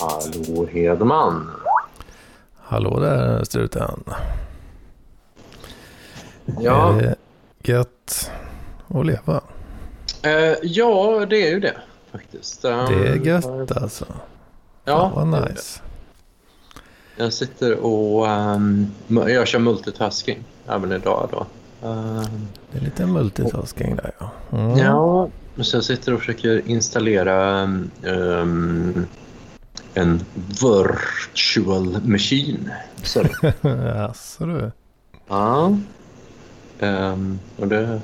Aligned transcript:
Hallå 0.00 0.66
Hedman. 0.72 1.50
Hallå 2.56 2.98
där 3.00 3.44
struten. 3.44 4.04
Ja. 6.60 6.98
Det 7.00 7.14
gött 7.72 8.30
att 8.88 9.06
leva? 9.06 9.40
Eh, 10.22 10.54
ja, 10.62 11.26
det 11.30 11.46
är 11.48 11.50
ju 11.50 11.60
det 11.60 11.76
faktiskt. 12.12 12.64
Um, 12.64 12.70
Det 12.70 13.08
är 13.08 13.14
gött 13.16 13.76
alltså. 13.76 14.04
Ja, 14.84 15.10
Fan, 15.14 15.30
vad 15.30 15.48
nice. 15.50 15.80
Jag 17.16 17.32
sitter 17.32 17.76
och 17.76 18.26
um, 18.26 18.90
jag 19.08 19.48
kör 19.48 19.58
multitasking 19.58 20.44
även 20.68 20.92
idag 20.92 21.28
då. 21.32 21.46
Um, 21.88 22.48
Det 22.72 22.78
är 22.78 22.82
lite 22.82 23.06
multitasking 23.06 23.96
där 23.96 24.12
ja. 24.18 24.30
Mm. 24.52 24.78
Ja, 24.78 25.28
så 25.60 25.76
jag 25.76 25.84
sitter 25.84 26.14
och 26.14 26.20
försöker 26.20 26.68
installera 26.68 27.62
um, 27.62 29.06
en 29.94 30.20
virtual 30.62 32.02
machine. 32.02 32.70
Så, 33.02 33.22
Jaså 33.62 34.46
du. 34.46 34.70
ja. 35.28 35.76
Um, 36.82 37.38
och 37.56 37.68
det 37.68 38.00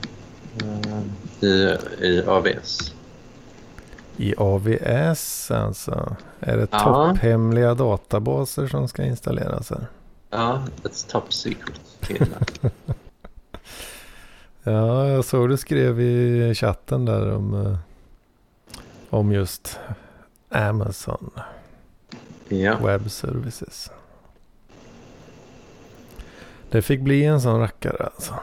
um, 0.64 1.10
i, 1.41 1.77
i 2.06 2.22
AVS. 2.27 2.94
I 4.16 4.34
AVS 4.38 5.50
alltså. 5.50 6.16
Är 6.41 6.56
det 6.56 6.68
Ja. 6.70 6.78
topphemliga 7.14 7.74
databaser 7.74 8.66
som 8.66 8.88
ska 8.88 9.02
installeras 9.02 9.70
här? 9.70 9.86
Ja, 10.30 10.62
it's 10.83 11.11
top 11.11 11.33
secret. 11.33 11.80
Ja, 14.62 15.08
jag 15.08 15.24
såg 15.24 15.48
du 15.48 15.56
skrev 15.56 16.00
i 16.00 16.55
chatten 16.55 17.05
där 17.05 17.34
om, 17.34 17.66
eh, 17.66 17.78
om 19.11 19.33
just 19.33 19.78
Amazon 20.48 21.30
ja. 22.48 22.77
Web 22.83 23.11
Services. 23.11 23.91
Det 26.70 26.83
fick 26.83 27.00
bli 27.00 27.25
en 27.25 27.41
sån 27.41 27.61
rackare 27.61 28.05
alltså. 28.14 28.34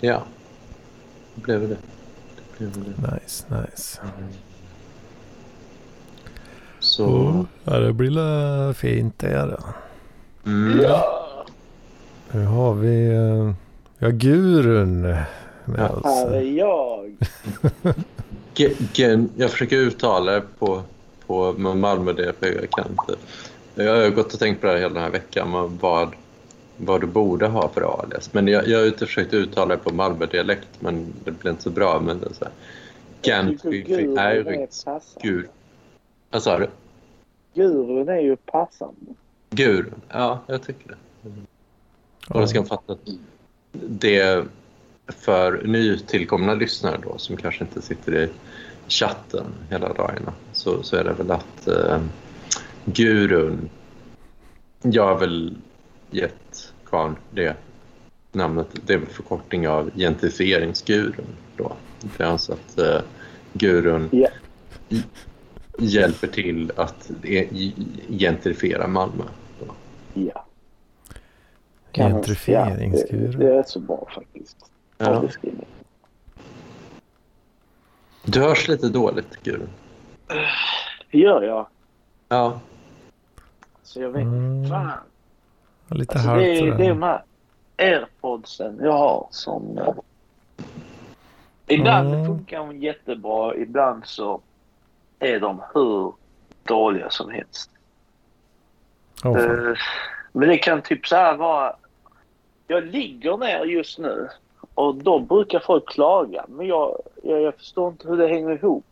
Ja, 0.00 0.22
det 1.34 1.40
blev 1.42 1.60
det. 1.68 1.76
det, 2.58 2.66
blev 2.66 2.84
det. 2.84 3.12
Nice, 3.14 3.44
nice. 3.48 4.00
Så... 6.80 7.06
Oh, 7.06 7.44
ja, 7.64 7.78
det 7.78 7.92
blir 7.92 8.10
la 8.10 8.74
fint 8.74 9.18
det 9.18 9.36
då. 9.46 9.58
Mm. 10.50 10.78
Nu 12.32 12.44
har 12.44 12.74
vi, 12.74 13.06
eh, 13.06 13.52
ja 13.98 14.08
Gurun 14.10 15.00
med 15.00 15.26
Ja. 15.78 15.88
oss. 15.88 16.04
Här 16.04 16.30
är 16.32 16.40
jag. 16.42 17.16
Ge- 18.58 18.76
gen- 18.94 19.30
Jag 19.36 19.50
försöker 19.50 19.76
uttala 19.76 20.32
det 20.32 20.42
på, 20.58 20.82
på 21.26 21.52
Malmö 21.52 22.12
det 22.12 22.34
jag 22.40 22.70
kan 22.70 22.86
inte. 22.90 23.16
Jag 23.74 24.02
har 24.02 24.10
gått 24.10 24.32
och 24.34 24.38
tänkt 24.38 24.60
på 24.60 24.66
det 24.66 24.72
här 24.72 24.78
hela 24.78 24.94
den 24.94 25.02
här 25.02 25.10
veckan. 25.10 25.78
Vad, 25.80 26.14
vad 26.76 27.00
du 27.00 27.06
borde 27.06 27.46
ha 27.46 27.68
för 27.68 28.00
alias. 28.02 28.32
Men 28.32 28.48
jag, 28.48 28.68
jag 28.68 28.78
har 28.78 28.86
inte 28.86 29.06
försökt 29.06 29.34
uttala 29.34 29.76
det 29.76 29.82
på 29.82 29.94
Malmö-dialekt 29.94 30.68
men 30.78 31.12
det 31.24 31.30
blir 31.30 31.50
inte 31.50 31.62
så 31.62 31.70
bra. 31.70 32.00
Men 32.00 32.18
det 32.18 32.26
är 32.26 32.32
så 32.32 32.44
här. 32.44 32.52
Gantry 33.22 33.80
är 34.18 34.68
gur. 35.22 35.48
Vad 36.30 36.42
sa 36.42 36.58
du? 36.58 36.68
Gurun 37.54 38.08
är 38.08 38.20
ju 38.20 38.36
passande. 38.36 39.14
Gurun? 39.50 40.02
Ja, 40.08 40.40
jag 40.46 40.62
tycker 40.62 40.88
det. 40.88 40.96
Och 42.34 42.42
jag 42.42 42.48
ska 42.48 42.64
fatta 42.64 42.92
att 42.92 43.08
det 43.72 44.44
för 45.06 45.62
nytillkomna 45.64 46.54
lyssnare 46.54 46.98
då 47.02 47.18
som 47.18 47.36
kanske 47.36 47.64
inte 47.64 47.82
sitter 47.82 48.14
i 48.14 48.28
chatten 48.88 49.46
hela 49.70 49.92
dagarna 49.92 50.32
så, 50.52 50.82
så 50.82 50.96
är 50.96 51.04
det 51.04 51.12
väl 51.12 51.30
att 51.30 51.68
eh, 51.68 52.00
gurun, 52.84 53.68
jag 54.82 55.06
har 55.06 55.18
väl 55.18 55.56
gett 56.10 56.72
Karn 56.90 57.16
det 57.30 57.56
namnet, 58.32 58.66
det 58.86 58.92
är 58.94 58.98
väl 58.98 59.08
förkortning 59.08 59.68
av 59.68 59.90
gentrifieringsgurun 59.96 61.26
då. 61.56 61.72
Det 62.00 62.22
är 62.24 62.28
alltså 62.28 62.52
att 62.52 62.78
eh, 62.78 63.00
gurun 63.52 64.08
i- 64.88 65.02
hjälper 65.78 66.26
till 66.26 66.72
att 66.76 67.10
e- 67.24 67.72
gentrifiera 68.08 68.86
Malmö. 68.86 69.24
Då. 69.60 69.74
Ja. 70.14 70.44
Gentrifieringsgurun. 71.92 73.32
Ja, 73.32 73.38
det, 73.38 73.44
det 73.46 73.58
är 73.58 73.62
så 73.66 73.80
bra 73.80 74.08
faktiskt. 74.14 74.56
Ja. 74.98 75.12
Ja. 75.14 75.20
beskrivning. 75.20 75.67
Du 78.30 78.40
hörs 78.40 78.68
lite 78.68 78.88
dåligt. 78.88 79.38
Det 81.10 81.18
gör 81.18 81.42
jag. 81.42 81.66
Ja. 82.28 82.60
Så 83.82 84.00
jag 84.00 84.10
vet 84.10 84.22
Mm. 84.22 84.68
fan. 84.70 84.90
Lite 85.90 86.12
Alltså, 86.14 86.34
det, 86.34 86.56
är, 86.56 86.58
sådär. 86.58 86.74
det 86.78 86.84
är 86.84 86.88
de 86.88 87.02
här 87.02 87.22
airpodsen 87.78 88.78
jag 88.82 88.92
har 88.92 89.26
som... 89.30 89.78
eh, 89.78 89.94
Ibland 91.66 92.14
Mm. 92.14 92.26
funkar 92.26 92.58
de 92.58 92.78
jättebra, 92.78 93.56
ibland 93.56 94.06
så 94.06 94.40
är 95.18 95.40
de 95.40 95.62
hur 95.74 96.12
dåliga 96.64 97.10
som 97.10 97.30
helst. 97.30 97.70
Fan. 99.22 99.36
Eh, 99.36 99.76
Men 100.32 100.48
det 100.48 100.58
kan 100.58 100.82
typ 100.82 101.06
så 101.06 101.16
här 101.16 101.36
vara... 101.36 101.76
Jag 102.66 102.84
ligger 102.86 103.36
ner 103.36 103.64
just 103.64 103.98
nu 103.98 104.28
och 104.78 104.94
då 104.94 105.18
brukar 105.18 105.60
folk 105.60 105.88
klaga. 105.88 106.44
Men 106.48 106.66
jag, 106.66 107.02
jag, 107.22 107.40
jag 107.40 107.54
förstår 107.54 107.88
inte 107.90 108.08
hur 108.08 108.16
det 108.16 108.28
hänger 108.28 108.50
ihop. 108.50 108.84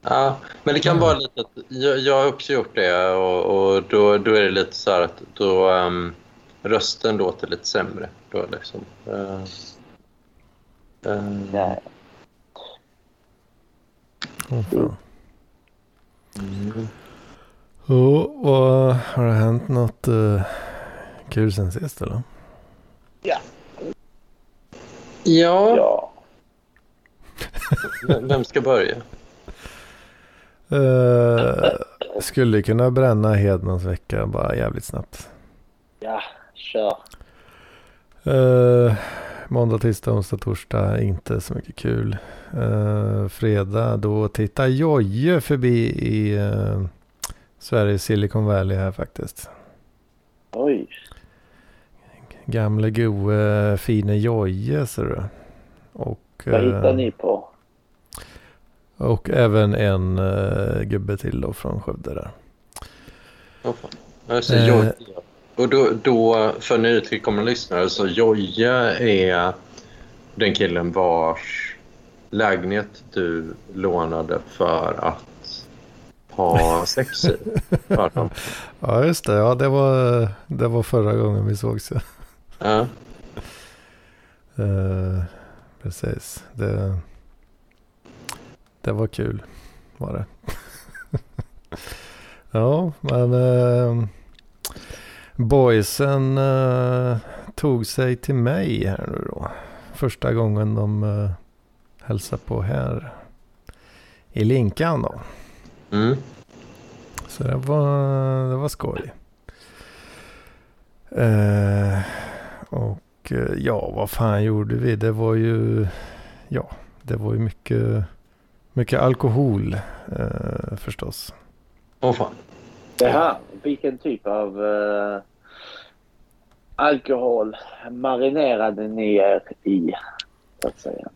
ja. 0.00 0.36
Men 0.64 0.74
det 0.74 0.80
kan 0.80 0.98
vara 0.98 1.18
lite 1.18 1.40
att 1.40 1.64
jag, 1.68 1.98
jag 1.98 2.22
har 2.22 2.28
också 2.28 2.52
gjort 2.52 2.74
det 2.74 3.10
och, 3.10 3.44
och 3.44 3.82
då, 3.82 4.18
då 4.18 4.34
är 4.34 4.42
det 4.42 4.50
lite 4.50 4.74
så 4.74 4.90
här 4.90 5.00
att 5.00 5.22
då 5.34 5.70
um, 5.70 6.14
rösten 6.62 7.16
låter 7.16 7.46
lite 7.46 7.66
sämre. 7.66 8.08
Då 8.30 8.44
liksom. 8.52 8.80
Uh, 9.08 9.44
uh, 11.06 11.22
Nej. 11.52 11.80
Mm. 16.38 16.88
Ja, 17.86 18.30
vad 18.34 18.94
har 18.94 19.26
det 19.26 19.32
hänt 19.32 19.68
något 19.68 20.08
uh, 20.08 20.42
kul 21.28 21.52
sen 21.52 21.72
sist 21.72 22.02
eller? 22.02 22.22
Ja, 23.22 23.38
Ja. 25.26 26.12
vem 28.08 28.28
vem 28.28 28.44
ska 28.44 28.60
börja? 28.60 28.96
Uh, 30.72 32.20
skulle 32.20 32.62
kunna 32.62 32.90
bränna 32.90 33.34
Hedmans 33.34 33.84
vecka 33.84 34.26
bara 34.26 34.56
jävligt 34.56 34.84
snabbt. 34.84 35.28
Ja, 36.00 36.22
kör. 36.54 36.96
Uh, 38.26 38.94
måndag, 39.48 39.78
tisdag, 39.78 40.12
onsdag, 40.12 40.36
torsdag. 40.36 41.02
Inte 41.02 41.40
så 41.40 41.54
mycket 41.54 41.76
kul. 41.76 42.16
Uh, 42.56 43.28
fredag 43.28 43.96
då 43.96 44.28
tittar 44.28 44.66
Jojje 44.66 45.40
förbi 45.40 45.86
i 45.88 46.38
uh, 46.38 46.86
Sveriges 47.58 48.04
Silicon 48.04 48.44
Valley 48.44 48.76
här 48.76 48.92
faktiskt. 48.92 49.50
Oj. 50.52 50.88
Gamle 52.46 52.90
goe 52.90 53.76
fine 53.76 54.18
Jojje 54.20 54.86
ser 54.86 55.04
du. 55.04 55.22
Och, 55.92 56.20
Vad 56.46 56.62
hittar 56.64 56.88
eh, 56.88 56.94
ni 56.94 57.10
på? 57.10 57.48
och 58.96 59.30
även 59.30 59.74
en 59.74 60.18
uh, 60.18 60.82
gubbe 60.82 61.16
till 61.16 61.40
då 61.40 61.52
från 61.52 61.80
Skövde 61.80 62.14
där. 62.14 62.30
Oh. 63.62 63.74
Alltså, 64.28 64.54
Eh. 64.54 64.68
Jojje. 64.68 64.92
Och 65.54 65.68
då, 65.68 65.90
då, 66.02 66.52
för 66.60 66.78
nytillkomna 66.78 67.42
lyssnare, 67.42 67.90
så 67.90 68.06
Jojje 68.06 68.72
är 68.98 69.52
den 70.34 70.54
killen 70.54 70.92
vars 70.92 71.76
lägenhet 72.30 73.04
du 73.12 73.54
lånade 73.74 74.38
för 74.48 74.94
att 74.98 75.66
ha 76.30 76.86
sex 76.86 77.24
i. 77.24 77.36
Ja 78.80 79.04
just 79.04 79.24
det, 79.24 79.32
ja 79.32 79.54
det 79.54 79.68
var, 79.68 80.28
det 80.46 80.68
var 80.68 80.82
förra 80.82 81.14
gången 81.14 81.46
vi 81.46 81.56
sågs. 81.56 81.92
Ja. 82.58 82.86
Eh, 84.56 85.22
precis, 85.82 86.44
det, 86.52 86.98
det 88.80 88.92
var 88.92 89.06
kul 89.06 89.42
var 89.96 90.12
det. 90.12 90.26
ja, 92.50 92.92
men 93.00 93.32
uh, 93.34 94.04
boysen 95.36 96.38
eh, 96.38 97.16
tog 97.54 97.86
sig 97.86 98.16
till 98.16 98.34
mig 98.34 98.86
här 98.86 99.06
nu 99.06 99.28
då. 99.28 99.50
Första 99.92 100.32
gången 100.32 100.74
de 100.74 101.02
uh, 101.02 101.30
hälsade 102.02 102.42
på 102.46 102.62
här 102.62 103.12
i 104.32 104.44
Linkan 104.44 105.02
då. 105.02 105.20
Mm. 105.90 106.16
Så 107.28 107.44
det 107.44 107.56
var, 107.56 108.50
det 108.50 108.56
var 108.56 108.68
skoj. 108.68 109.12
Eh, 111.10 111.98
och 112.68 113.32
eh, 113.32 113.54
ja, 113.58 113.90
vad 113.96 114.10
fan 114.10 114.44
gjorde 114.44 114.74
vi? 114.74 114.96
Det 114.96 115.12
var 115.12 115.34
ju, 115.34 115.86
ja, 116.48 116.70
det 117.02 117.16
var 117.16 117.32
ju 117.32 117.38
mycket, 117.38 118.04
Mycket 118.72 119.00
alkohol 119.00 119.74
eh, 120.18 120.76
förstås. 120.76 121.34
Åh 122.00 122.12
fan. 122.12 122.34
Jaha, 123.00 123.36
vilken 123.62 123.98
typ 123.98 124.26
av 124.26 124.60
uh, 124.60 125.20
alkohol 126.76 127.56
marinerade 127.90 128.88
ni 128.88 129.14
er 129.14 129.42
i? 129.62 129.92
Så 130.62 130.68
att 130.68 130.80
säga. 130.80 131.08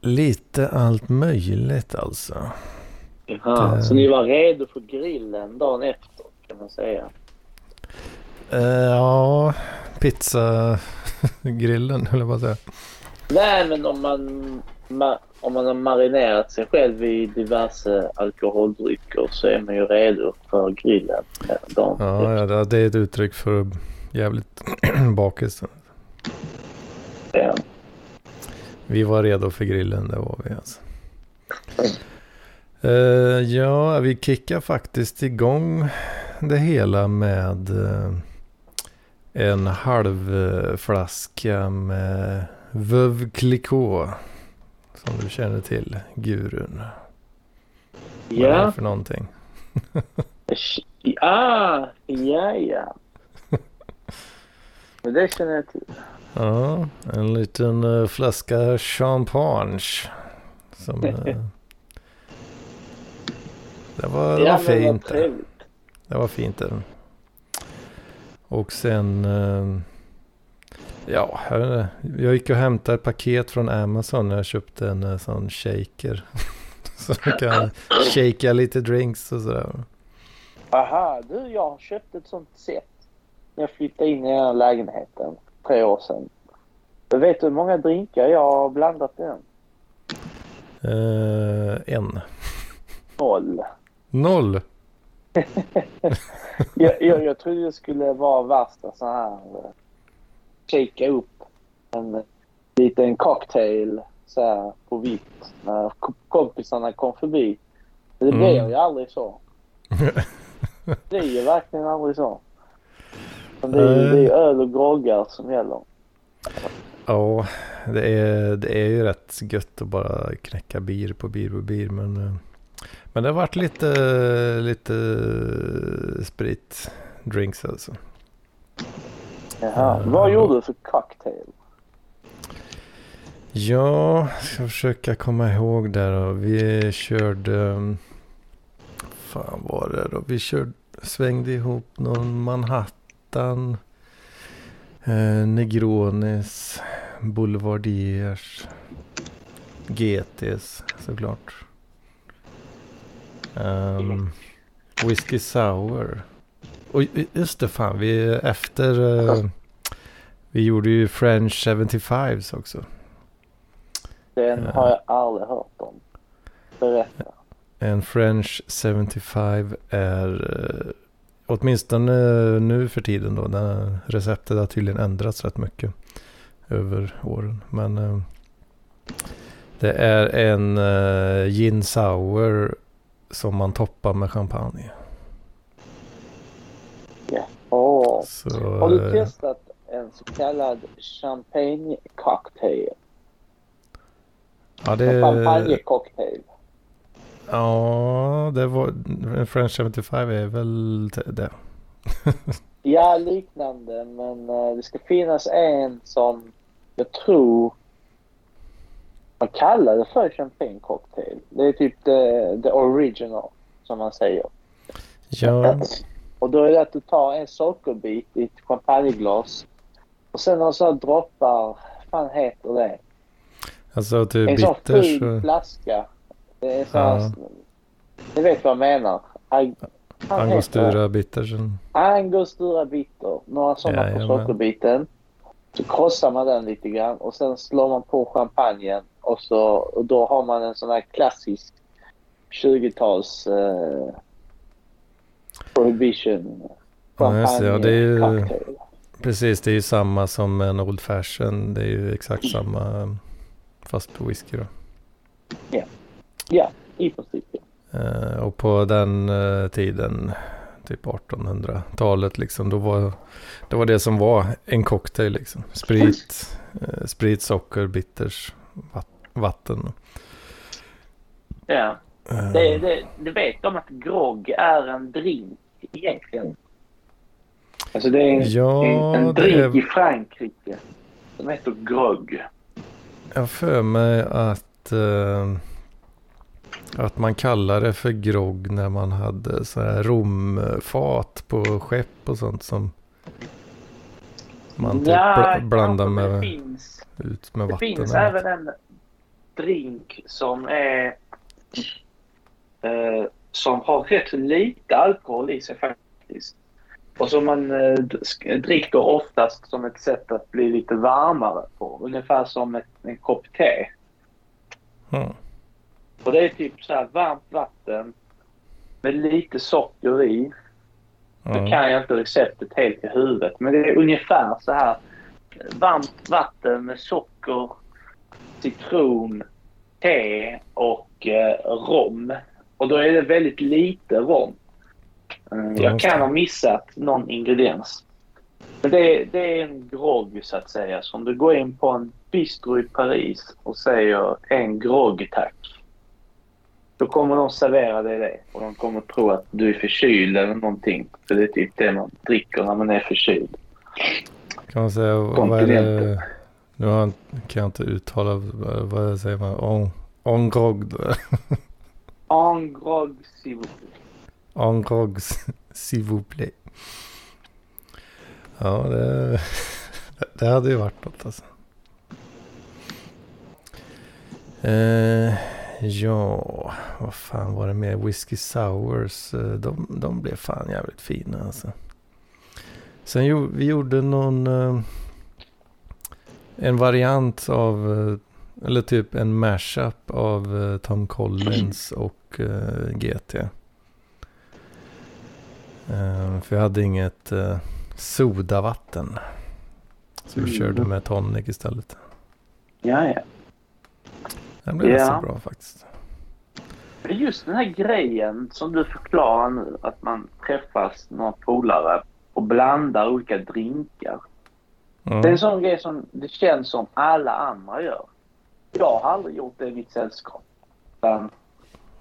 Lite 0.00 0.68
allt 0.68 1.08
möjligt 1.08 1.94
alltså. 1.94 2.50
Jaha, 3.26 3.76
Det- 3.76 3.82
Så 3.82 3.94
ni 3.94 4.08
var 4.08 4.22
redo 4.24 4.66
för 4.66 4.80
grillen 4.80 5.58
dagen 5.58 5.82
efter 5.82 6.24
kan 6.46 6.58
man 6.58 6.70
säga? 6.70 7.04
Eh, 8.50 8.60
ja, 8.84 9.54
pizzagrillen 10.00 12.06
på 12.26 12.32
att 12.34 12.40
säga. 12.40 12.56
Nej, 13.30 13.68
men 13.68 13.86
om 13.86 14.00
man, 14.00 14.62
ma, 14.88 15.18
om 15.40 15.52
man 15.52 15.66
har 15.66 15.74
marinerat 15.74 16.52
sig 16.52 16.66
själv 16.66 17.04
i 17.04 17.26
diverse 17.26 18.10
alkoholdrycker 18.14 19.28
så 19.30 19.46
är 19.46 19.60
man 19.60 19.74
ju 19.74 19.86
redo 19.86 20.32
för 20.50 20.70
grillen 20.70 21.24
dagen 21.68 21.96
Ja, 21.98 22.34
ja, 22.34 22.46
det- 22.64 22.78
är 22.78 22.86
ett 22.86 22.94
uttryck 22.94 23.34
för 23.34 23.66
jävligt 24.12 24.62
bakis. 25.16 25.62
Ja. 27.32 27.54
Vi 28.86 29.02
var 29.02 29.22
redo 29.22 29.50
för 29.50 29.64
grillen, 29.64 30.08
det 30.08 30.16
var 30.16 30.38
vi 30.44 30.54
alltså. 30.54 30.80
Eh, 32.82 32.90
ja, 33.56 33.98
vi 34.00 34.16
kickar 34.16 34.60
faktiskt 34.60 35.22
igång 35.22 35.88
det 36.40 36.56
hela 36.56 37.08
med 37.08 37.70
eh, 37.70 38.12
en 39.32 39.66
halv 39.66 40.34
eh, 40.34 40.76
flaska 40.76 41.70
med 41.70 42.44
Veuve 42.70 43.30
Clicquot. 43.30 44.08
Som 44.94 45.14
du 45.22 45.28
känner 45.28 45.60
till, 45.60 45.98
gurun. 46.14 46.82
Vad 48.28 48.38
är 48.38 48.48
det 48.48 48.56
Ja. 48.56 48.72
för 48.72 48.82
någonting? 48.82 49.26
Ah, 51.20 51.86
ja, 52.06 52.54
ja. 52.54 52.94
Men 55.02 55.14
det 55.14 55.34
känner 55.34 55.52
jag 55.54 55.68
till. 55.68 55.84
Ja, 56.34 56.88
en 57.14 57.34
liten 57.34 57.84
eh, 57.84 58.06
flaska 58.06 58.78
champagne. 58.78 59.78
Som, 60.76 61.04
eh, 61.04 61.14
det 63.96 64.06
var, 64.06 64.38
det 64.40 64.44
ja, 64.46 64.52
var 64.52 64.58
vad 64.58 64.60
fint. 64.66 65.08
Det 66.06 66.18
var 66.18 66.28
fint 66.28 66.58
det. 66.58 66.82
Och 68.50 68.72
sen... 68.72 69.24
eh, 69.24 69.80
Ja, 71.06 71.40
jag, 72.18 72.34
gick 72.34 72.50
och 72.50 72.56
hämtade 72.56 72.94
ett 72.94 73.02
paket 73.02 73.50
från 73.50 73.68
Amazon 73.68 74.28
när 74.28 74.36
jag 74.36 74.44
köpte 74.44 74.88
en 74.88 75.02
eh, 75.02 75.16
sån 75.16 75.50
shaker. 75.50 76.24
Så 76.96 77.14
man 77.26 77.38
kan 77.38 77.70
shakea 78.14 78.52
lite 78.52 78.80
drinks 78.80 79.32
och 79.32 79.40
sådär. 79.40 79.70
Aha, 80.70 81.22
du, 81.28 81.34
jag 81.48 81.70
har 81.70 81.78
köpt 81.78 82.14
ett 82.14 82.26
sånt 82.26 82.48
set 82.54 82.84
när 83.54 83.62
jag 83.62 83.70
flyttade 83.70 84.10
in 84.10 84.26
i 84.26 84.28
den 84.30 84.38
här 84.38 84.52
lägenheten 84.54 85.36
tre 85.66 85.82
år 85.82 86.00
sedan. 86.06 86.28
Jag 87.08 87.18
vet 87.18 87.40
du 87.40 87.46
hur 87.46 87.54
många 87.54 87.76
drinkar 87.76 88.28
jag 88.28 88.52
har 88.52 88.70
blandat 88.70 89.12
i 89.18 89.22
den? 89.22 89.38
Eh, 90.82 91.78
en. 91.86 92.20
Noll. 93.18 93.60
Noll! 94.10 94.60
jag, 96.74 97.02
jag, 97.02 97.24
jag 97.24 97.38
trodde 97.38 97.64
det 97.64 97.72
skulle 97.72 98.12
vara 98.12 98.42
värsta 98.42 98.92
så 98.96 99.06
här 99.06 99.32
eh, 99.32 99.70
shaka 100.66 101.08
upp 101.08 101.42
en 101.90 102.22
liten 102.76 103.16
cocktail 103.16 104.00
så 104.26 104.40
här 104.46 104.72
på 104.88 104.96
vitt 104.98 105.52
när 105.64 105.88
ko- 105.98 106.12
kompisarna 106.28 106.92
kom 106.92 107.12
förbi. 107.12 107.56
Det 108.18 108.28
Mm. 108.28 108.68
ju 108.68 108.74
aldrig 108.74 109.10
så. 109.10 109.34
Det 110.84 111.08
blir 111.08 111.22
ju 111.38 111.44
verkligen 111.44 111.86
aldrig 111.86 112.16
så. 112.16 112.40
Men 113.60 113.70
det, 113.72 113.82
är, 113.82 114.12
det 114.12 114.26
är 114.26 114.30
öl 114.30 114.60
och 114.60 114.72
groggar 114.72 115.26
som 115.28 115.52
gäller. 115.52 115.80
Ja, 117.06 117.46
det 117.86 118.08
är, 118.08 118.56
det 118.56 118.78
är 118.78 118.86
ju 118.88 119.02
rätt 119.04 119.38
gött 119.42 119.82
att 119.82 119.88
bara 119.88 120.36
knäcka 120.42 120.80
bir 120.80 121.12
på 121.12 121.28
bir 121.28 121.50
på 121.50 121.56
bir. 121.56 121.88
Men, 121.88 122.16
eh, 122.26 122.32
men 123.12 123.22
det 123.22 123.28
har 123.28 123.34
varit 123.34 123.56
lite, 123.56 124.60
lite 124.60 124.94
spritdrinks 126.24 127.64
alltså. 127.64 127.94
Jaha. 129.60 129.96
Mm. 129.96 130.10
Vad 130.10 130.32
gjorde 130.32 130.54
du 130.54 130.62
för 130.62 130.74
cocktail? 130.82 131.46
Ja, 133.52 134.28
jag 134.34 134.42
ska 134.42 134.62
försöka 134.62 135.14
komma 135.14 135.52
ihåg 135.52 135.92
där 135.92 136.12
då. 136.20 136.32
Vi 136.32 136.92
körde... 136.92 137.52
um, 137.52 137.98
Fan 139.30 139.60
var 139.64 139.88
det 139.88 140.08
då? 140.16 140.24
Vi 140.26 140.38
körde, 140.38 140.72
svängde 141.02 141.52
ihop 141.52 141.86
någon 141.98 142.42
Manhattan. 142.42 143.76
Eh, 145.04 145.46
Negronis. 145.46 146.80
Boulevardiers. 147.20 148.66
GTs 149.86 150.82
såklart. 150.98 151.64
Um, 153.54 154.30
Whiskey 155.04 155.38
Sour. 155.38 156.22
Och 156.92 157.02
just 157.32 157.58
det 157.60 157.68
fan, 157.68 157.98
vi 157.98 158.34
efter... 158.34 159.18
eh, 159.28 159.44
vi 160.50 160.64
gjorde 160.64 160.90
ju 160.90 161.08
French 161.08 161.66
75s 161.66 162.56
också. 162.58 162.84
Den 164.34 164.62
Ja. 164.64 164.70
har 164.72 164.88
jag 164.88 165.00
aldrig 165.06 165.48
hört 165.48 165.66
om. 165.76 165.94
Berätta. 166.78 167.24
En 167.78 168.02
French 168.02 168.62
75 168.68 169.76
är 169.90 170.56
eh, 170.86 170.92
åtminstone 171.46 172.12
nu 172.60 172.88
för 172.88 173.00
tiden 173.00 173.34
då. 173.34 173.48
Den 173.48 173.98
receptet 174.06 174.56
har 174.58 174.66
tydligen 174.66 175.00
ändrats 175.00 175.44
rätt 175.44 175.56
mycket 175.56 175.92
över 176.68 177.14
åren. 177.22 177.62
Men 177.70 177.98
eh, 177.98 178.18
det 179.78 179.92
är 179.92 180.26
en 180.26 180.78
eh, 180.78 181.46
gin 181.48 181.82
sour 181.82 182.74
som 183.30 183.56
man 183.56 183.72
toppar 183.72 184.14
med 184.14 184.30
champagne. 184.30 184.90
Åh. 187.70 188.22
Så, 188.24 188.50
Har 188.50 188.88
du 188.88 189.06
eh, 189.06 189.12
testat 189.12 189.70
en 189.86 190.10
så 190.12 190.24
kallad 190.24 190.78
champagne 190.98 191.96
cocktail? 192.14 192.88
ja, 194.84 194.92
En 194.92 194.98
det, 194.98 195.22
champagnecocktail. 195.22 196.42
ja, 197.50 198.52
det 198.54 198.66
var 198.66 198.88
en 199.36 199.46
French 199.46 199.76
75 199.76 200.30
är 200.30 200.46
väl 200.46 201.08
det. 201.26 201.50
Ja, 202.82 203.16
liknande. 203.18 204.04
Men 204.04 204.50
eh, 204.50 204.76
det 204.76 204.82
ska 204.82 204.98
finnas 204.98 205.46
en 205.46 206.00
som 206.04 206.52
jag 206.96 207.12
tror 207.12 207.74
man 209.40 209.48
kallar 209.48 209.96
det 209.96 210.04
för 210.12 210.28
champagne 210.30 210.78
cocktail. 210.80 211.38
Det 211.50 211.62
är 211.66 211.72
typ 211.72 212.04
the, 212.04 212.62
the 212.62 212.70
original 212.72 213.48
som 213.84 213.98
man 213.98 214.12
säger. 214.12 214.44
Ja, 215.28 215.76
Och 216.38 216.50
då 216.50 216.64
är 216.64 216.70
det 216.70 216.80
att 216.80 216.92
du 216.92 217.00
tar 217.00 217.34
en 217.34 217.46
sockerbit 217.46 218.26
i 218.34 218.42
ett 218.44 218.60
champagneglas 218.64 219.66
och 220.32 220.40
sen 220.40 220.60
har 220.60 220.72
så 220.72 220.84
här 220.84 220.92
droppar, 220.92 221.76
fan 222.10 222.30
heter 222.30 222.74
det? 222.74 222.98
alltså 223.94 224.26
typ 224.26 224.50
En 224.50 224.58
sån 224.58 224.74
bitters. 224.74 225.04
fin 225.06 225.18
så- 225.20 225.40
flaska. 225.40 226.04
Det 226.60 226.72
är 226.80 226.84
så 226.84 226.98
Ja. 226.98 227.30
Ni 228.36 228.42
vet 228.42 228.64
vad 228.64 228.70
jag 228.70 228.78
menar. 228.78 229.20
Ag-? 229.48 229.74
Angostura 230.28 231.08
bittersen. 231.08 231.78
Angostura 231.92 232.84
bitter. 232.84 233.40
Några 233.44 233.76
sådana 233.76 234.02
på 234.02 234.08
Jajamän. 234.08 234.26
sockerbiten. 234.38 235.06
Så 235.72 235.84
krossar 235.84 236.30
man 236.30 236.46
den 236.46 236.64
lite 236.64 236.88
grann 236.88 237.16
och 237.16 237.34
sen 237.34 237.56
slår 237.56 237.88
man 237.88 238.02
på 238.02 238.24
champagnen 238.34 239.02
och, 239.20 239.40
så, 239.40 239.60
och 239.66 240.04
då 240.04 240.26
har 240.26 240.44
man 240.44 240.62
en 240.62 240.74
sån 240.74 240.90
här 240.90 241.00
klassisk 241.00 241.74
20-tals 242.50 243.46
eh, 243.46 244.14
prohibition 245.74 246.62
det. 247.16 247.66
Ja, 247.66 247.78
det 247.78 247.90
är 247.90 247.92
ju- 247.92 248.20
cocktail. 248.20 248.76
Precis, 249.22 249.60
det 249.60 249.70
är 249.70 249.72
ju 249.74 249.82
samma 249.82 250.26
som 250.26 250.60
en 250.60 250.80
Old 250.80 251.00
Fashion. 251.00 251.74
Det 251.74 251.80
är 251.80 251.86
ju 251.86 252.14
exakt 252.14 252.50
samma 252.50 253.16
fast 253.82 254.12
på 254.14 254.24
whisky 254.24 254.56
då. 254.56 254.64
Ja, 256.48 256.70
i 256.96 257.10
princip. 257.10 257.44
ja. 257.50 257.60
Eh, 257.98 258.36
och 258.40 258.56
på 258.56 258.84
den 258.84 259.28
eh, 259.28 259.68
tiden, 259.68 260.32
typ 260.90 261.06
1800-talet 261.06 262.38
liksom, 262.38 262.70
då 262.70 262.78
var 262.78 263.12
det 263.68 263.76
var 263.76 263.86
det 263.86 263.98
som 264.00 264.18
var 264.18 264.46
en 264.64 264.84
cocktail 264.84 265.32
liksom. 265.32 265.62
Sprit, 265.72 266.58
eh, 266.80 267.04
sprit, 267.06 267.42
socker, 267.42 267.86
bitters, 267.86 268.54
vatt, 268.92 269.06
vatten. 269.32 269.92
Ja. 271.66 271.96
Eh, 272.30 272.52
Det, 272.52 272.78
det, 272.78 273.02
det 273.20 273.30
vet 273.30 273.62
de 273.62 273.76
att 273.76 273.88
grogg 273.88 274.48
är 274.58 274.86
en 274.88 275.12
drink 275.12 275.58
egentligen. 275.92 276.56
Alltså 277.94 278.10
det 278.10 278.18
är 278.22 278.28
en, 278.30 278.42
Ja, 278.50 278.84
en, 278.86 279.14
en 279.26 279.34
drink 279.34 279.56
är- 279.56 279.76
i 279.78 279.82
Frankrike 279.82 280.76
som 281.36 281.48
heter 281.48 281.74
grogg. 281.78 282.42
Jag 283.34 283.40
har 283.40 283.46
för 283.46 283.82
mig 283.82 284.20
att... 284.22 284.92
eh, 284.92 285.56
Att 286.96 287.18
man 287.18 287.34
kallar 287.34 287.80
det 287.80 287.92
för 287.92 288.10
grogg 288.10 288.70
när 288.70 288.88
man 288.88 289.12
hade 289.12 289.64
så 289.64 289.80
här 289.80 290.02
romfat 290.02 291.44
på 291.48 291.80
skepp 291.80 292.06
och 292.28 292.38
sånt 292.38 292.62
som 292.62 292.90
man 294.76 294.98
typ 294.98 295.08
Ja, 295.08 295.56
bl- 295.60 295.68
blandar 295.68 296.08
med, 296.08 296.30
Det 296.30 296.40
finns, 296.40 297.06
ut 297.18 297.54
med 297.56 297.68
det 297.68 297.72
vatten. 297.72 297.96
finns 297.96 298.14
eller 298.14 298.26
även 298.40 298.46
en 298.68 298.70
drink 299.54 300.20
som 300.26 300.68
är 300.68 301.16
eh, 302.82 303.24
som 303.52 303.80
har 303.80 304.02
rätt 304.02 304.32
lite 304.32 304.96
alkohol 304.96 305.50
i 305.50 305.60
sig 305.60 305.78
faktiskt. 305.78 306.56
Och 307.18 307.30
som 307.30 307.44
man 307.44 307.70
eh, 307.70 307.94
dricker 308.62 308.98
oftast 308.98 309.70
som 309.70 309.84
ett 309.84 310.00
sätt 310.00 310.32
att 310.32 310.50
bli 310.50 310.70
lite 310.72 310.94
varmare 310.94 311.64
på. 311.78 311.98
Ungefär 312.02 312.44
som 312.44 312.74
ett, 312.74 312.84
en 313.02 313.16
kopp 313.16 313.46
te. 313.56 313.86
Ja. 315.10 315.32
Och 316.24 316.32
det 316.32 316.38
är 316.44 316.48
typ 316.48 316.82
så 316.84 316.92
här 316.94 317.08
varmt 317.12 317.42
vatten 317.50 318.12
med 319.02 319.14
lite 319.14 319.58
socker 319.60 320.22
i. 320.22 320.36
Nu 321.42 321.52
Ja. 321.58 321.66
kan 321.66 321.90
jag 321.92 322.02
inte 322.02 322.14
receptet 322.16 322.68
helt 322.76 323.04
i 323.04 323.08
huvudet, 323.08 323.60
men 323.60 323.72
det 323.72 323.78
är 323.78 323.98
ungefär 323.98 324.54
så 324.60 324.72
här. 324.72 324.96
Varmt 325.78 326.30
vatten 326.30 326.84
med 326.84 326.98
socker, 326.98 327.68
citron, 328.60 329.42
te 330.00 330.58
och 330.74 331.26
eh, 331.26 331.54
rom. 331.64 332.32
Och 332.76 332.88
då 332.88 332.96
är 332.96 333.12
det 333.12 333.20
väldigt 333.22 333.60
lite 333.60 334.14
rom. 334.20 334.54
Eh, 335.52 335.82
jag 335.82 336.00
kan 336.00 336.20
ha 336.20 336.28
missat 336.28 336.88
någon 336.96 337.30
ingrediens. 337.30 338.04
Men 338.82 338.90
det, 338.90 339.24
det 339.24 339.60
är 339.60 339.64
en 339.64 339.88
grogg 339.88 340.40
så 340.42 340.56
att 340.56 340.70
säga. 340.70 341.02
Så 341.02 341.16
om 341.16 341.24
du 341.24 341.34
går 341.34 341.54
in 341.56 341.76
på 341.76 341.88
en 341.90 342.12
bistro 342.30 342.78
i 342.78 342.82
Paris 342.82 343.56
och 343.62 343.76
säger 343.76 344.36
en 344.48 344.78
grogg 344.78 345.28
tack. 345.32 345.54
Då 347.00 347.06
kommer 347.06 347.36
de 347.36 347.50
servera 347.50 348.02
dig 348.02 348.18
det 348.18 348.40
och 348.52 348.60
de 348.60 348.74
kommer 348.74 349.00
tro 349.00 349.30
att 349.30 349.44
du 349.50 349.68
är 349.68 349.78
förkyld 349.78 350.36
eller 350.36 350.54
någonting. 350.54 351.08
För 351.28 351.34
det 351.34 351.42
är 351.42 351.46
typ 351.46 351.72
det 351.76 351.92
man 351.92 352.10
dricker 352.26 352.64
när 352.64 352.74
man 352.74 352.90
är 352.90 353.00
förkyld. 353.00 353.56
Kan 354.66 354.82
man 354.82 354.90
säga, 354.90 355.14
vad 355.16 355.60
är 355.60 355.66
det? 355.66 356.22
Nu 356.76 357.12
kan 357.46 357.60
jag 357.60 357.68
inte 357.68 357.82
uttala, 357.82 358.34
vad, 358.34 358.82
vad 358.82 359.20
säger 359.20 359.36
man? 359.36 359.54
On, 359.54 359.90
on 360.22 360.50
grogg. 360.50 360.84
En 362.28 362.72
grogg 362.72 363.16
s'il 363.42 363.56
vous 363.56 363.68
plaît. 363.78 363.94
En 364.54 364.82
grogg, 364.82 365.18
s'il 365.72 366.02
vous 366.02 366.22
plaît. 366.22 366.54
Ja, 368.58 368.82
det, 368.88 369.40
det 370.34 370.46
hade 370.46 370.70
ju 370.70 370.76
varit 370.76 371.04
något 371.04 371.26
alltså. 371.26 371.42
Eh, 374.62 375.34
ja, 375.80 376.72
vad 376.98 377.14
fan 377.14 377.54
var 377.54 377.68
det 377.68 377.74
mer? 377.74 377.96
Whiskey 377.96 378.36
Sours. 378.36 379.34
eh, 379.34 379.40
De, 379.52 379.86
de 380.00 380.20
blev 380.22 380.36
fan 380.36 380.70
jävligt 380.70 381.00
fina 381.00 381.44
alltså. 381.44 381.72
Sen 383.04 383.24
jo, 383.24 383.48
vi 383.54 383.64
gjorde 383.64 384.02
någon... 384.02 384.46
eh, 384.46 384.80
en 386.56 386.76
variant 386.76 387.48
av... 387.48 387.92
eh, 388.10 388.66
eller 388.66 388.82
typ 388.82 389.14
en 389.14 389.34
mashup 389.38 390.10
av 390.10 390.78
Tom 390.78 391.06
Collins 391.06 391.92
och 391.96 392.40
GT. 392.94 393.34
För 396.42 396.56
jag 396.56 396.60
hade 396.60 396.82
inget 396.82 397.32
sodavatten. 397.96 399.18
Så 400.26 400.40
vi 400.40 400.46
Mm. 400.46 400.58
körde 400.58 400.84
med 400.84 401.04
tonic 401.04 401.48
istället. 401.48 401.96
Ja, 402.82 403.04
ja. 403.08 403.20
Den 404.64 404.78
blev 404.78 404.90
Ja. 404.96 405.20
bra 405.22 405.38
faktiskt. 405.38 405.86
Just 407.08 407.46
den 407.46 407.54
här 407.54 407.64
grejen 407.64 408.48
som 408.52 408.72
du 408.72 408.84
förklarar 408.84 409.50
nu. 409.50 409.76
Att 409.82 410.02
man 410.02 410.28
träffas 410.46 411.06
några 411.10 411.32
polare 411.32 412.02
och 412.32 412.42
blandar 412.42 413.08
olika 413.08 413.38
drinkar. 413.38 414.18
Det 415.02 415.10
är 415.10 415.16
en 415.16 415.24
Mm. 415.24 415.38
sån 415.38 415.62
grej 415.62 415.78
som 415.78 416.06
det 416.12 416.28
känns 416.30 416.68
som 416.70 416.86
alla 416.94 417.32
andra 417.32 417.82
gör. 417.82 418.04
Jag 418.72 418.98
har 418.98 419.10
aldrig 419.10 419.36
gjort 419.36 419.54
det 419.58 419.66
i 419.68 419.72
mitt 419.74 419.92
sällskap. 419.92 420.42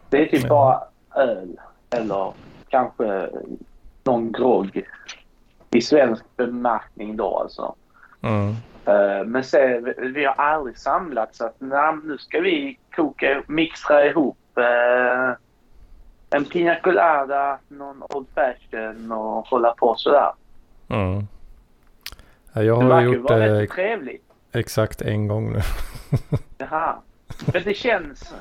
Det 0.10 0.18
är 0.18 0.26
typ 0.26 0.44
Ja. 0.44 0.50
bara 0.50 1.24
öl 1.24 1.60
eller 1.90 2.34
kanske 2.70 3.30
någon 4.04 4.32
grogg. 4.32 4.84
I 5.72 5.82
svensk 5.82 6.24
bemärkning 6.38 7.18
då 7.18 7.38
alltså. 7.38 7.76
Mm. 8.22 8.56
Eh, 8.86 9.26
Men 9.26 9.44
sen, 9.44 9.94
vi- 9.98 10.26
har 10.26 10.34
aldrig 10.34 10.78
samlats 10.78 11.42
att 11.42 11.56
"Nej, 11.60 11.96
nu 12.04 12.18
ska 12.18 12.40
vi 12.40 12.80
koka, 12.96 13.44
mixtra 13.48 14.06
ihop 14.06 14.38
eh, 14.58 15.34
en 16.30 16.46
pina 16.46 16.76
colada, 16.80 17.60
någon 17.68 18.04
old 18.10 18.28
fashion 18.36 19.12
och 19.12 19.48
hålla 19.48 19.72
på 19.74 19.96
sådär. 19.98 20.32
Mm. 20.90 21.28
Ja, 22.54 22.64
jag 22.64 22.80
Det 22.80 22.84
har 22.84 22.90
verkar 22.90 23.08
ju 23.08 23.16
gjort 23.16 23.30
vara 23.30 23.40
det 23.40 23.62
rätt 23.62 23.70
trevligt. 23.70 24.24
exakt 24.52 25.02
en 25.02 25.28
gång 25.28 25.54
nu. 25.54 25.60
Jaha. 26.58 26.96
Men 27.54 27.64
det 27.64 27.74
känns, 27.74 28.34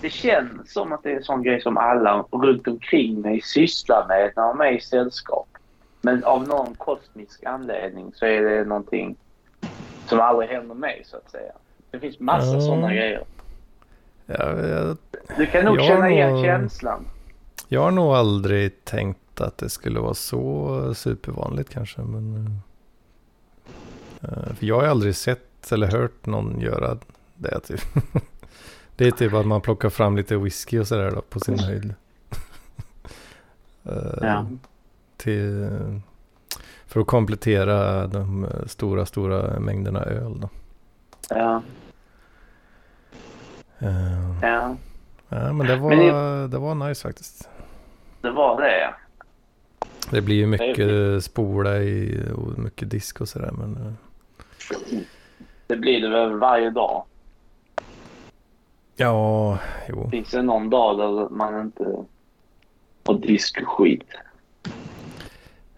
det 0.00 0.10
känns 0.10 0.72
som 0.72 0.92
att 0.92 1.02
det 1.02 1.12
är 1.12 1.16
en 1.16 1.22
sån 1.24 1.42
grej 1.42 1.60
som 1.60 1.76
alla 1.76 2.24
runt 2.32 2.68
omkring 2.68 3.20
mig 3.20 3.40
sysslar 3.40 4.08
med 4.08 4.32
när 4.36 4.42
de 4.46 4.60
är 4.60 4.72
i 4.72 4.80
sällskap. 4.80 5.46
Men 6.02 6.24
av 6.24 6.48
någon 6.48 6.74
kosmisk 6.74 7.44
anledning 7.44 8.12
så 8.14 8.26
är 8.26 8.40
det 8.42 8.64
någonting 8.64 9.16
som 10.10 10.20
aldrig 10.20 10.48
händer 10.50 10.74
mig 10.74 11.02
så 11.06 11.16
att 11.16 11.30
säga. 11.30 11.52
Det 11.90 11.98
finns 12.00 12.20
massa 12.20 12.54
Ja. 12.54 12.60
såna 12.60 12.94
grejer. 12.94 13.24
Jag, 14.26 14.68
jag, 14.68 14.96
Du 15.36 15.46
kan 15.46 15.64
nog 15.64 15.80
känna 15.80 16.10
igen 16.10 16.32
nog- 16.32 16.44
känslan. 16.44 17.04
jag 17.68 17.80
har 17.80 17.90
nog 17.90 18.14
aldrig 18.14 18.84
tänkt 18.84 19.40
att 19.40 19.58
det 19.58 19.68
skulle 19.68 20.00
vara 20.00 20.14
så 20.14 20.94
supervanligt 20.94 21.70
kanske. 21.70 22.00
Men, 22.02 22.58
eh, 24.22 24.52
för 24.54 24.66
jag 24.66 24.80
har 24.80 24.86
aldrig 24.86 25.16
sett 25.16 25.72
eller 25.72 25.86
hört 25.86 26.26
någon 26.26 26.60
göra 26.60 26.98
det. 27.34 27.60
Typ. 27.60 27.80
Det 28.96 29.06
är 29.06 29.10
typ 29.10 29.34
att 29.34 29.46
man 29.46 29.60
plockar 29.60 29.88
fram 29.90 30.16
lite 30.16 30.36
whisky 30.36 30.78
och 30.78 30.88
sådär 30.88 31.10
då 31.10 31.20
på 31.20 31.40
sin 31.40 31.58
höjd. 31.58 31.94
Eh, 33.84 34.18
Ja. 34.22 34.46
till, 35.16 35.68
för 36.90 37.00
att 37.00 37.06
komplettera 37.06 38.06
de 38.06 38.46
stora, 38.66 39.06
stora 39.06 39.60
mängderna 39.60 40.02
öl. 40.02 40.40
Då. 40.40 40.48
Ja. 41.28 41.62
Eh, 43.78 44.42
ja. 44.42 44.76
ja, 45.28 45.52
men 45.52 45.66
det 45.66 45.76
var, 45.76 45.90
Men 45.90 46.50
det 46.50 46.58
var 46.58 46.74
nice 46.74 47.02
faktiskt. 47.08 47.48
Det 48.20 48.30
var 48.30 48.60
det. 48.60 48.94
Det 50.10 50.20
blir 50.22 50.36
ju 50.36 50.46
mycket 50.46 51.24
spola 51.24 51.78
i 51.78 52.24
och 52.36 52.58
mycket 52.58 52.90
disk 52.90 53.20
och 53.20 53.28
sådär. 53.28 53.50
Men 53.58 53.76
eh, 53.76 54.98
Det 55.66 55.76
blir 55.76 56.00
det 56.00 56.08
väl 56.08 56.38
varje 56.38 56.70
dag. 56.70 57.04
ja, 58.96 59.58
jo. 59.88 60.10
Finns 60.10 60.30
det 60.30 60.42
någon 60.42 60.70
dag 60.70 60.98
där 60.98 61.28
man 61.28 61.60
inte 61.60 62.04
har 63.06 63.14
disk 63.14 63.60
och 63.62 63.68
skit? 63.68 64.04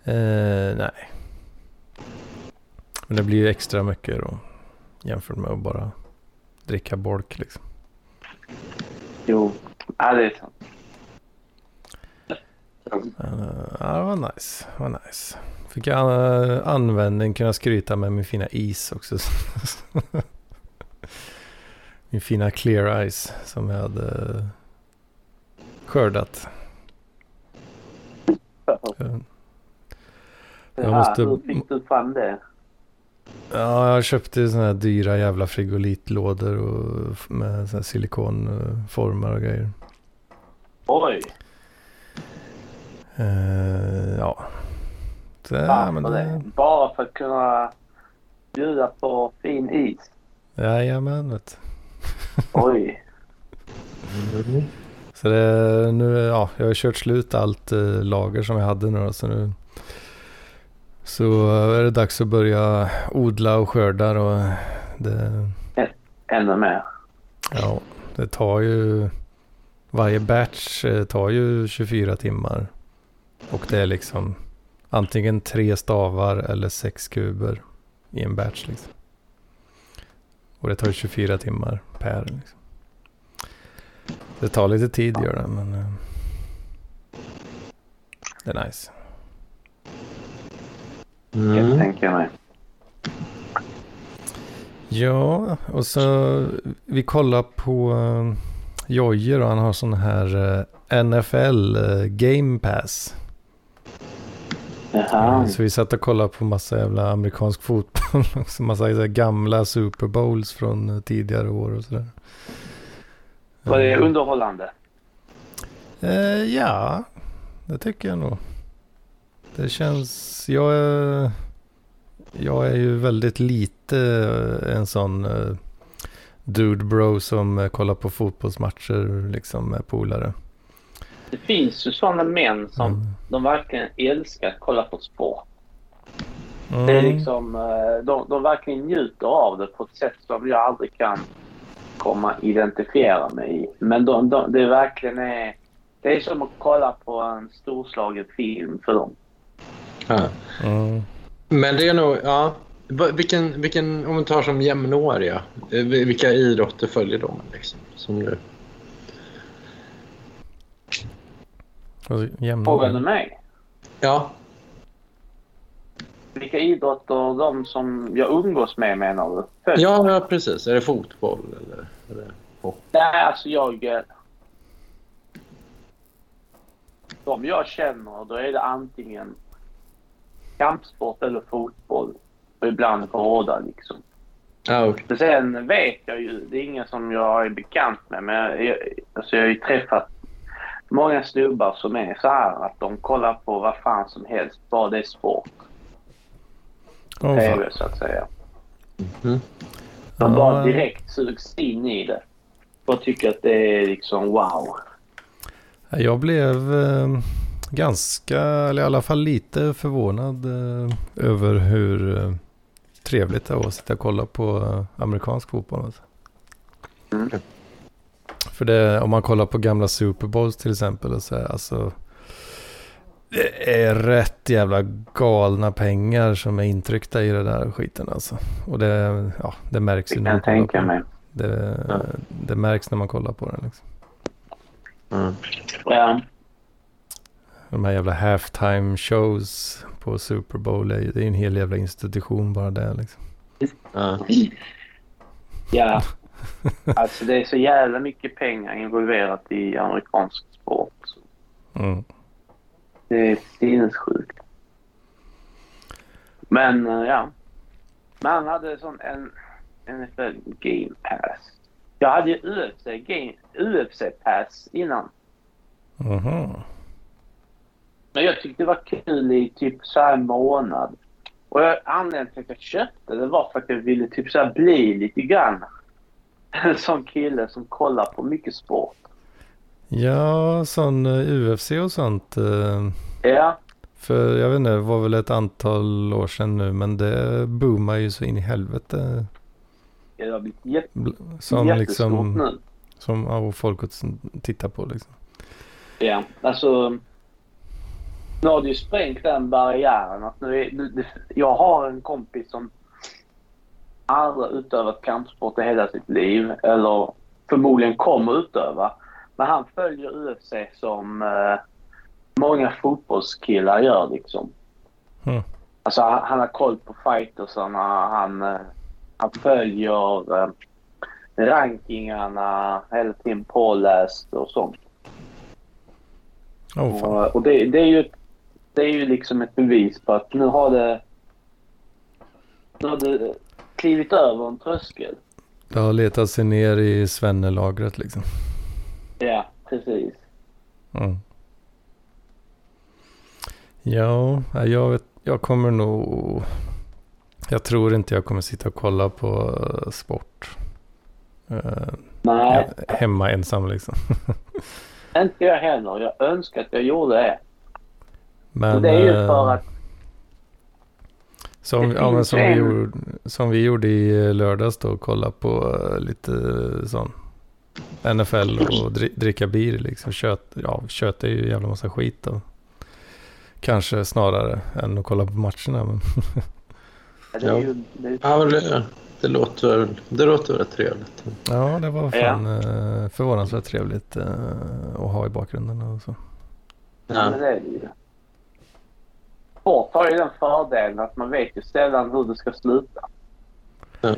Eh, 0.04 0.76
nej. 0.76 1.11
Men 3.06 3.16
det 3.16 3.23
blir 3.23 3.38
ju 3.38 3.49
extra 3.49 3.82
mycket 3.82 4.21
då. 4.21 4.38
Jämfört 5.02 5.37
med 5.37 5.50
att 5.50 5.59
bara 5.59 5.90
dricka 6.64 6.97
bolk 6.97 7.38
liksom. 7.38 7.62
Jo, 9.26 9.52
ja, 9.99 10.12
det 10.12 10.25
är 10.25 10.30
sant. 10.30 10.54
Eh, 12.92 12.99
ja, 13.80 13.97
det 13.97 14.02
var 14.02 14.16
nice. 14.16 14.66
Det 14.76 14.82
var 14.82 15.00
nice. 15.06 15.38
Fick 15.68 15.87
jag 15.87 16.50
uh, 16.50 16.68
användning, 16.68 17.35
kunna 17.35 17.52
skryta 17.52 17.97
med 17.97 18.12
min 18.12 18.25
fina 18.25 18.47
is 18.47 18.92
också. 18.92 19.16
min 22.11 22.21
fina 22.21 22.50
clear 22.50 23.09
ice 23.11 23.32
som 23.44 23.71
jag 23.71 23.78
hade 23.78 24.38
eh, 24.38 24.44
skördat. 25.87 26.49
Det 30.74 30.82
Jag 30.82 30.92
måste- 30.92 31.22
Hur 31.22 31.36
fick 31.46 31.68
du 31.68 31.80
fram 31.80 32.12
det? 32.12 32.38
Ja, 33.52 33.94
jag 33.94 34.04
köpte 34.04 34.48
såna 34.48 34.64
här 34.64 34.74
dyra 34.74 35.16
jävla 35.18 35.46
frigolitlådor 35.46 36.56
och 36.58 37.16
med 37.30 37.68
såna 37.68 37.78
här 37.78 37.82
silikonformar 37.82 39.32
och 39.34 39.40
grejer. 39.40 39.70
Oj, 40.86 41.20
Eh, 43.16 44.18
ja. 44.18 44.38
Ja, 45.48 45.66
varför 45.66 45.92
men 45.92 46.02
det? 46.02 46.10
det... 46.10 46.42
Bara 46.56 46.94
för 46.94 47.02
att 47.02 47.14
kunna 47.14 47.72
bjuda 48.54 48.86
på 49.00 49.32
fin 49.42 49.70
is? 49.70 50.10
Jajamän, 50.54 51.30
vet. 51.30 51.58
Oj. 52.52 53.02
Så 55.14 55.28
det, 55.28 55.92
nu, 55.92 56.18
ja, 56.18 56.48
jag 56.56 56.66
har 56.66 56.74
kört 56.74 56.96
slut 56.96 57.34
allt 57.34 57.72
eh, 57.72 58.02
lager 58.02 58.42
som 58.42 58.56
jag 58.58 58.66
hade 58.66 58.90
nu 58.90 59.04
då, 59.06 59.12
så 59.12 59.26
nu 59.26 59.52
så 61.04 61.50
är 61.75 61.85
det 61.85 61.90
dags 61.90 62.21
att 62.21 62.28
börja 62.28 62.90
odla 63.11 63.56
och 63.56 63.68
skörda 63.68 64.21
och 64.21 64.42
det, 64.99 65.50
Ännu 66.26 66.56
mer. 66.56 66.82
ja, 67.50 67.80
det 68.16 68.26
tar 68.26 68.61
ju 68.61 69.09
varje 69.90 70.21
batch 70.21 70.85
eh, 70.85 71.04
tar 71.04 71.28
ju 71.28 71.68
24 71.68 72.16
timmar. 72.16 72.66
Och 73.50 73.66
det 73.68 73.78
är 73.78 73.87
liksom 73.87 74.35
antingen 74.90 75.40
tre 75.40 75.76
stavar 75.76 76.37
eller 76.37 76.68
sex 76.68 77.09
kuber 77.09 77.62
i 78.11 78.23
en 78.23 78.35
batch. 78.35 78.66
Liksom. 78.66 78.92
Och 80.61 80.68
det 80.68 80.76
tar 80.76 80.92
24 80.92 81.38
timmar 81.38 81.80
per. 81.99 82.25
Liksom. 82.25 82.59
Det 84.40 84.49
tar 84.49 84.68
lite 84.68 84.88
tid 84.88 85.16
gör 85.25 85.35
det 85.35 85.47
men 85.47 85.75
uh, 85.75 85.87
det 88.44 88.50
är 88.50 88.64
nice. 88.66 88.90
Mm. 91.34 91.56
Jag 91.56 91.78
tänker 91.78 92.10
mig. 92.10 92.28
Ja, 94.88 95.56
och 95.72 95.86
så 95.86 96.46
vi 96.84 97.02
kollar 97.02 97.42
på 97.42 97.92
uh, 97.92 98.34
Jojje 98.86 99.38
då. 99.38 99.46
Han 99.46 99.58
har 99.58 99.72
sån 99.72 99.94
här 99.94 100.36
uh, 100.36 101.04
NFL 101.04 101.76
uh, 101.76 102.06
Game 102.06 102.58
Pass. 102.58 103.14
Jaha. 104.92 105.46
Så 105.48 105.62
vi 105.62 105.70
satt 105.70 105.92
och 105.92 106.00
kollade 106.00 106.28
på 106.28 106.44
massa 106.44 106.78
jävla 106.78 107.10
amerikansk 107.10 107.62
fotboll. 107.62 108.24
Också 108.42 108.62
massa 108.62 109.08
gamla 109.08 109.64
Super 109.64 110.06
Bowls 110.06 110.52
från 110.52 111.02
tidigare 111.02 111.48
år 111.48 111.76
och 111.76 111.84
sådär. 111.84 112.06
Var 113.62 113.78
det 113.78 113.96
underhållande? 113.96 114.70
Eh, 116.00 116.44
ja, 116.54 117.04
det 117.66 117.78
tycker 117.78 118.08
jag 118.08 118.18
nog. 118.18 118.36
Det 119.56 119.68
känns... 119.68 120.44
Jag 120.49 120.75
är, 120.75 121.30
jag 122.32 122.66
är 122.66 122.75
ju 122.75 122.99
väldigt 122.99 123.40
lite 123.40 123.99
en 124.66 124.87
sån 124.87 125.25
uh, 125.25 125.56
dude 126.44 126.85
bro 126.85 127.21
som 127.21 127.59
uh, 127.59 127.68
kollar 127.68 127.94
på 127.94 128.11
fotbollsmatcher 128.11 129.30
liksom 129.32 129.71
med 129.71 129.87
polare. 129.87 130.32
Det 131.30 131.37
finns 131.37 131.87
ju 131.87 131.92
sådana 131.92 132.25
män 132.25 132.68
som 132.71 132.87
mm. 132.87 133.06
de 133.28 133.42
verkligen 133.42 133.88
älskar 133.97 134.49
att 134.49 134.61
kolla 134.61 134.82
på 134.82 134.99
sport. 134.99 135.44
Mm. 136.73 136.87
Det 136.87 136.92
är 136.92 137.02
liksom, 137.02 137.52
de, 138.04 138.26
de 138.28 138.42
verkligen 138.42 138.87
njuter 138.87 139.26
av 139.26 139.59
det 139.59 139.66
på 139.66 139.85
ett 139.85 139.97
sätt 139.97 140.16
som 140.26 140.49
jag 140.49 140.61
aldrig 140.61 140.99
kan 140.99 141.18
komma 141.99 142.35
identifiera 142.42 143.28
mig 143.28 143.64
i. 143.64 143.66
Men 143.78 144.04
de, 144.04 144.30
de, 144.30 144.52
det 144.52 144.66
verkligen 144.66 145.18
är... 145.18 145.56
Det 146.00 146.16
är 146.16 146.21
som 146.21 146.42
att 146.42 146.49
kolla 146.59 146.97
på 147.04 147.21
en 147.21 147.49
storslagen 147.52 148.25
film 148.37 148.78
för 148.85 148.94
dem. 148.94 149.14
Ja. 150.07 150.28
Mm. 150.64 151.02
Men 151.49 151.76
det 151.76 151.88
är 151.88 151.95
nog, 151.95 152.16
ja. 152.25 152.54
Vilken, 153.14 153.61
vilken, 153.61 154.07
om 154.07 154.16
vi 154.16 154.25
tar 154.25 154.42
som 154.42 154.62
jämnåriga, 154.62 155.42
eh, 155.71 155.85
vilka 155.85 156.33
idrotter 156.33 156.87
följer 156.87 157.19
de? 157.19 157.40
Liksom, 157.52 157.78
som 157.97 158.19
nu? 158.19 158.38
Frågar 162.64 162.92
du 162.92 163.00
mig? 163.00 163.40
Ja. 164.00 164.31
Vilka 166.35 166.59
idrotter 166.59 167.38
de 167.38 167.64
som 167.64 168.12
jag 168.14 168.31
umgås 168.31 168.76
med 168.76 168.99
menar 168.99 169.37
du? 169.37 169.42
Följer? 169.64 169.88
Ja, 169.88 170.11
ja, 170.11 170.21
precis. 170.21 170.66
Är 170.66 170.75
det 170.75 170.81
fotboll 170.81 171.40
eller? 171.61 171.87
eller 172.11 172.33
Nej, 172.90 173.23
alltså 173.23 173.49
jag... 173.49 174.02
De 177.25 177.45
jag 177.45 177.66
känner, 177.66 178.25
då 178.25 178.35
är 178.35 178.52
det 178.52 178.61
antingen 178.61 179.35
kampsport 180.62 181.22
eller 181.22 181.42
fotboll. 181.51 182.14
Och 182.59 182.66
ibland 182.66 183.09
båda 183.09 183.59
liksom. 183.59 183.96
Ah, 184.68 184.87
okay. 184.87 185.16
Sen 185.16 185.66
vet 185.66 186.01
jag 186.07 186.20
ju, 186.20 186.46
det 186.51 186.57
är 186.57 186.62
ingen 186.62 186.87
som 186.87 187.12
jag 187.12 187.46
är 187.46 187.51
bekant 187.51 188.01
med, 188.09 188.22
men 188.22 188.66
jag, 188.66 188.77
alltså 189.12 189.37
jag 189.37 189.42
har 189.42 189.48
ju 189.48 189.55
träffat 189.55 190.09
många 190.88 191.25
snubbar 191.25 191.75
som 191.77 191.96
är 191.96 192.18
så 192.20 192.29
här 192.29 192.64
att 192.66 192.81
de 192.81 192.96
kollar 192.96 193.35
på 193.35 193.59
vad 193.59 193.77
fan 193.77 194.09
som 194.09 194.25
helst, 194.25 194.61
bara 194.70 194.90
det 194.90 194.98
är 194.98 195.03
sport. 195.03 195.51
Oh, 197.20 197.38
TV 197.38 197.68
så 197.70 197.85
att 197.85 197.98
säga. 197.98 198.27
Mm. 199.25 199.40
De 200.18 200.35
bara 200.35 200.64
direkt 200.64 201.11
sugs 201.11 201.55
in 201.59 201.87
i 201.87 202.07
det. 202.07 202.22
Och 202.85 203.03
tycker 203.03 203.31
att 203.31 203.42
det 203.42 203.83
är 203.83 203.87
liksom 203.87 204.27
wow. 204.27 204.77
Jag 205.90 206.18
blev... 206.18 206.75
Eh 206.75 207.09
ganska, 207.72 208.40
eller 208.40 208.82
i 208.82 208.85
alla 208.85 209.02
fall 209.02 209.18
lite 209.18 209.74
förvånad 209.74 210.44
eh, 210.44 210.94
över 211.16 211.54
hur 211.54 212.18
eh, 212.18 212.35
trevligt 213.02 213.44
det 213.44 213.54
var 213.54 213.66
att 213.66 213.74
sitta 213.74 213.92
och 213.92 213.98
kolla 213.98 214.26
på 214.26 214.58
eh, 214.58 215.02
amerikansk 215.02 215.50
fotboll. 215.50 215.85
Alltså. 215.85 216.02
Mm. 217.12 217.30
För 218.52 218.64
det, 218.64 219.00
om 219.00 219.11
man 219.11 219.22
kollar 219.22 219.46
på 219.46 219.58
gamla 219.58 219.88
Super 219.88 220.26
Bowls 220.26 220.56
till 220.56 220.70
exempel, 220.70 221.12
och 221.12 221.22
så 221.22 221.37
här, 221.37 221.52
alltså, 221.52 221.92
det 223.28 223.82
är 223.82 223.94
rätt 223.94 224.48
jävla 224.48 224.82
galna 225.14 225.72
pengar 225.72 226.35
som 226.35 226.58
är 226.58 226.62
intryckta 226.62 227.22
i 227.22 227.28
den 227.28 227.44
där 227.44 227.70
skiten 227.70 228.08
alltså. 228.08 228.38
Och 228.66 228.78
det, 228.78 229.30
ja, 229.42 229.54
det 229.70 229.80
märks 229.80 230.16
ju 230.16 230.20
när 230.20 230.32
man 230.32 230.42
tänka 230.42 230.80
på. 230.80 230.87
mig. 230.87 231.02
Det, 231.32 231.78
det 232.28 232.54
märks 232.54 232.90
när 232.90 232.98
man 232.98 233.08
kollar 233.08 233.32
på 233.32 233.46
den. 233.46 233.61
Liksom. 233.62 233.87
Mm. 235.11 235.35
Ja. 235.85 236.20
De 237.72 237.85
här 237.85 237.92
jävla 237.92 238.12
halftime 238.12 238.96
shows 238.96 239.85
på 240.00 240.18
Super 240.18 240.58
Bowl. 240.58 240.88
Det 240.88 241.16
är 241.16 241.26
en 241.26 241.35
hel 241.35 241.56
jävla 241.56 241.76
institution 241.76 242.52
bara 242.52 242.70
det 242.70 242.94
liksom. 242.94 243.22
Ja. 243.92 244.18
ja. 245.72 246.02
Alltså 246.96 247.24
det 247.24 247.40
är 247.40 247.44
så 247.44 247.56
jävla 247.56 247.98
mycket 248.00 248.35
pengar 248.35 248.74
involverat 248.74 249.52
i 249.52 249.76
amerikansk 249.76 250.44
sport. 250.52 251.04
Mm. 251.74 252.04
Det 253.08 253.30
är 253.30 253.38
sinnessjukt. 253.58 254.38
Men 256.40 256.87
uh, 256.87 257.06
ja. 257.06 257.30
Man 258.20 258.46
hade 258.46 258.78
sån 258.78 259.00
en 259.00 259.30
NFL 259.96 260.38
Game 260.44 260.94
Pass. 261.02 261.52
Jag 261.98 262.11
hade 262.11 262.30
ju 262.30 262.37
UFC, 262.37 262.85
game, 262.85 263.32
UFC 263.58 264.02
Pass 264.24 264.68
innan. 264.72 265.08
Mhm. 265.96 266.52
Men 268.12 268.25
jag 268.25 268.40
tyckte 268.40 268.62
det 268.62 268.66
var 268.66 268.81
kul 268.87 269.33
i 269.33 269.53
typ 269.57 269.77
så 269.83 270.01
här 270.01 270.14
en 270.14 270.27
månad. 270.27 270.96
Och 271.48 271.61
anledningen 271.85 272.33
till 272.33 272.40
att 272.40 272.48
jag 272.48 272.61
köpte 272.61 273.14
det 273.14 273.27
var 273.27 273.51
för 273.53 273.59
att 273.59 273.64
jag 273.68 273.77
ville 273.77 274.09
typ 274.09 274.31
så 274.31 274.51
bli 274.55 274.98
lite 274.98 275.22
grann 275.22 275.64
en 276.51 276.79
sån 276.79 277.05
kille 277.05 277.48
som 277.48 277.64
kollar 277.64 278.05
på 278.05 278.22
mycket 278.22 278.55
sport. 278.55 278.96
Ja, 279.88 280.64
sån 280.64 281.07
eh, 281.07 281.53
UFC 281.53 281.70
och 281.70 281.92
sånt. 281.92 282.37
Uh, 282.38 282.90
ja. 283.22 283.59
För 283.96 284.38
jag 284.38 284.48
vet 284.48 284.57
inte, 284.57 284.70
det 284.70 284.81
var 284.81 285.01
väl 285.01 285.14
ett 285.14 285.31
antal 285.31 286.12
år 286.14 286.27
sedan 286.27 286.57
nu, 286.57 286.72
men 286.72 286.96
det 286.96 287.46
boomar 287.46 287.96
ju 287.96 288.11
så 288.11 288.25
in 288.25 288.37
i 288.37 288.40
helvete. 288.40 289.27
Ja, 290.16 290.27
det 290.27 290.33
har 290.33 290.40
blivit 290.40 290.66
jätte, 290.66 291.12
som 291.40 291.66
liksom, 291.68 292.35
nu. 292.35 292.59
Som 292.98 293.25
ja, 293.25 293.53
folk 293.53 293.81
tittar 294.42 294.68
på 294.68 294.87
liksom. 294.87 295.12
Ja, 295.98 296.22
alltså 296.40 296.98
nu 298.42 298.48
har 298.48 298.62
du 298.62 298.68
ju 298.68 298.74
sprängt 298.74 299.22
den 299.22 299.50
barriären. 299.50 300.24
Att 300.24 300.40
nu 300.40 300.61
är, 300.61 300.70
nu, 300.72 301.05
jag 301.28 301.55
har 301.55 301.88
en 301.88 302.00
kompis 302.00 302.50
som 302.50 302.70
aldrig 304.07 304.52
utövat 304.52 305.02
kampsport 305.02 305.59
i 305.59 305.62
hela 305.62 305.88
sitt 305.88 306.09
liv 306.09 306.52
eller 306.62 307.12
förmodligen 307.48 307.96
kommer 307.96 308.38
utöva. 308.38 308.92
Men 309.37 309.46
han 309.46 309.64
följer 309.74 310.31
UFC 310.31 310.52
som 310.72 311.22
eh, 311.22 311.61
många 312.35 312.72
fotbollskillar 312.83 313.81
gör 313.81 314.09
liksom. 314.11 314.50
Mm. 315.26 315.42
Alltså 315.83 316.02
han, 316.02 316.22
han, 316.22 316.40
har 316.40 316.46
koll 316.46 316.76
på 316.76 316.94
fightersarna. 317.05 318.09
Han, 318.09 318.42
eh, 318.42 318.61
han 319.16 319.31
följer 319.31 320.38
eh, 320.38 320.48
rankingarna 321.37 322.83
hela 322.90 323.12
tiden 323.12 323.44
påläst 323.44 324.35
och 324.35 324.50
sånt. 324.50 324.76
Oh, 326.76 327.05
och, 327.05 327.37
och 327.37 327.42
det, 327.42 327.66
det, 327.66 327.81
är 327.81 327.87
ju 327.87 328.00
ett 328.00 328.21
det 328.72 328.82
är 328.82 328.92
ju 328.92 329.06
liksom 329.06 329.42
ett 329.42 329.54
bevis 329.54 330.00
på 330.00 330.12
att 330.12 330.35
nu 330.35 330.44
har 330.44 330.70
det, 330.70 331.02
nu 332.78 332.88
har 332.88 332.96
det 332.96 333.35
klivit 333.76 334.12
över 334.12 334.48
en 334.48 334.58
tröskel. 334.58 335.14
Det 335.68 335.78
har 335.78 335.92
letat 335.92 336.30
sig 336.30 336.44
ner 336.44 336.76
i 336.76 337.08
svennelagret 337.08 337.98
liksom. 337.98 338.22
Ja, 339.18 339.46
precis. 339.68 340.14
Mm. 340.92 341.16
Ja, 343.82 344.42
jag, 344.66 344.90
vet, 344.90 345.04
jag 345.22 345.42
kommer 345.42 345.70
nog... 345.70 346.42
Jag 347.50 347.64
tror 347.64 347.94
inte 347.94 348.14
jag 348.14 348.24
kommer 348.24 348.40
sitta 348.40 348.68
och 348.68 348.74
kolla 348.74 349.08
på 349.08 349.50
uh, 349.50 349.90
sport. 349.90 350.56
Uh, 351.50 351.94
Nej. 352.22 352.68
Hemma 352.88 353.30
ensam 353.30 353.68
liksom. 353.68 353.94
inte 355.16 355.44
jag 355.44 355.56
heller. 355.56 356.00
Jag 356.00 356.28
önskar 356.28 356.61
att 356.61 356.66
jag 356.70 356.82
gjorde 356.82 357.14
det. 357.14 357.38
Men, 358.52 358.76
och 358.76 358.82
det 358.82 358.90
är 358.90 359.00
ju 359.00 359.12
för 359.12 359.46
eh, 359.46 359.52
att... 359.52 359.64
Som, 361.62 361.92
ja, 361.92 362.10
men 362.10 362.24
som, 362.24 362.38
vi 362.38 362.54
gjorde, 362.54 362.98
som 363.24 363.50
vi 363.50 363.62
gjorde 363.62 363.88
i 363.88 364.34
lördags 364.34 364.76
då, 364.76 364.96
kolla 364.96 365.30
på 365.30 365.76
uh, 365.76 366.00
lite 366.00 366.32
sån 366.88 367.12
NFL 368.02 368.58
och 368.82 368.92
dricka 368.92 369.46
bir 369.46 369.78
liksom. 369.78 370.12
Kött, 370.12 370.52
ja, 370.54 370.82
kött 370.88 371.24
är 371.24 371.28
ju 371.28 371.42
en 371.42 371.48
jävla 371.48 371.68
massa 371.68 371.90
skit 371.90 372.22
då. 372.22 372.40
Kanske 373.60 374.04
snarare 374.04 374.60
än 374.82 374.98
att 374.98 375.04
kolla 375.04 375.26
på 375.26 375.32
matcherna. 375.32 375.84
Men 375.84 376.00
ja, 377.32 377.38
det, 377.40 377.60
ju, 377.60 377.74
det, 377.92 378.18
ja, 378.22 378.44
det, 378.44 378.82
det, 379.20 379.28
låter, 379.28 379.88
det 380.08 380.24
låter 380.24 380.54
rätt 380.54 380.70
trevligt. 380.70 381.24
Ja, 381.48 381.78
det 381.82 381.90
var 381.90 382.10
fan 382.10 382.44
ja. 382.44 382.56
Eh, 382.56 383.08
förvånansvärt 383.08 383.64
trevligt 383.64 384.16
att 384.16 385.12
ha 385.12 385.26
i 385.26 385.28
bakgrunden 385.28 385.82
och 385.82 386.02
så. 386.02 386.14
Ja, 387.06 387.30
men 387.30 387.40
det 387.40 387.48
är 387.48 387.60
det 387.60 387.68
ju. 387.68 387.88
Sport 389.62 389.94
har 389.94 390.11
ju 390.11 390.16
den 390.16 390.31
fördelen 390.38 391.01
att 391.01 391.16
man 391.16 391.31
vet 391.31 391.57
ju 391.57 391.62
sällan 391.62 392.11
hur 392.11 392.25
det 392.25 392.37
ska 392.37 392.53
sluta. 392.53 393.01
Ja. 394.01 394.14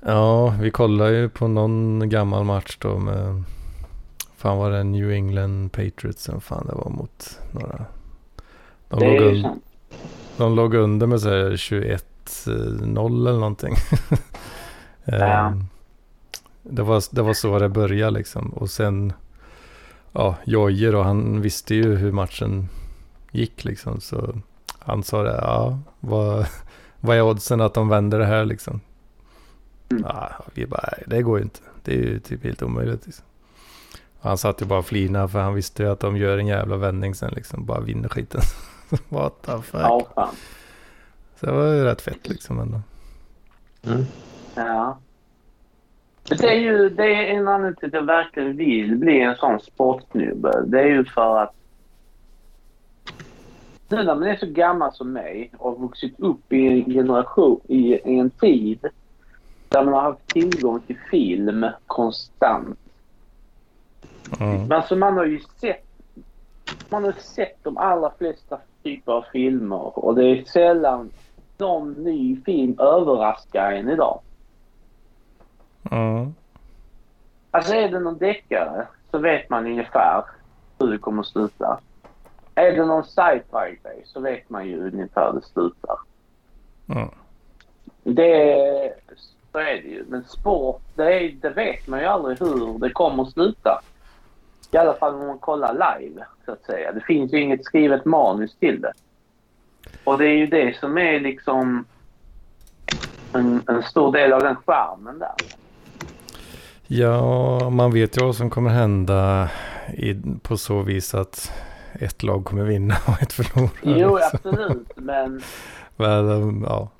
Ja, 0.00 0.54
vi 0.60 0.70
kollade 0.70 1.16
ju 1.16 1.28
på 1.28 1.48
någon 1.48 2.08
gammal 2.08 2.44
match 2.44 2.76
då 2.80 2.98
med, 2.98 3.42
fan 4.36 4.58
var 4.58 4.70
det 4.70 4.84
New 4.84 5.10
England 5.10 5.72
Patriots 5.72 6.22
som 6.22 6.40
fan 6.40 6.66
det 6.66 6.74
var 6.74 6.90
mot 6.90 7.38
några. 7.52 7.84
De, 8.88 9.00
låg, 9.00 9.20
un, 9.20 9.60
de 10.36 10.54
låg 10.54 10.74
under 10.74 11.06
med 11.06 11.20
så 11.20 11.28
21-0 11.28 13.28
eller 13.28 13.40
någonting. 13.40 13.74
ja. 15.04 15.14
Ehm, 15.14 15.64
det, 16.62 16.82
var, 16.82 17.14
det 17.14 17.22
var 17.22 17.34
så 17.34 17.58
det 17.58 17.68
började 17.68 18.18
liksom. 18.18 18.48
Och 18.48 18.70
sen, 18.70 19.12
ja, 20.12 20.36
Jojje 20.44 20.90
då, 20.90 21.02
han 21.02 21.40
visste 21.40 21.74
ju 21.74 21.96
hur 21.96 22.12
matchen 22.12 22.68
gick 23.30 23.64
liksom. 23.64 24.00
Så 24.00 24.34
han 24.88 25.02
sa 25.02 25.22
det, 25.22 25.38
ja, 25.42 25.78
vad, 26.00 26.46
vad 27.00 27.16
är 27.16 27.22
oddsen 27.22 27.60
att 27.60 27.74
de 27.74 27.88
vänder 27.88 28.18
det 28.18 28.26
här 28.26 28.44
liksom? 28.44 28.80
Mm. 29.90 30.04
Ja, 30.06 30.30
vi 30.54 30.66
bara, 30.66 30.88
det 31.06 31.22
går 31.22 31.38
ju 31.38 31.44
inte. 31.44 31.60
Det 31.82 31.92
är 31.92 31.96
ju 31.96 32.18
typ 32.18 32.44
helt 32.44 32.62
omöjligt. 32.62 33.06
Liksom. 33.06 33.24
Han 34.20 34.38
satt 34.38 34.62
ju 34.62 34.66
bara 34.66 34.78
och 34.78 34.86
flinade 34.86 35.28
för 35.28 35.40
han 35.40 35.54
visste 35.54 35.82
ju 35.82 35.90
att 35.90 36.00
de 36.00 36.16
gör 36.16 36.38
en 36.38 36.46
jävla 36.46 36.76
vändning 36.76 37.14
sen 37.14 37.32
liksom. 37.36 37.66
Bara 37.66 37.80
vinner 37.80 38.08
skiten. 38.08 38.40
What 39.08 39.42
the 39.42 39.52
fuck. 39.52 39.80
Ja, 39.80 40.06
fan. 40.14 40.34
Så 41.40 41.46
det 41.46 41.52
var 41.52 41.74
ju 41.74 41.84
rätt 41.84 42.00
fett 42.00 42.28
liksom 42.28 42.60
ändå. 42.60 42.80
Mm. 43.86 44.04
Ja. 44.54 44.98
Det 46.28 46.48
är 46.48 46.60
ju 46.60 46.88
det 46.88 47.14
är 47.14 47.36
en 47.36 47.48
anledning 47.48 47.76
till 47.76 47.86
att 47.86 47.94
jag 47.94 48.06
verkligen 48.06 48.56
vill 48.56 48.96
bli 48.96 49.20
en 49.20 49.36
sån 49.36 49.60
sportsnubbe. 49.60 50.62
Det 50.66 50.80
är 50.80 50.86
ju 50.86 51.04
för 51.04 51.42
att 51.42 51.54
nu 53.88 53.96
när 53.96 54.14
man 54.14 54.28
är 54.28 54.36
så 54.36 54.46
gammal 54.46 54.92
som 54.92 55.12
mig 55.12 55.50
och 55.58 55.70
har 55.70 55.78
vuxit 55.78 56.20
upp 56.20 56.52
i 56.52 56.66
en 56.66 56.84
generation, 56.84 57.60
i, 57.68 57.94
i 57.94 58.18
en 58.18 58.30
tid 58.30 58.86
där 59.68 59.84
man 59.84 59.94
har 59.94 60.02
haft 60.02 60.26
tillgång 60.26 60.80
till 60.80 60.98
film 61.10 61.66
konstant. 61.86 62.78
Mm. 64.40 64.72
Alltså 64.72 64.96
man 64.96 65.16
har 65.16 65.24
ju 65.24 65.40
sett 65.60 65.84
man 66.88 67.04
har 67.04 67.12
sett 67.12 67.64
de 67.64 67.76
allra 67.76 68.12
flesta 68.18 68.58
typer 68.82 69.12
av 69.12 69.24
filmer 69.32 69.98
och 69.98 70.14
det 70.14 70.24
är 70.24 70.44
sällan 70.44 71.10
någon 71.58 71.92
ny 71.92 72.42
film 72.44 72.78
överraskar 72.78 73.72
en 73.72 73.88
idag. 73.88 74.20
Mm. 75.90 76.34
Alltså 77.50 77.74
är 77.74 77.88
det 77.88 78.00
någon 78.00 78.18
deckare 78.18 78.86
så 79.10 79.18
vet 79.18 79.50
man 79.50 79.66
ungefär 79.66 80.24
hur 80.78 80.90
det 80.90 80.98
kommer 80.98 81.20
att 81.20 81.28
sluta. 81.28 81.80
Är 82.58 82.72
det 82.72 82.84
någon 82.86 83.04
sci-fi 83.04 83.78
grej 83.82 84.02
så 84.04 84.20
vet 84.20 84.50
man 84.50 84.66
ju 84.66 84.88
ungefär 84.88 85.32
hur 85.32 85.40
det 85.40 85.46
slutar. 85.46 85.98
Mm. 86.88 87.08
Det 88.02 88.94
så 89.52 89.58
är 89.58 89.82
det 89.82 89.88
ju. 89.88 90.04
Men 90.08 90.24
sport, 90.24 90.82
det, 90.94 91.14
är, 91.14 91.32
det 91.40 91.50
vet 91.50 91.86
man 91.86 92.00
ju 92.00 92.06
aldrig 92.06 92.40
hur 92.40 92.78
det 92.78 92.90
kommer 92.90 93.22
att 93.22 93.32
sluta. 93.32 93.80
I 94.70 94.76
alla 94.76 94.94
fall 94.94 95.14
om 95.14 95.26
man 95.26 95.38
kollar 95.38 95.72
live, 95.72 96.24
så 96.44 96.52
att 96.52 96.64
säga. 96.64 96.92
Det 96.92 97.00
finns 97.00 97.32
ju 97.32 97.40
inget 97.40 97.64
skrivet 97.64 98.04
manus 98.04 98.56
till 98.56 98.80
det. 98.80 98.92
Och 100.04 100.18
det 100.18 100.26
är 100.26 100.36
ju 100.36 100.46
det 100.46 100.76
som 100.76 100.98
är 100.98 101.20
liksom 101.20 101.84
en, 103.32 103.62
en 103.68 103.82
stor 103.82 104.12
del 104.12 104.32
av 104.32 104.40
den 104.40 104.56
skärmen 104.56 105.18
där. 105.18 105.34
Ja, 106.86 107.70
man 107.70 107.92
vet 107.92 108.18
ju 108.18 108.26
vad 108.26 108.36
som 108.36 108.50
kommer 108.50 108.70
hända 108.70 109.48
i, 109.94 110.14
på 110.42 110.56
så 110.56 110.82
vis 110.82 111.14
att 111.14 111.52
ett 111.92 112.22
lag 112.22 112.44
kommer 112.44 112.64
vinna 112.64 112.96
och 113.06 113.22
ett 113.22 113.32
förlora. 113.32 113.70
Jo, 113.82 114.18
absolut, 114.32 114.88
men... 114.96 115.42
men 115.96 116.62
ja, 116.62 116.90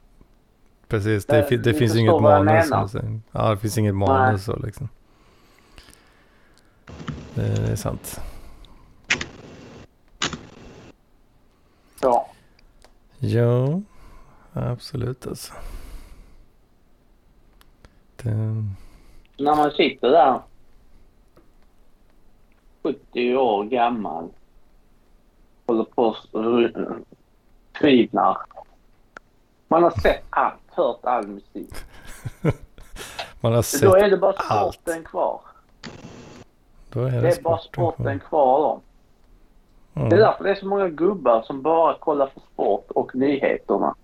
Precis, 0.89 1.27
det, 1.27 1.47
det, 1.51 1.57
det 1.57 1.75
finns 1.75 1.97
inget 1.97 2.23
manus. 2.23 2.95
Ja, 3.33 3.51
det 3.51 3.57
finns 3.57 3.79
inget 3.79 3.95
manus 3.95 4.45
så 4.45 4.57
liksom. 4.57 4.89
Det 7.35 7.43
är 7.43 7.77
sant. 7.77 8.21
Ja. 12.01 12.29
Ja, 13.19 13.81
absolut 14.53 15.27
alltså. 15.27 15.53
Det... 18.17 18.65
När 19.39 19.57
man 19.57 19.71
sitter 19.71 20.09
där 20.09 20.41
70 22.83 23.37
år 23.37 23.65
gammal 23.65 24.29
håller 25.69 25.85
på 25.85 26.03
och 26.05 26.17
tvivlar. 27.81 28.37
Man 29.69 29.83
har 29.83 29.91
sett 29.91 30.25
allt 30.31 30.55
hört 30.71 31.05
all 31.05 31.27
musik. 31.27 31.75
Man 33.41 33.53
har 33.53 33.63
sett 33.63 33.83
Då 33.83 33.95
är 33.95 34.11
det 34.11 34.17
bara 34.17 34.33
sporten 34.33 34.95
allt. 34.99 35.05
kvar. 35.05 35.41
Då 36.91 37.01
är 37.05 37.11
det, 37.11 37.21
det 37.21 37.39
är 37.39 37.43
bara 37.43 37.59
sporten 37.59 38.19
kvar, 38.19 38.29
kvar 38.29 38.59
då. 38.59 38.81
Mm. 39.95 40.09
Det 40.09 40.17
är 40.17 40.21
därför 40.21 40.45
det 40.45 40.51
är 40.51 40.55
så 40.55 40.67
många 40.67 40.89
gubbar 40.89 41.43
som 41.43 41.63
bara 41.63 41.99
kollar 41.99 42.27
på 42.27 42.41
sport 42.41 42.91
och 42.91 43.15
nyheterna. 43.15 43.95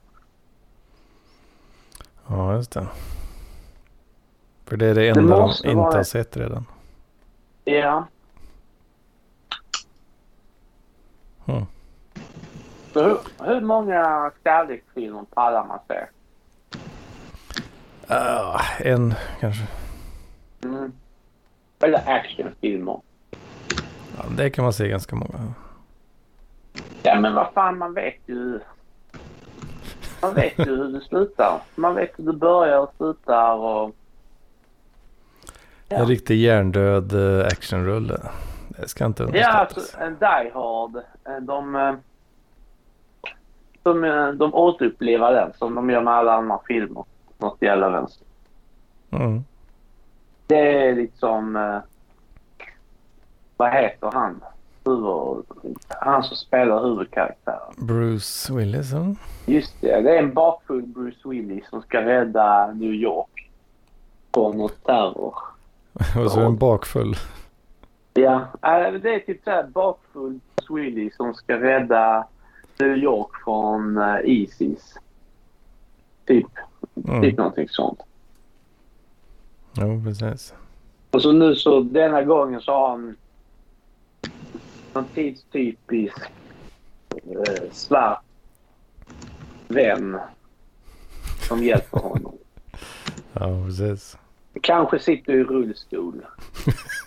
Ja, 2.26 2.54
just 2.54 2.72
det. 2.72 2.86
För 4.64 4.76
det 4.76 4.86
är 4.86 4.94
det 4.94 5.08
enda 5.08 5.36
det 5.36 5.54
de 5.62 5.68
inte 5.70 5.96
har 5.96 6.02
sett 6.02 6.36
redan. 6.36 6.66
Ja. 7.64 8.06
Hmm. 11.46 11.66
Hur, 12.94 13.18
hur 13.40 13.60
många 13.60 14.30
kärleksfilmer 14.44 15.24
pallar 15.34 15.66
man 15.66 15.78
se? 15.88 16.06
Uh, 18.10 18.86
en 18.86 19.14
kanske. 19.40 19.64
Mm. 20.64 20.92
Eller 21.84 22.08
actionfilmer. 22.08 23.00
Ja, 24.16 24.24
det 24.36 24.50
kan 24.50 24.64
man 24.64 24.72
se 24.72 24.88
ganska 24.88 25.16
många. 25.16 25.54
Ja 27.02 27.20
men 27.20 27.34
vad 27.34 27.52
fan 27.54 27.78
man 27.78 27.94
vet 27.94 28.20
ju. 28.26 28.60
Man 30.22 30.34
vet 30.34 30.58
ju 30.58 30.76
hur 30.76 30.92
det 30.92 31.00
slutar. 31.00 31.60
Man 31.74 31.94
vet 31.94 32.18
hur 32.18 32.24
det 32.24 32.32
börjar 32.32 32.78
och 32.78 32.94
slutar 32.96 33.54
och... 33.54 33.94
Ja. 35.88 35.96
En 35.96 36.06
riktig 36.06 36.36
hjärndöd 36.36 37.12
uh, 37.12 37.46
actionrulle. 37.46 38.20
Det 38.76 38.88
ska 38.88 39.06
inte 39.06 39.22
underskattas. 39.22 39.76
Ja, 39.76 39.80
alltså, 39.80 40.00
en 40.00 40.14
Die 40.18 40.50
Hard. 40.54 40.96
Eh, 40.96 41.42
de, 41.42 41.76
eh, 41.76 41.94
de, 43.82 44.00
de 44.38 44.54
återupplever 44.54 45.32
den 45.32 45.52
som 45.52 45.74
de 45.74 45.90
gör 45.90 46.00
med 46.00 46.14
alla 46.14 46.32
andra 46.32 46.58
filmer 46.66 47.04
något 47.38 47.62
jävla 47.62 47.90
vänster. 47.90 48.26
Mm. 49.10 49.44
Det 50.46 50.88
är 50.88 50.94
liksom... 50.94 51.56
Eh, 51.56 51.78
vad 53.56 53.72
heter 53.72 54.10
han? 54.12 54.40
Huvud, 54.84 55.44
han 55.88 56.22
som 56.22 56.36
spelar 56.36 56.82
huvudkaraktären. 56.82 57.74
Bruce 57.76 58.54
Willison. 58.54 59.16
Just 59.46 59.80
det. 59.80 60.00
Det 60.00 60.16
är 60.16 60.22
en 60.22 60.34
bakfull 60.34 60.82
Bruce 60.82 61.28
Willis 61.28 61.68
som 61.70 61.82
ska 61.82 62.02
rädda 62.02 62.66
New 62.66 62.92
York 62.92 63.50
från 64.34 64.58
något 64.58 64.84
terror. 64.84 65.34
Och 66.24 66.30
så 66.30 66.40
en 66.40 66.56
bakfull. 66.56 67.14
Ja, 68.14 68.48
äh, 68.62 68.92
det 68.92 69.14
är 69.14 69.18
typ 69.18 69.44
såhär 69.44 69.66
bakfull 69.66 70.40
Willis 70.70 71.16
som 71.16 71.34
ska 71.34 71.60
rädda 71.60 72.26
New 72.78 72.96
York 72.96 73.30
från 73.44 73.98
uh, 73.98 74.20
Isis. 74.24 74.94
Typ. 76.26 76.46
Mm. 77.08 77.22
Typ 77.22 77.38
någonting 77.38 77.68
sånt. 77.68 78.00
Jo, 79.76 80.02
precis. 80.04 80.54
Och 81.10 81.22
så 81.22 81.32
nu 81.32 81.54
så 81.54 81.80
denna 81.80 82.22
gången 82.22 82.60
så 82.60 82.72
har 82.72 82.88
han 82.88 83.16
en 84.94 85.04
tidstypisk 85.04 86.18
eh, 87.10 87.70
svart 87.72 88.24
vän 89.68 90.18
som 91.48 91.62
hjälper 91.64 91.98
honom. 91.98 92.34
Ja, 93.32 93.64
precis. 93.66 94.18
Kanske 94.60 94.98
sitter 94.98 95.32
i 95.32 95.44
rullstol. 95.44 96.26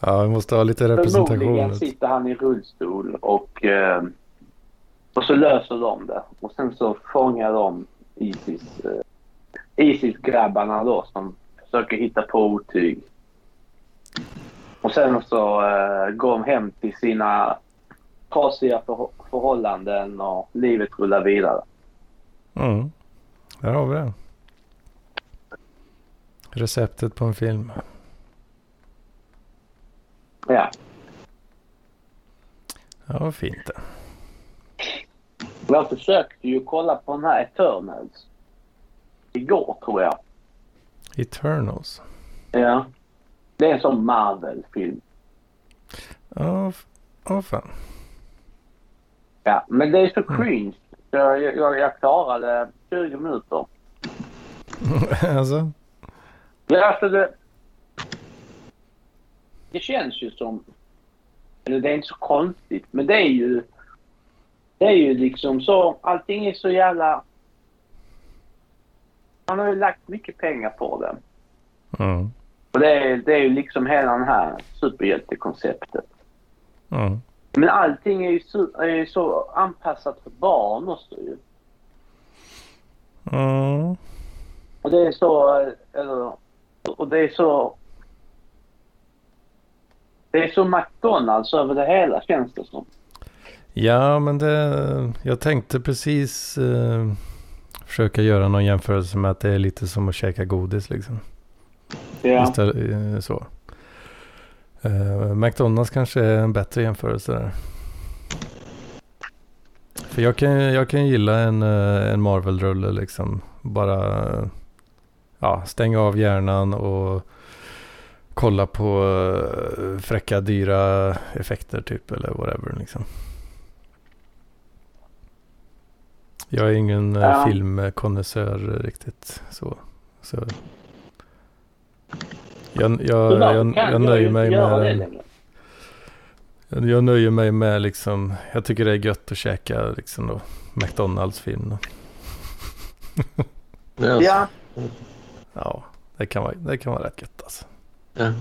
ja, 0.00 0.22
vi 0.22 0.28
måste 0.28 0.54
ha 0.54 0.62
lite 0.62 0.88
representation. 0.88 1.38
Förmodligen 1.38 1.74
sitter 1.74 2.06
han 2.06 2.26
i 2.26 2.34
rullstol 2.34 3.14
och, 3.20 3.64
eh, 3.64 4.02
och 5.14 5.24
så 5.24 5.34
löser 5.34 5.80
de 5.80 6.06
det. 6.06 6.22
Och 6.40 6.52
sen 6.52 6.76
så 6.76 6.96
fångar 7.12 7.52
de 7.52 7.86
Isis, 8.14 8.80
eh, 8.84 9.86
Isis-grabbarna 9.86 10.84
då 10.84 11.04
som 11.12 11.36
försöker 11.64 11.96
hitta 11.96 12.22
på 12.22 12.46
otyg. 12.46 12.98
sen 14.94 15.22
så 15.22 15.60
uh, 15.62 16.10
går 16.10 16.30
de 16.30 16.44
hem 16.44 16.70
till 16.80 16.96
sina 16.96 17.56
trasiga 18.32 18.82
för 18.86 19.08
förhållanden 19.30 20.20
och 20.20 20.48
livet 20.52 20.88
rullar 20.98 21.24
vidare. 21.24 21.62
Mm. 22.54 22.90
Där 23.60 23.72
har 23.72 23.86
vi 23.86 23.94
det. 23.94 24.12
Receptet 26.50 27.14
på 27.14 27.24
en 27.24 27.34
film. 27.34 27.72
Ja. 30.48 30.70
Ja, 33.06 33.18
vad 33.18 33.34
fint 33.34 33.66
det. 33.66 33.80
Jag 35.68 35.88
försökte 35.88 36.48
ju 36.48 36.64
kolla 36.64 36.96
på 36.96 37.12
den 37.12 37.24
här 37.24 37.42
Eternals. 37.42 38.26
Igår 39.32 39.76
tror 39.84 40.02
jag. 40.02 40.18
Eternals? 41.16 42.02
Ja. 42.52 42.86
Det 43.56 43.70
är 43.70 43.74
en 43.74 43.80
sån 43.80 44.04
Marvel-film. 44.04 45.00
Ja, 46.28 46.72
oh, 47.24 47.40
fan. 47.40 47.70
Ja, 49.44 49.64
men 49.68 49.92
det 49.92 49.98
är 49.98 50.10
så 50.14 50.22
cringe. 50.22 50.72
Jag, 51.10 51.42
jag, 51.42 51.78
jag 51.78 51.98
klarade 51.98 52.68
20 52.90 53.16
minuter. 53.16 53.66
alltså? 55.38 55.70
Ja, 56.66 56.84
alltså 56.84 57.08
det... 57.08 57.34
Det 59.74 59.80
känns 59.80 60.22
ju 60.22 60.30
som... 60.30 60.64
Eller 61.64 61.80
det 61.80 61.90
är 61.90 61.94
inte 61.94 62.06
så 62.06 62.14
konstigt, 62.14 62.86
men 62.90 63.06
det 63.06 63.14
är 63.14 63.28
ju... 63.28 63.62
Det 64.78 64.84
är 64.84 64.96
ju 64.96 65.14
liksom 65.14 65.60
så... 65.60 65.96
Allting 66.00 66.46
är 66.46 66.52
så 66.52 66.70
jävla... 66.70 67.22
Man 69.46 69.58
har 69.58 69.68
ju 69.68 69.78
lagt 69.78 70.08
mycket 70.08 70.38
pengar 70.38 70.70
på 70.70 71.00
det. 71.00 71.16
Mm. 72.04 72.30
Och 72.70 72.80
det 72.80 72.90
är, 72.90 73.16
det 73.16 73.34
är 73.34 73.38
ju 73.38 73.48
liksom 73.48 73.86
hela 73.86 74.18
det 74.18 74.24
här 74.24 74.62
superhjältekonceptet. 74.80 76.06
Mm. 76.90 77.20
Men 77.52 77.68
allting 77.68 78.26
är 78.26 78.30
ju 78.30 78.40
så, 78.40 78.80
är 78.80 79.06
så 79.06 79.50
anpassat 79.54 80.20
för 80.22 80.30
barn 80.30 80.88
också 80.88 81.14
ju. 81.14 81.36
Mm. 83.32 83.96
Och 84.82 84.90
det 84.90 85.06
är 85.06 85.12
så... 85.12 85.58
Eller, 85.92 86.32
och 86.82 87.08
det 87.08 87.18
är 87.18 87.28
så... 87.28 87.76
Det 90.34 90.44
är 90.44 90.48
så 90.48 90.64
McDonalds 90.64 91.54
över 91.54 91.74
det 91.74 91.86
hela 91.86 92.20
känns 92.20 92.54
det 92.54 92.64
som. 92.64 92.84
Ja, 93.72 94.18
men 94.18 94.38
det... 94.38 95.12
Jag 95.22 95.40
tänkte 95.40 95.80
precis 95.80 96.58
eh, 96.58 97.12
försöka 97.86 98.22
göra 98.22 98.48
någon 98.48 98.64
jämförelse 98.64 99.16
med 99.16 99.30
att 99.30 99.40
det 99.40 99.50
är 99.50 99.58
lite 99.58 99.86
som 99.86 100.08
att 100.08 100.14
käka 100.14 100.44
godis 100.44 100.90
liksom. 100.90 101.20
Ja. 102.22 102.44
Istället, 102.44 102.76
eh, 102.76 103.20
så. 103.20 103.46
Uh, 104.84 105.34
McDonalds 105.34 105.90
kanske 105.90 106.20
är 106.20 106.38
en 106.38 106.52
bättre 106.52 106.82
jämförelse 106.82 107.32
där. 107.32 107.50
För 109.94 110.22
jag 110.22 110.36
kan, 110.36 110.50
jag 110.50 110.88
kan 110.88 111.06
gilla 111.06 111.38
en, 111.38 111.62
eh, 111.62 112.12
en 112.12 112.20
Marvel-rulle 112.20 112.92
liksom. 112.92 113.40
Bara 113.62 114.24
ja, 115.38 115.62
stänga 115.66 116.00
av 116.00 116.18
hjärnan 116.18 116.74
och 116.74 117.26
kolla 118.34 118.66
på 118.66 119.04
uh, 119.04 119.98
fräcka 119.98 120.40
dyra 120.40 121.14
effekter 121.32 121.82
typ 121.82 122.10
eller 122.10 122.30
whatever 122.30 122.76
liksom. 122.78 123.04
Jag 126.48 126.68
är 126.68 126.72
ingen 126.72 127.14
ja. 127.14 127.46
filmkonnässör 127.46 128.58
riktigt 128.84 129.42
så. 129.50 129.76
så 130.22 130.36
jag, 132.72 133.02
jag, 133.02 133.02
jag, 133.02 133.76
jag, 133.76 134.00
nöjer 134.00 134.30
mig 134.30 134.50
med... 134.50 135.20
Jag 136.68 137.04
nöjer 137.04 137.30
mig 137.30 137.52
med 137.52 137.82
liksom, 137.82 138.34
jag 138.52 138.64
tycker 138.64 138.84
det 138.84 138.90
är 138.90 139.06
gött 139.06 139.32
att 139.32 139.38
käka 139.38 139.90
liksom 139.90 140.26
då, 140.26 140.40
McDonalds 140.74 141.40
film. 141.40 141.76
ja. 143.96 144.48
Ja, 145.52 145.84
det 146.16 146.26
kan 146.26 146.42
vara, 146.42 146.54
det 146.54 146.78
kan 146.78 146.92
vara 146.92 147.06
rätt 147.06 147.22
gött 147.22 147.42
alltså. 147.42 147.64
Ja. 148.14 148.32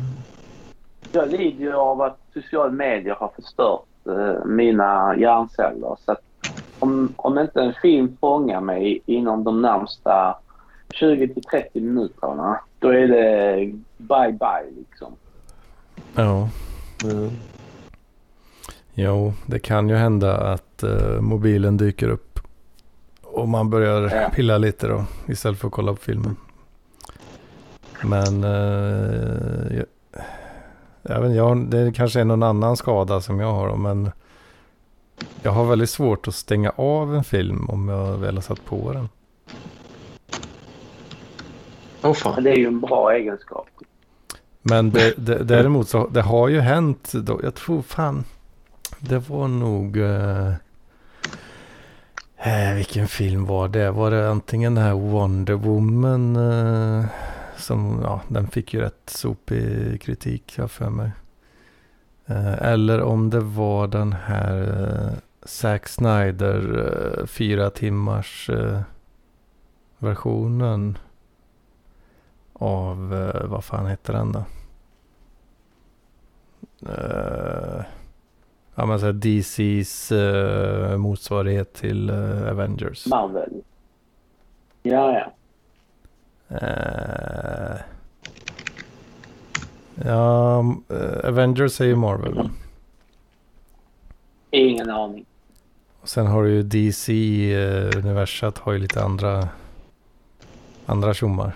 Jag 1.12 1.32
lider 1.32 1.64
ju 1.64 1.74
av 1.74 2.02
att 2.02 2.20
sociala 2.34 2.72
medier 2.72 3.16
har 3.16 3.32
förstört 3.36 3.86
eh, 4.06 4.46
mina 4.46 5.16
hjärnceller. 5.18 5.98
Så 6.06 6.12
att 6.12 6.22
om, 6.80 7.14
om 7.16 7.40
inte 7.40 7.62
en 7.62 7.74
film 7.82 8.18
fångar 8.20 8.62
mig 8.62 9.02
inom 9.06 9.44
de 9.44 9.62
närmsta 9.62 10.36
20 10.94 11.28
till 11.28 11.44
30 11.44 11.82
minuterna, 11.82 12.60
då 12.80 12.88
är 12.88 13.08
det 13.08 13.56
bye 13.98 14.32
bye 14.40 14.72
liksom. 14.78 15.14
Ja. 16.16 16.50
Mm. 17.04 17.30
Jo, 18.94 19.34
det 19.46 19.60
kan 19.60 19.90
ju 19.90 19.96
hända 19.96 20.38
att 20.38 20.84
uh, 20.84 21.22
mobilen 21.22 21.78
dyker 21.78 22.10
upp 22.10 22.40
och 23.24 23.48
man 23.48 23.70
börjar 23.70 24.16
ja. 24.16 24.30
pilla 24.30 24.58
lite 24.58 24.88
då 24.88 25.06
istället 25.28 25.60
för 25.60 25.68
att 25.68 25.74
kolla 25.74 25.94
på 25.94 26.02
filmen. 26.02 26.36
Men 28.04 28.44
uh, 28.44 29.82
jag, 31.04 31.36
jag 31.36 31.66
det 31.68 31.92
kanske 31.96 32.20
är 32.20 32.26
någon 32.26 32.44
annan 32.44 32.78
skada 32.78 33.22
som 33.22 33.40
jag 33.40 33.54
har 33.54 33.76
men 33.76 34.12
jag 35.42 35.52
har 35.52 35.66
väldigt 35.66 35.90
svårt 35.90 36.28
att 36.28 36.36
stänga 36.36 36.70
av 36.70 37.16
en 37.16 37.24
film 37.24 37.70
om 37.70 37.90
jag 37.90 38.18
väl 38.18 38.36
har 38.36 38.42
satt 38.42 38.66
på 38.66 38.94
den. 38.94 39.10
Oh, 42.02 42.14
fan. 42.14 42.44
Det 42.44 42.52
är 42.52 42.56
ju 42.56 42.68
en 42.68 42.82
bra 42.82 43.14
egenskap. 43.14 43.68
Men 44.62 44.92
det, 44.92 45.14
det, 45.18 45.44
däremot 45.44 45.90
så 45.90 46.08
det 46.08 46.22
har 46.22 46.48
ju 46.48 46.60
hänt 46.60 47.12
då. 47.14 47.40
Jag 47.44 47.56
tror 47.56 47.82
fan 47.82 48.24
det 49.00 49.30
var 49.30 49.48
nog. 49.48 49.98
Eh, 49.98 50.54
eh, 52.38 52.76
vilken 52.76 53.08
film 53.08 53.46
var 53.46 53.68
det? 53.68 53.92
Var 53.92 54.12
det 54.12 54.30
antingen 54.30 54.76
den 54.76 54.84
här 54.84 54.94
Wonder 54.94 55.54
Woman. 55.54 56.36
Eh, 56.36 57.06
som 57.64 58.00
ja, 58.04 58.22
den 58.28 58.48
fick 58.48 58.74
ju 58.74 58.82
rätt 58.82 59.10
sopig 59.10 60.02
kritik 60.02 60.58
jag 60.58 60.72
för 60.72 60.90
mig. 60.90 61.12
Eh, 62.26 62.54
eller 62.54 63.02
om 63.02 63.30
det 63.30 63.40
var 63.40 63.88
den 63.88 64.14
här 64.14 64.62
eh, 64.62 65.18
Zack 65.44 65.88
Snyder 65.88 66.88
eh, 67.20 67.26
fyra 67.26 67.70
timmars 67.70 68.50
eh, 68.50 68.82
versionen 69.98 70.98
av, 72.54 73.14
eh, 73.14 73.48
vad 73.48 73.64
fan 73.64 73.88
heter 73.88 74.14
den 74.14 74.32
då? 74.32 74.46
Uh, 76.90 77.84
ja 78.76 78.86
men 78.86 79.00
såhär 79.00 79.14
DCs 79.14 80.12
uh, 80.12 80.92
eh, 80.92 80.98
motsvarighet 80.98 81.74
till 81.74 82.10
uh, 82.10 82.50
Avengers. 82.50 83.08
Marvel. 83.08 83.62
Ja 84.84 85.14
ja. 85.14 85.34
Uh, 86.54 87.76
ja, 90.06 90.58
Avengers 91.24 91.82
är 91.82 91.86
ju 91.86 91.96
Marvel. 91.96 92.34
Mm. 92.38 92.52
Ingen 94.52 94.90
aning. 94.90 95.26
Och 96.02 96.10
sen 96.10 96.28
har 96.28 96.44
du 96.44 96.50
ju 96.50 96.64
DC-universat 96.64 98.58
har 98.58 98.74
ju 98.74 98.80
lite 98.80 99.04
andra 99.04 99.50
andra 100.86 101.14
tjommar. 101.14 101.56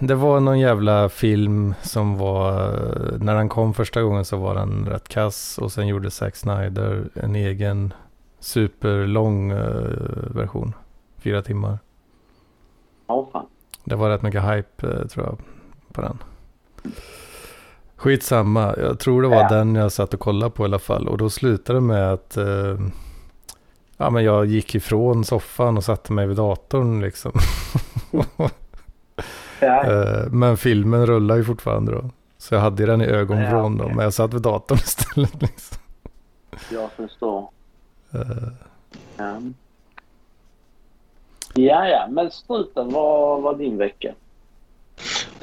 Det 0.00 0.14
var 0.14 0.40
någon 0.40 0.60
jävla 0.60 1.08
film 1.08 1.74
som 1.82 2.18
var, 2.18 2.70
när 3.18 3.34
den 3.34 3.48
kom 3.48 3.74
första 3.74 4.02
gången 4.02 4.24
så 4.24 4.36
var 4.36 4.54
den 4.54 4.86
rätt 4.86 5.08
kass 5.08 5.58
och 5.58 5.72
sen 5.72 5.86
gjorde 5.86 6.10
Zack 6.10 6.36
Snyder 6.36 7.04
en 7.14 7.36
egen 7.36 7.92
superlång 8.40 9.52
uh, 9.52 9.58
version. 10.30 10.72
Fyra 11.24 11.42
timmar. 11.42 11.78
Oh, 13.06 13.30
fan. 13.32 13.46
Det 13.84 13.96
var 13.96 14.10
rätt 14.10 14.22
mycket 14.22 14.42
hype 14.42 14.86
uh, 14.86 15.06
tror 15.06 15.26
jag 15.26 15.38
på 15.92 16.00
den. 16.00 16.18
Skitsamma, 17.96 18.74
jag 18.76 18.98
tror 18.98 19.22
det 19.22 19.28
var 19.28 19.36
ja. 19.36 19.48
den 19.48 19.74
jag 19.74 19.92
satt 19.92 20.14
och 20.14 20.20
kollade 20.20 20.50
på 20.50 20.62
i 20.62 20.64
alla 20.64 20.78
fall. 20.78 21.08
Och 21.08 21.18
då 21.18 21.30
slutade 21.30 21.76
det 21.76 21.80
med 21.80 22.12
att 22.12 22.36
uh, 22.36 22.80
ja, 23.96 24.10
men 24.10 24.24
jag 24.24 24.46
gick 24.46 24.74
ifrån 24.74 25.24
soffan 25.24 25.76
och 25.76 25.84
satte 25.84 26.12
mig 26.12 26.26
vid 26.26 26.36
datorn 26.36 27.00
liksom. 27.00 27.32
Ja. 28.10 28.48
Eh, 29.60 30.30
men 30.30 30.56
filmen 30.56 31.06
rullar 31.06 31.36
ju 31.36 31.44
fortfarande 31.44 31.92
då. 31.92 32.10
Så 32.38 32.54
jag 32.54 32.60
hade 32.60 32.86
den 32.86 33.02
i 33.02 33.04
ögonvrån 33.04 33.76
ja, 33.76 33.84
okay. 33.84 33.88
då. 33.88 33.94
Men 33.94 34.04
jag 34.04 34.14
satt 34.14 34.34
vid 34.34 34.42
datorn 34.42 34.78
istället. 34.84 35.42
Liksom. 35.42 35.78
Jag 36.70 36.92
förstår. 36.92 37.48
Uh. 38.14 38.48
Ja. 39.16 39.40
Ja, 41.54 41.88
ja. 41.88 42.06
Men 42.10 42.30
struten, 42.30 42.92
vad 42.92 43.42
var 43.42 43.54
din 43.54 43.76
vecka? 43.76 44.14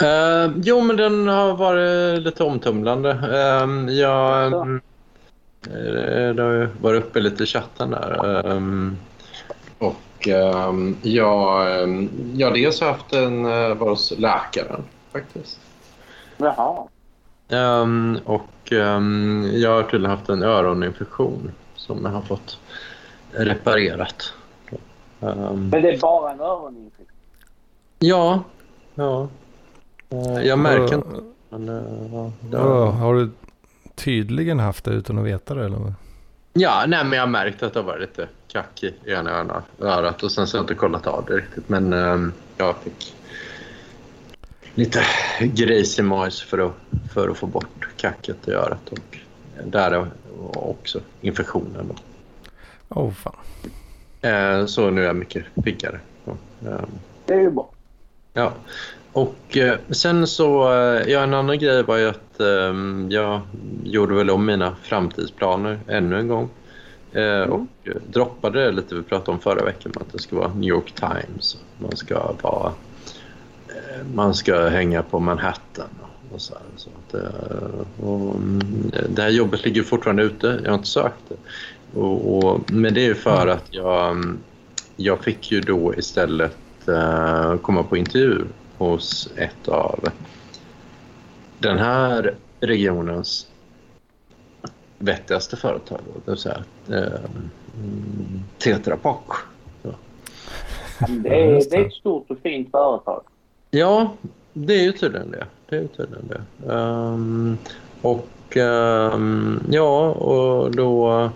Uh, 0.02 0.54
jo, 0.64 0.82
men 0.82 0.98
den 0.98 1.28
har 1.28 1.54
varit 1.54 2.22
lite 2.22 2.44
omtumlande. 2.44 3.10
Uh, 3.10 3.94
jag, 3.94 4.54
uh, 4.54 4.78
det 6.36 6.44
har 6.44 6.52
ju 6.52 6.70
varit 6.82 7.04
uppe 7.04 7.20
lite 7.20 7.44
i 7.44 7.46
chatten 7.46 7.92
där. 7.92 8.46
Um, 8.46 8.98
och 9.78 10.28
ehm, 10.28 10.98
jag, 11.02 11.68
jag 12.34 12.54
dels 12.54 12.82
har 12.82 12.88
haft 12.88 13.14
en, 13.14 13.46
uh, 13.46 13.76
var 13.76 13.90
hos 13.90 14.14
läkaren 14.18 14.84
faktiskt. 15.12 15.60
Jaha. 16.38 16.88
Um, 17.50 18.20
och 18.26 18.72
um, 18.72 19.52
jag 19.54 19.70
har 19.70 19.84
tydligen 19.84 20.18
haft 20.18 20.30
en 20.30 20.44
öroninfektion 20.44 21.52
som 21.76 22.00
jag 22.04 22.12
har 22.12 22.22
fått 22.22 22.60
reparerat. 23.32 24.34
Um, 25.22 25.70
Men 25.70 25.82
det 25.82 25.90
är 25.90 26.00
bara 26.00 26.32
en 26.32 26.40
öroninfektion? 26.40 27.08
Ja, 28.00 28.44
ja. 28.96 29.28
Uh, 30.14 30.46
jag 30.46 30.60
märker 30.60 30.96
inte. 30.96 31.24
Men, 31.50 31.70
uh, 31.70 32.32
ja, 32.52 32.86
har 32.92 33.16
du 33.16 33.30
tydligen 33.96 34.60
haft 34.60 34.86
det 34.86 34.92
utan 34.92 35.18
att 35.18 35.26
veta 35.26 35.54
det? 35.54 35.66
Eller? 35.66 35.94
Ja, 36.54 36.84
nej, 36.88 37.04
men 37.04 37.12
jag 37.12 37.22
har 37.22 37.28
märkt 37.28 37.64
att 37.64 37.74
det 37.74 37.80
har 37.80 37.88
varit 37.88 38.02
lite 38.02 38.28
kack 38.48 38.84
i 38.84 38.94
ena 39.06 39.64
örat 39.80 40.24
och 40.24 40.32
sen 40.32 40.48
så 40.48 40.58
har 40.58 40.60
jag 40.60 40.64
inte 40.64 40.76
kollat 40.76 41.08
av 41.08 41.26
det 41.26 41.34
riktigt. 41.34 41.70
Men 41.70 41.94
um, 41.94 42.34
jag 42.58 42.76
fick 42.78 43.16
lite 44.74 45.06
grejs 45.40 46.00
i 46.00 46.02
majs 46.02 46.42
för 46.42 46.58
att, 46.58 46.74
för 47.14 47.30
att 47.30 47.38
få 47.38 47.48
bort 47.48 47.88
kacket 47.98 48.48
i 48.48 48.52
örat. 48.52 48.90
Och 48.90 49.18
där 49.66 49.92
är 49.92 50.12
också 50.54 51.00
infektionen. 51.22 51.88
Då. 51.88 51.96
Oh, 53.02 53.12
fan. 53.12 53.36
Eh, 54.22 54.66
så 54.66 54.90
nu 54.90 55.02
är 55.02 55.06
jag 55.06 55.16
mycket 55.16 55.46
piggare. 55.64 56.00
Eh, 56.66 56.86
det 57.26 57.34
är 57.34 57.40
ju 57.40 57.52
bra. 57.52 57.70
Ja. 58.34 58.54
Och 59.14 59.58
eh, 59.58 59.78
sen 59.90 60.28
så, 60.28 60.74
eh, 60.74 61.12
ja 61.12 61.20
en 61.20 61.34
annan 61.34 61.60
grej 61.60 61.84
var 61.84 61.98
ju 61.98 62.10
att 62.10 62.40
eh, 62.40 62.76
jag 63.10 63.42
gjorde 63.84 64.16
väl 64.16 64.30
om 64.30 64.46
mina 64.46 64.76
framtidsplaner 64.84 65.80
ännu 65.88 66.20
en 66.20 66.28
gång. 66.28 66.50
Eh, 67.12 67.24
mm. 67.24 67.52
Och 67.52 67.68
droppade 68.08 68.66
det 68.66 68.72
lite 68.72 68.96
vi 68.96 69.02
pratade 69.02 69.32
om 69.32 69.40
förra 69.40 69.66
veckan 69.66 69.92
att 69.96 70.12
det 70.12 70.20
ska 70.20 70.36
vara 70.36 70.54
New 70.54 70.70
York 70.70 70.94
Times. 70.96 71.58
Man 71.78 71.98
ska 71.98 72.34
vara 72.42 72.72
man 74.14 74.34
ska 74.34 74.68
hänga 74.68 75.04
på 75.04 75.20
Manhattan. 75.20 75.90
Och 76.34 76.42
så, 76.42 76.54
så 76.76 76.90
att, 76.90 77.14
eh, 77.14 78.06
och 78.06 78.36
mm, 78.36 78.92
det 79.10 79.22
här 79.22 79.30
jobbet 79.30 79.66
ligger 79.66 79.84
fortfarande 79.84 80.24
ute. 80.24 80.60
Jag 80.64 80.72
har 80.72 80.78
inte 80.78 80.88
sökt 80.88 81.30
det. 81.30 81.36
Och, 81.94 82.38
och, 82.38 82.72
men 82.72 82.94
det 82.94 83.06
är 83.06 83.14
för 83.14 83.48
att 83.48 83.66
jag, 83.70 84.38
jag 84.96 85.24
fick 85.24 85.52
ju 85.52 85.62
då 85.62 85.96
istället 85.96 86.58
uh, 86.90 87.58
komma 87.58 87.84
på 87.84 87.98
intervju 87.98 88.46
hos 88.78 89.30
ett 89.36 89.68
av 89.68 90.10
den 91.60 91.78
här 91.78 92.36
regionens 92.60 93.48
vettigaste 94.98 95.58
företag. 95.58 96.00
Det 96.26 96.32
vill 96.32 96.40
säga 96.40 96.64
uh, 96.90 97.06
Tetra 98.58 98.98
Pak. 98.98 99.26
Ja. 99.84 99.92
Det, 101.08 101.44
är, 101.44 101.70
det 101.70 101.76
är 101.76 101.86
ett 101.86 101.94
stort 101.94 102.32
och 102.32 102.38
fint 102.44 102.72
företag. 102.72 103.24
Ja, 103.72 104.14
det 104.54 104.74
är 104.74 104.84
ju 104.84 104.92
tydligen 104.92 105.32
det. 105.32 105.46
Det 105.70 105.76
är 105.76 105.82
ju 105.82 105.88
tydligen 105.88 106.28
det. 106.28 106.74
Um, 106.74 107.58
och 108.02 108.58
um, 108.58 109.64
ja, 109.70 110.10
och 110.10 110.72
då 110.72 111.30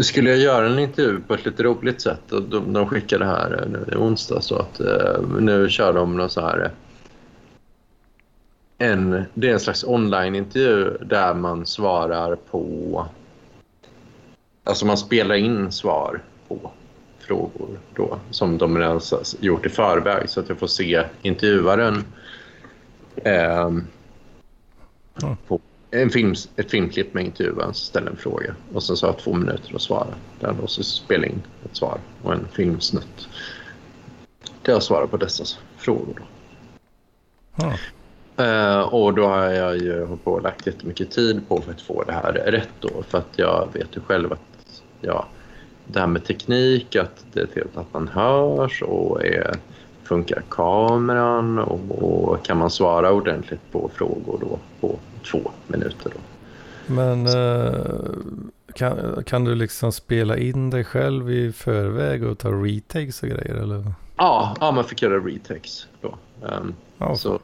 skulle 0.00 0.30
jag 0.30 0.38
göra 0.38 0.66
en 0.66 0.78
intervju 0.78 1.20
på 1.20 1.34
ett 1.34 1.44
lite 1.44 1.62
roligt 1.62 2.00
sätt. 2.00 2.32
Och 2.32 2.42
de, 2.42 2.72
de 2.72 2.86
skickade 2.86 3.24
här 3.24 3.66
nu 3.70 3.92
i 3.92 3.96
onsdag 3.96 4.40
så 4.40 4.56
att 4.56 4.80
uh, 4.80 5.40
nu 5.40 5.68
kör 5.68 5.92
de 5.92 6.16
någon 6.16 6.30
så 6.30 6.40
här 6.40 6.70
en, 8.78 9.24
det 9.34 9.48
är 9.48 9.52
en 9.52 9.60
slags 9.60 9.84
online-intervju 9.84 10.96
där 11.00 11.34
man 11.34 11.66
svarar 11.66 12.36
på... 12.36 13.06
Alltså 14.64 14.86
man 14.86 14.98
spelar 14.98 15.34
in 15.34 15.72
svar 15.72 16.22
på 16.48 16.70
frågor 17.18 17.78
då, 17.94 18.18
som 18.30 18.58
de 18.58 18.78
redan 18.78 19.00
gjort 19.40 19.66
i 19.66 19.68
förväg 19.68 20.30
så 20.30 20.40
att 20.40 20.48
jag 20.48 20.58
får 20.58 20.66
se 20.66 21.04
intervjuaren 21.22 22.04
eh, 23.16 23.70
på 25.46 25.60
en 25.90 26.10
film, 26.10 26.34
ett 26.56 26.70
filmklipp 26.70 27.14
med 27.14 27.24
intervjuaren 27.24 27.74
som 27.74 27.86
ställer 27.86 28.10
en 28.10 28.16
fråga 28.16 28.54
och 28.72 28.82
sen 28.82 28.96
så 28.96 29.06
har 29.06 29.12
jag 29.12 29.20
två 29.20 29.34
minuter 29.34 29.74
att 29.74 29.82
svara. 29.82 30.14
Där 30.40 30.54
då 30.60 30.66
så 30.66 30.82
spelar 30.82 31.28
in 31.28 31.42
ett 31.64 31.76
svar 31.76 31.98
och 32.22 32.32
en 32.32 32.48
filmsnutt. 32.52 33.28
Där 34.62 34.72
jag 34.72 34.82
svarar 34.82 35.06
på 35.06 35.16
dessa 35.16 35.44
frågor. 35.76 36.14
Då. 36.16 37.64
Mm. 37.64 37.76
Uh, 38.40 38.80
och 38.80 39.14
då 39.14 39.26
har 39.26 39.44
jag 39.44 39.78
ju 39.78 40.04
hållit 40.04 40.24
på 40.24 40.32
och 40.32 40.42
lagt 40.42 40.66
jättemycket 40.66 41.10
tid 41.10 41.48
på 41.48 41.60
för 41.60 41.72
att 41.72 41.80
få 41.80 42.02
det 42.02 42.12
här 42.12 42.32
rätt 42.32 42.68
då. 42.80 43.02
För 43.08 43.18
att 43.18 43.32
jag 43.36 43.68
vet 43.72 43.96
ju 43.96 44.00
själv 44.00 44.32
att 44.32 44.82
ja, 45.00 45.26
det 45.84 46.00
här 46.00 46.06
med 46.06 46.24
teknik, 46.24 46.96
att 46.96 47.26
det 47.32 47.40
är 47.40 47.46
trevligt 47.46 47.76
att 47.76 47.92
man 47.92 48.08
hörs 48.08 48.82
och 48.82 49.24
är, 49.24 49.56
funkar 50.02 50.42
kameran 50.48 51.58
och, 51.58 52.02
och, 52.02 52.44
kan 52.44 52.56
man 52.56 52.70
svara 52.70 53.12
ordentligt 53.12 53.72
på 53.72 53.90
frågor 53.94 54.38
då 54.40 54.58
på 54.80 54.98
två 55.18 55.50
minuter. 55.66 56.12
Då. 56.14 56.20
Men 56.94 57.26
eh, 57.26 57.72
kan, 58.74 59.24
kan 59.24 59.44
du 59.44 59.54
liksom 59.54 59.92
spela 59.92 60.36
in 60.36 60.70
dig 60.70 60.84
själv 60.84 61.30
i 61.30 61.52
förväg 61.52 62.24
och 62.24 62.38
ta 62.38 62.48
retakes 62.48 63.22
och 63.22 63.28
grejer 63.28 63.54
eller? 63.54 63.92
Ja, 64.16 64.56
ja 64.60 64.70
man 64.70 64.84
fick 64.84 65.02
göra 65.02 65.18
retakes 65.18 65.86
då. 66.00 66.14
Um, 66.42 66.74
oh. 66.98 67.14
så, 67.14 67.40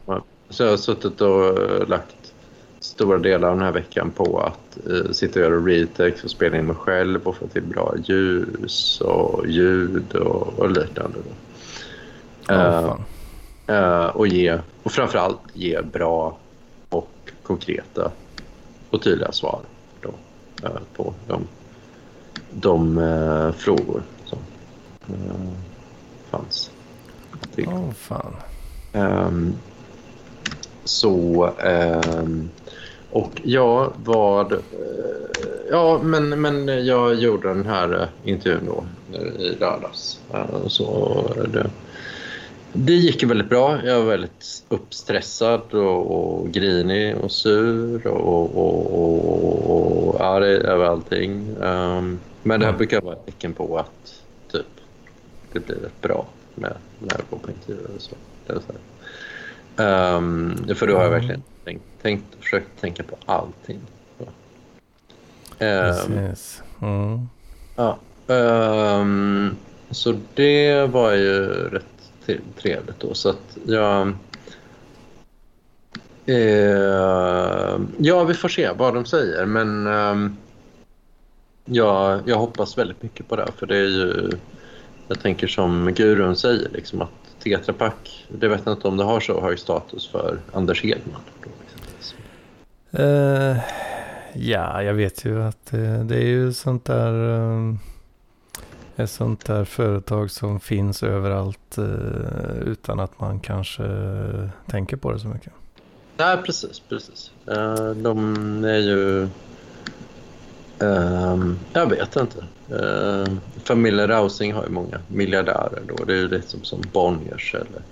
så 0.49 0.63
jag 0.63 0.71
har 0.71 0.77
suttit 0.77 1.21
och 1.21 1.89
lagt 1.89 2.35
stora 2.81 3.19
delar 3.19 3.49
av 3.49 3.57
den 3.57 3.65
här 3.65 3.73
veckan 3.73 4.11
på 4.11 4.41
att 4.41 4.87
eh, 4.91 5.11
sitta 5.13 5.41
och 5.41 5.45
göra 5.45 5.57
retakes 5.57 6.25
och 6.25 6.31
spela 6.31 6.59
in 6.59 6.67
mig 6.67 6.77
själv 6.77 7.21
och 7.23 7.37
få 7.37 7.47
till 7.47 7.63
bra 7.63 7.95
ljus 8.05 9.01
och 9.01 9.47
ljud 9.47 10.15
och, 10.15 10.59
och 10.59 10.71
liknande. 10.71 11.19
Oh, 12.49 12.97
uh, 13.69 13.77
uh, 13.77 14.07
och, 14.07 14.27
ge, 14.27 14.59
och 14.83 14.93
framförallt 14.93 15.41
ge 15.53 15.83
bra 15.83 16.39
konkreta 17.47 18.13
och 18.91 19.03
tydliga 19.03 19.33
svar 19.33 19.61
då, 20.01 20.09
uh, 20.69 20.79
på 20.97 21.15
de, 21.27 21.43
de 22.51 22.99
uh, 22.99 23.53
frågor 23.53 24.03
som 24.25 24.39
fanns. 26.31 26.71
Åh 27.59 27.75
oh, 27.75 27.93
fan. 27.93 28.37
Um, 28.93 29.55
så 30.85 31.51
um, 31.65 32.51
och 33.15 33.41
jag 33.45 33.93
var... 34.05 34.53
Eh, 34.53 34.59
ja, 35.71 36.01
men, 36.03 36.41
men 36.41 36.87
jag 36.87 37.15
gjorde 37.15 37.49
den 37.49 37.67
här 37.67 38.03
eh, 38.03 38.31
intervjun 38.31 38.67
då 38.67 38.85
i 39.43 39.49
lördags. 39.49 40.21
Så 40.67 41.15
det, 41.53 41.71
det 42.77 42.93
gick 42.93 43.23
väldigt 43.23 43.49
bra. 43.49 43.85
Jag 43.85 43.99
var 43.99 44.11
väldigt 44.11 44.65
uppstressad 44.69 45.75
och, 45.75 46.11
och 46.11 46.51
grinig 46.51 47.17
och 47.17 47.33
sur 47.33 48.07
och, 48.07 48.57
och, 48.57 50.09
och, 50.11 50.21
arg 50.21 50.57
över 50.57 50.85
allting. 50.85 51.57
Um, 51.57 52.21
men 52.43 52.61
det 52.61 52.67
här 52.67 52.73
brukar 52.73 53.01
vara 53.01 53.15
ett 53.15 53.27
tecken 53.27 53.53
på 53.53 53.79
att 53.79 54.23
typ, 54.53 54.67
det 55.53 55.67
blir 55.67 55.77
rätt 55.77 56.01
bra 56.01 56.27
med, 56.55 56.77
när 56.99 57.17
jag 57.17 57.25
går 57.31 57.39
på 57.39 57.51
intervjuer 57.51 57.91
och 57.97 58.03
så. 58.03 58.17
Um, 59.77 60.75
för 60.75 60.87
då 60.87 60.97
har 60.97 61.03
jag 61.03 61.11
verkligen 61.11 61.43
tänkt, 61.65 61.85
tänkt 62.03 62.25
försökt 62.41 62.81
tänka 62.81 63.03
på 63.03 63.17
allting. 63.27 63.81
Precis. 65.59 66.63
Mm. 66.83 67.29
Ja, 67.77 67.99
um, 68.27 69.57
så 69.91 70.15
det 70.35 70.87
var 70.87 71.13
ju 71.13 71.47
rätt 71.69 71.94
trevligt 72.63 73.01
då. 73.01 73.15
Så 73.15 73.29
att 73.29 73.57
jag... 73.67 74.13
Eh, 76.27 77.79
ja, 77.99 78.25
vi 78.25 78.35
får 78.35 78.49
se 78.49 78.71
vad 78.77 78.95
de 78.95 79.05
säger. 79.05 79.47
Men 79.47 79.87
eh, 79.87 80.33
ja, 81.65 82.21
jag 82.27 82.37
hoppas 82.37 82.79
väldigt 82.79 83.03
mycket 83.03 83.29
på 83.29 83.37
det. 83.37 83.49
För 83.57 83.67
det 83.67 83.77
är 83.77 83.89
ju... 83.89 84.31
Jag 85.09 85.21
tänker 85.21 85.47
som 85.47 85.95
gurun 85.95 86.37
säger, 86.37 86.69
liksom 86.69 87.03
att 87.03 87.11
Tetra 87.43 87.73
Pak, 87.73 88.27
det 88.29 88.49
vet 88.49 88.63
jag 88.65 88.75
inte 88.75 88.89
om 88.89 88.97
det 88.97 89.05
har 89.05 89.21
så 89.21 89.41
hög 89.41 89.59
status 89.59 90.09
för 90.09 90.39
Anders 90.53 90.83
Hedman. 90.83 91.21
Uh, 92.99 93.57
ja, 94.35 94.83
jag 94.83 94.95
vet 94.95 95.25
ju 95.25 95.43
att 95.43 95.67
det, 95.71 96.05
det 96.05 96.17
är 96.17 96.27
ju 96.27 96.53
sånt 96.53 96.85
där 96.85 97.13
uh, 97.13 97.75
ett 98.97 99.11
sånt 99.11 99.45
där 99.45 99.65
företag 99.65 100.31
som 100.31 100.61
finns 100.61 101.03
överallt 101.03 101.79
uh, 101.79 102.59
utan 102.67 103.01
att 103.01 103.21
man 103.21 103.41
kanske 103.41 103.85
tänker 104.67 104.97
på 104.97 105.13
det 105.13 105.19
så 105.19 105.29
mycket. 105.29 105.53
Nej, 106.17 106.37
precis, 106.37 106.83
precis. 106.89 107.31
de 107.97 108.65
är 108.65 108.79
ju... 108.79 109.29
Um, 110.79 111.59
jag 111.73 111.91
vet 111.91 112.17
inte. 112.17 112.45
familjen 113.65 114.09
Rausing 114.09 114.53
har 114.53 114.65
ju 114.65 114.71
många 114.71 115.01
miljardärer 115.09 115.83
då. 115.89 116.05
Det 116.05 116.13
är 116.13 116.17
ju 116.17 116.29
lite 116.29 116.49
som, 116.49 116.63
som 116.63 116.83
Bonniers 116.93 117.55
eller 117.55 117.83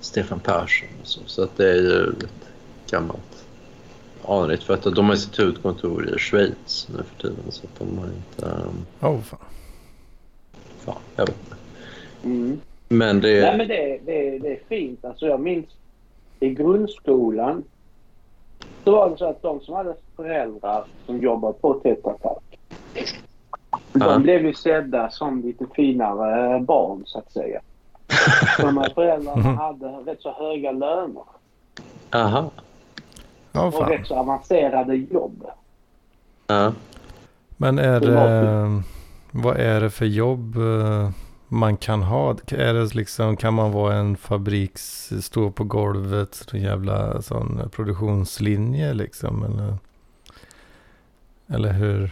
Stefan 0.00 0.40
Persson 0.40 0.88
och 1.02 1.08
så. 1.08 1.20
Så 1.26 1.42
att 1.42 1.56
det 1.56 1.70
är 1.70 1.76
ju 1.76 2.08
ett 2.08 2.90
gammalt 2.90 3.44
anrikt 4.28 4.62
för 4.62 4.74
att 4.74 4.82
de 4.82 5.08
har 5.08 5.16
sitt 5.16 5.38
huvudkontor 5.38 6.14
i 6.14 6.18
Schweiz 6.18 6.88
nu 6.96 7.02
för 7.02 7.22
tiden 7.22 7.44
så 7.50 7.66
att 7.66 7.78
de 7.78 7.98
har 7.98 8.06
inte... 8.06 8.56
Oh, 9.00 9.20
fan. 9.22 9.38
Fan, 10.84 10.94
jag 11.16 11.26
vet 11.26 11.36
inte. 11.38 11.56
Mm. 12.24 12.60
Men 12.88 13.20
det 13.20 13.38
är... 13.38 13.42
Nej 13.42 13.56
men 13.58 13.68
det, 13.68 13.98
det, 14.06 14.38
det 14.38 14.48
är 14.52 14.60
fint. 14.68 15.04
Alltså 15.04 15.26
jag 15.26 15.40
minns 15.40 15.66
i 16.40 16.50
grundskolan 16.50 17.64
så 18.84 18.90
var 18.92 19.10
det 19.10 19.16
så 19.16 19.24
att 19.28 19.42
de 19.42 19.60
som 19.60 19.74
hade 19.74 19.94
föräldrar 20.16 20.84
som 21.06 21.18
jobbade 21.18 21.54
på 21.54 21.74
Tetra 21.74 22.12
Pak. 22.12 22.42
De 23.92 24.00
Ja. 24.00 24.18
blev 24.18 24.46
ju 24.46 24.54
sedda 24.54 25.10
som 25.10 25.42
lite 25.42 25.66
finare 25.74 26.60
barn 26.60 27.02
så 27.06 27.18
att 27.18 27.32
säga. 27.32 27.60
De 28.60 28.76
här 28.78 28.90
föräldrarna 28.94 29.42
hade 29.54 29.86
rätt 29.86 30.20
så 30.22 30.32
höga 30.32 30.72
löner 30.72 31.22
Aha. 32.14 32.50
Ja, 33.52 33.66
och 33.66 33.74
fan. 33.74 33.88
rätt 33.88 34.06
så 34.06 34.14
avancerade 34.14 34.94
jobb. 34.96 35.44
Ja. 36.46 36.72
Men 37.56 37.78
är 37.78 38.00
Det 38.00 38.06
vad 39.32 39.56
är 39.56 39.80
det 39.80 39.90
för 39.90 40.06
jobb 40.06 40.56
eh, 40.56 41.10
man 41.48 41.76
kan 41.76 42.02
ha? 42.02 42.36
Är 42.48 42.74
det 42.74 42.94
liksom, 42.94 43.36
kan 43.36 43.54
man 43.54 43.72
vara 43.72 43.94
en 43.94 44.16
fabriks, 44.16 45.12
stå 45.20 45.50
på 45.50 45.64
golvet, 45.64 46.34
så 46.34 46.56
jävla 46.56 47.22
sån 47.22 47.70
produktionslinje 47.72 48.94
liksom? 48.94 49.42
Eller, 49.44 49.74
eller 51.48 51.72
hur? 51.72 52.10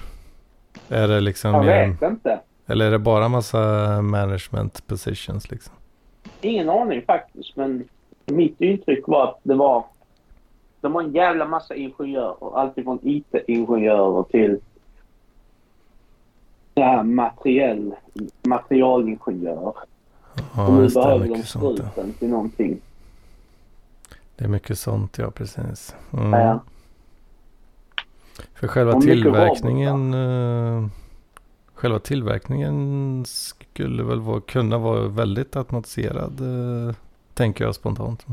Är 0.88 1.08
det 1.08 1.20
liksom, 1.20 1.54
Jag 1.54 1.88
vet 1.88 2.02
inte. 2.02 2.40
eller 2.66 2.86
är 2.86 2.90
det 2.90 2.98
bara 2.98 3.28
massa 3.28 3.58
management 4.02 4.86
positions 4.86 5.50
liksom? 5.50 5.74
Ingen 6.40 6.68
aning 6.70 7.02
faktiskt, 7.06 7.56
men 7.56 7.84
mitt 8.26 8.60
intryck 8.60 9.08
var 9.08 9.24
att 9.24 9.40
det 9.42 9.54
var... 9.54 9.84
De 10.80 10.92
var 10.92 11.02
en 11.02 11.12
jävla 11.12 11.44
massa 11.44 11.74
ingenjörer. 11.74 12.56
Alltifrån 12.58 12.98
IT-ingenjörer 13.02 14.22
till 14.22 14.58
så 16.78 16.84
här 16.84 17.02
materiell, 17.02 17.94
materialingenjör. 18.42 19.58
och 19.58 19.76
Ja, 20.56 20.68
nu 20.70 20.86
det, 20.86 20.92
är 20.92 20.94
behöver 20.94 21.28
de 21.28 21.42
struten 21.42 22.12
till 22.12 22.28
någonting. 22.28 22.80
Det 24.36 24.44
är 24.44 24.48
mycket 24.48 24.78
sånt, 24.78 25.18
ja 25.18 25.30
precis. 25.30 25.94
Mm. 26.12 26.32
Ja. 26.32 26.60
För 28.54 28.68
själva 28.68 28.92
Och 28.94 29.02
tillverkningen, 29.02 30.14
eh, 30.14 30.86
själva 31.74 31.98
tillverkningen 31.98 33.24
skulle 33.26 34.02
väl 34.02 34.20
vara, 34.20 34.40
kunna 34.40 34.78
vara 34.78 35.08
väldigt 35.08 35.56
automatiserad, 35.56 36.40
eh, 36.40 36.94
tänker 37.34 37.64
jag 37.64 37.74
spontant. 37.74 38.26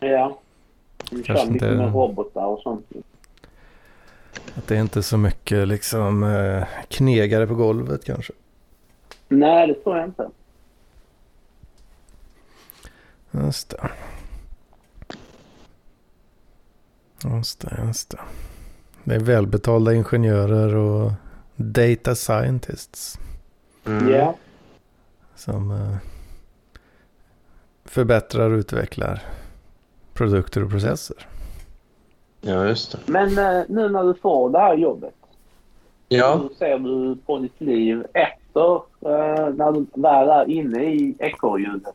ja. 0.00 0.38
De 1.10 1.22
kör 1.24 1.34
mycket 1.34 1.50
inte- 1.50 1.70
med 1.70 1.92
robotar 1.94 2.46
och 2.46 2.58
sånt. 2.60 2.86
Att 4.54 4.66
det 4.68 4.76
är 4.76 4.80
inte 4.80 5.02
så 5.02 5.16
mycket 5.18 5.68
liksom 5.68 6.22
eh, 6.22 6.64
knegare 6.88 7.46
på 7.46 7.54
golvet 7.54 8.04
kanske. 8.04 8.32
Nej, 9.28 9.66
det 9.66 9.74
tror 9.74 9.96
jag 9.96 10.06
inte. 10.08 10.30
Just 13.30 13.68
det. 13.70 13.90
Just 17.24 17.60
det, 17.60 17.82
just 17.86 18.10
det. 18.10 18.18
Det 19.04 19.14
är 19.14 19.20
välbetalda 19.20 19.94
ingenjörer 19.94 20.74
och 20.74 21.12
data 21.56 22.14
scientists 22.14 23.18
Mm. 23.86 24.08
Ja. 24.08 24.36
som 25.34 25.70
eh, 25.70 25.96
förbättrar 27.84 28.50
och 28.50 28.56
utvecklar 28.58 29.22
produkter 30.14 30.64
och 30.64 30.70
processer. 30.70 31.26
Ja, 32.46 32.66
just 32.66 32.92
det. 32.92 32.98
Men 33.06 33.38
eh, 33.38 33.64
nu 33.68 33.88
när 33.88 34.04
du 34.04 34.14
får 34.14 34.50
det 34.50 34.58
här 34.58 34.74
jobbet. 34.74 35.14
Ja, 36.08 36.36
Hur 36.42 36.54
ser 36.58 36.78
du 36.78 37.16
på 37.26 37.38
ditt 37.38 37.60
liv 37.60 38.06
efter 38.12 38.74
eh, 38.74 39.54
när 39.54 39.72
du 39.72 39.86
väl 39.94 40.28
är 40.28 40.50
inne 40.50 40.84
i 40.84 41.14
ekorrhjulet? 41.18 41.94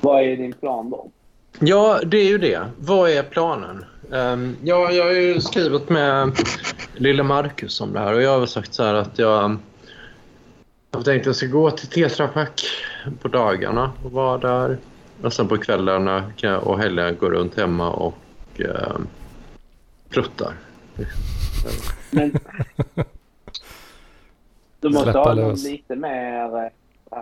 Vad 0.00 0.22
är 0.22 0.36
din 0.36 0.52
plan 0.52 0.90
då? 0.90 1.06
ja, 1.58 2.00
det 2.06 2.16
är 2.16 2.28
ju 2.28 2.38
det. 2.38 2.60
Vad 2.78 3.10
är 3.10 3.22
planen? 3.22 3.84
Um, 4.10 4.56
ja, 4.62 4.90
jag 4.90 5.04
har 5.04 5.12
ju 5.12 5.40
skrivit 5.40 5.88
med 5.88 6.32
lille 6.94 7.22
Marcus 7.22 7.80
om 7.80 7.92
det 7.92 7.98
här 7.98 8.14
och 8.14 8.22
jag 8.22 8.38
har 8.38 8.46
sagt 8.46 8.74
så 8.74 8.82
här 8.82 8.94
att 8.94 9.18
jag 9.18 9.56
jag 10.90 10.98
har 10.98 11.04
tänkt 11.04 11.20
att 11.20 11.26
jag 11.26 11.36
ska 11.36 11.46
gå 11.46 11.70
till 11.70 11.88
Tetra 11.88 12.28
Pak 12.28 12.62
på 13.22 13.28
dagarna 13.28 13.92
och 14.04 14.12
vara 14.12 14.38
där. 14.38 14.78
Och 15.22 15.32
sen 15.32 15.48
på 15.48 15.56
kvällarna 15.56 16.32
och 16.62 16.78
helgerna 16.78 17.12
gå 17.12 17.30
runt 17.30 17.56
hemma 17.56 17.90
och 17.90 18.18
uh, 18.60 18.98
pruttar. 20.10 20.54
Men 22.10 22.32
du 24.80 24.88
måste 24.88 25.02
Släppa 25.04 25.18
ha 25.18 25.34
någon 25.34 25.48
lös. 25.50 25.64
lite 25.64 25.96
mer... 25.96 26.56
eh, 27.12 27.18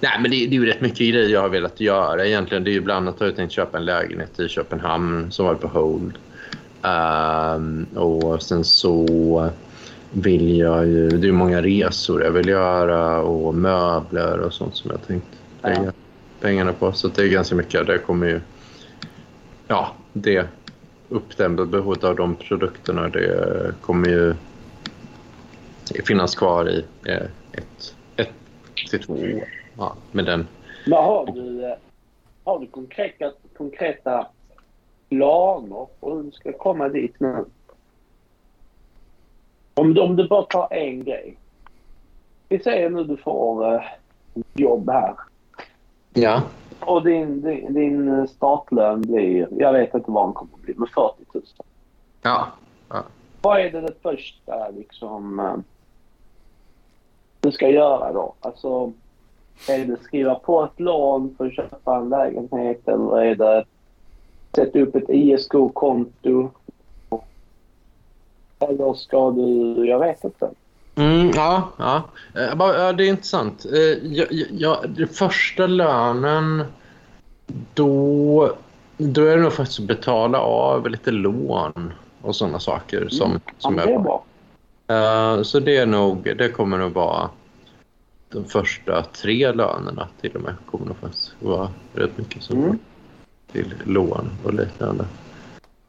Nej, 0.00 0.18
men 0.20 0.30
det, 0.30 0.36
det 0.46 0.56
är 0.56 0.60
ju 0.60 0.66
rätt 0.66 0.80
mycket 0.80 0.98
grejer 0.98 1.28
jag 1.28 1.40
har 1.40 1.48
velat 1.48 1.80
göra 1.80 2.26
egentligen. 2.26 2.64
Det 2.64 2.70
är 2.70 2.72
ju 2.72 2.80
bland 2.80 3.08
annat 3.08 3.20
har 3.20 3.26
jag 3.26 3.36
tänkt 3.36 3.52
köpa 3.52 3.78
en 3.78 3.84
lägenhet 3.84 4.40
i 4.40 4.48
Köpenhamn 4.48 5.30
som 5.32 5.46
var 5.46 5.54
på 5.54 5.68
hold. 5.68 6.12
Ehm, 6.82 7.86
och 7.94 8.42
sen 8.42 8.64
så 8.64 9.50
vill 10.10 10.56
jag 10.58 10.86
ju... 10.86 11.08
Det 11.08 11.28
är 11.28 11.32
många 11.32 11.62
resor 11.62 12.22
jag 12.24 12.30
vill 12.30 12.48
göra 12.48 13.20
och 13.20 13.54
möbler 13.54 14.38
och 14.38 14.52
sånt 14.52 14.76
som 14.76 14.90
jag 14.90 15.06
tänkt 15.06 15.26
lägga 15.62 15.84
Ja. 15.84 15.92
pengarna 16.40 16.72
på. 16.72 16.92
Så 16.92 17.08
det 17.08 17.22
är 17.22 17.28
ganska 17.28 17.54
mycket. 17.54 17.86
Det 17.86 17.98
kommer 17.98 18.26
ju... 18.26 18.40
Ja, 19.68 19.94
det 20.12 20.46
uppdämda 21.08 21.64
behovet 21.64 22.04
av 22.04 22.16
de 22.16 22.34
produkterna 22.36 23.08
det 23.08 23.74
kommer 23.80 24.08
ju 24.08 24.34
finnas 26.06 26.34
kvar 26.34 26.68
i 26.68 26.84
eh, 27.06 27.22
ett, 27.52 27.94
ett 28.16 28.32
till 28.90 29.02
två 29.02 29.12
år. 29.14 29.48
Ja, 29.78 29.96
med 30.12 30.24
den. 30.24 30.46
Men 30.86 30.98
har 31.04 31.26
du, 31.26 31.64
eh, 31.64 31.74
har 32.44 32.58
du 32.58 32.66
konkreta, 32.66 33.32
konkreta 33.56 34.26
planer 35.08 35.86
på 36.00 36.14
hur 36.14 36.22
du 36.22 36.30
ska 36.30 36.52
komma 36.52 36.88
dit 36.88 37.14
nu? 37.20 37.44
Om, 39.74 39.94
du- 39.94 40.00
om 40.00 40.16
du 40.16 40.28
bara 40.28 40.42
tar 40.42 40.68
en 40.74 41.04
grej. 41.04 41.36
Vi 42.48 42.58
säger 42.58 42.90
nu 42.90 43.04
du 43.04 43.16
får 43.16 43.74
eh, 43.74 43.82
jobb 44.54 44.90
här. 44.90 45.14
Ja. 46.14 46.42
Och 46.80 47.04
din, 47.04 47.42
din, 47.42 47.74
din 47.74 48.28
startlön 48.28 49.00
blir, 49.00 49.48
jag 49.50 49.72
vet 49.72 49.94
inte 49.94 50.10
vad 50.10 50.26
den 50.26 50.34
kommer 50.34 50.54
att 50.54 50.60
bli, 50.60 50.74
men 50.76 50.88
40 50.88 51.24
000. 51.32 51.42
Ja. 52.22 52.46
Vad 53.42 53.60
är 53.60 53.70
det, 53.70 53.80
det 53.80 54.02
första 54.02 54.68
liksom, 54.70 55.40
eh, 55.40 55.56
du 57.40 57.52
ska 57.52 57.68
göra 57.68 58.12
då? 58.12 58.34
Alltså, 58.40 58.92
är 59.68 59.84
det 59.84 59.96
skriva 60.02 60.34
på 60.34 60.64
ett 60.64 60.80
lån 60.80 61.34
för 61.38 61.46
att 61.46 61.54
köpa 61.54 61.96
en 61.96 62.08
lägenhet 62.08 62.88
eller 62.88 63.18
är 63.20 63.34
det 63.34 63.64
sätta 64.54 64.78
upp 64.78 64.96
ett 64.96 65.08
ISK-konto? 65.10 66.50
Eller 68.58 68.94
ska 68.94 69.30
du, 69.30 69.86
jag 69.86 69.98
vet 69.98 70.24
inte. 70.24 70.50
Mm, 70.98 71.30
ja, 71.34 71.70
ja. 71.76 72.02
Eh, 72.34 72.54
ja, 72.58 72.92
det 72.92 73.04
är 73.04 73.08
intressant. 73.08 73.64
Eh, 73.64 73.80
Ja, 74.02 74.24
ja, 74.30 74.46
ja, 74.50 74.82
den 74.88 75.08
första 75.08 75.66
lönen, 75.66 76.64
då, 77.74 78.52
då 78.96 79.24
är 79.24 79.36
det 79.36 79.42
nog 79.42 79.52
faktiskt 79.52 79.80
att 79.80 79.86
betala 79.86 80.38
av 80.40 80.90
lite 80.90 81.10
lån 81.10 81.92
och 82.22 82.36
sådana 82.36 82.60
saker 82.60 83.08
som, 83.08 83.32
Ja, 83.46 83.52
som 83.58 83.74
men 83.74 83.86
det 83.86 83.92
är 83.92 83.94
jag 83.94 84.02
bra. 84.02 84.24
Eh, 84.88 85.42
Så 85.42 85.60
det 85.60 85.76
är 85.76 85.86
nog, 85.86 86.32
det 86.38 86.48
kommer 86.48 86.78
nog 86.78 86.92
vara 86.92 87.30
de 88.28 88.44
första 88.44 89.02
tre 89.02 89.52
lönerna 89.52 90.08
till 90.20 90.36
och 90.36 90.42
med. 90.42 90.54
kommer 90.70 90.86
nog 90.86 90.96
faktiskt 90.96 91.34
vara 91.40 91.68
rätt 91.94 92.18
mycket 92.18 92.42
som 92.42 92.58
Mm. 92.64 92.78
till 93.52 93.74
lån 93.84 94.30
och 94.44 94.54
liknande. 94.54 95.04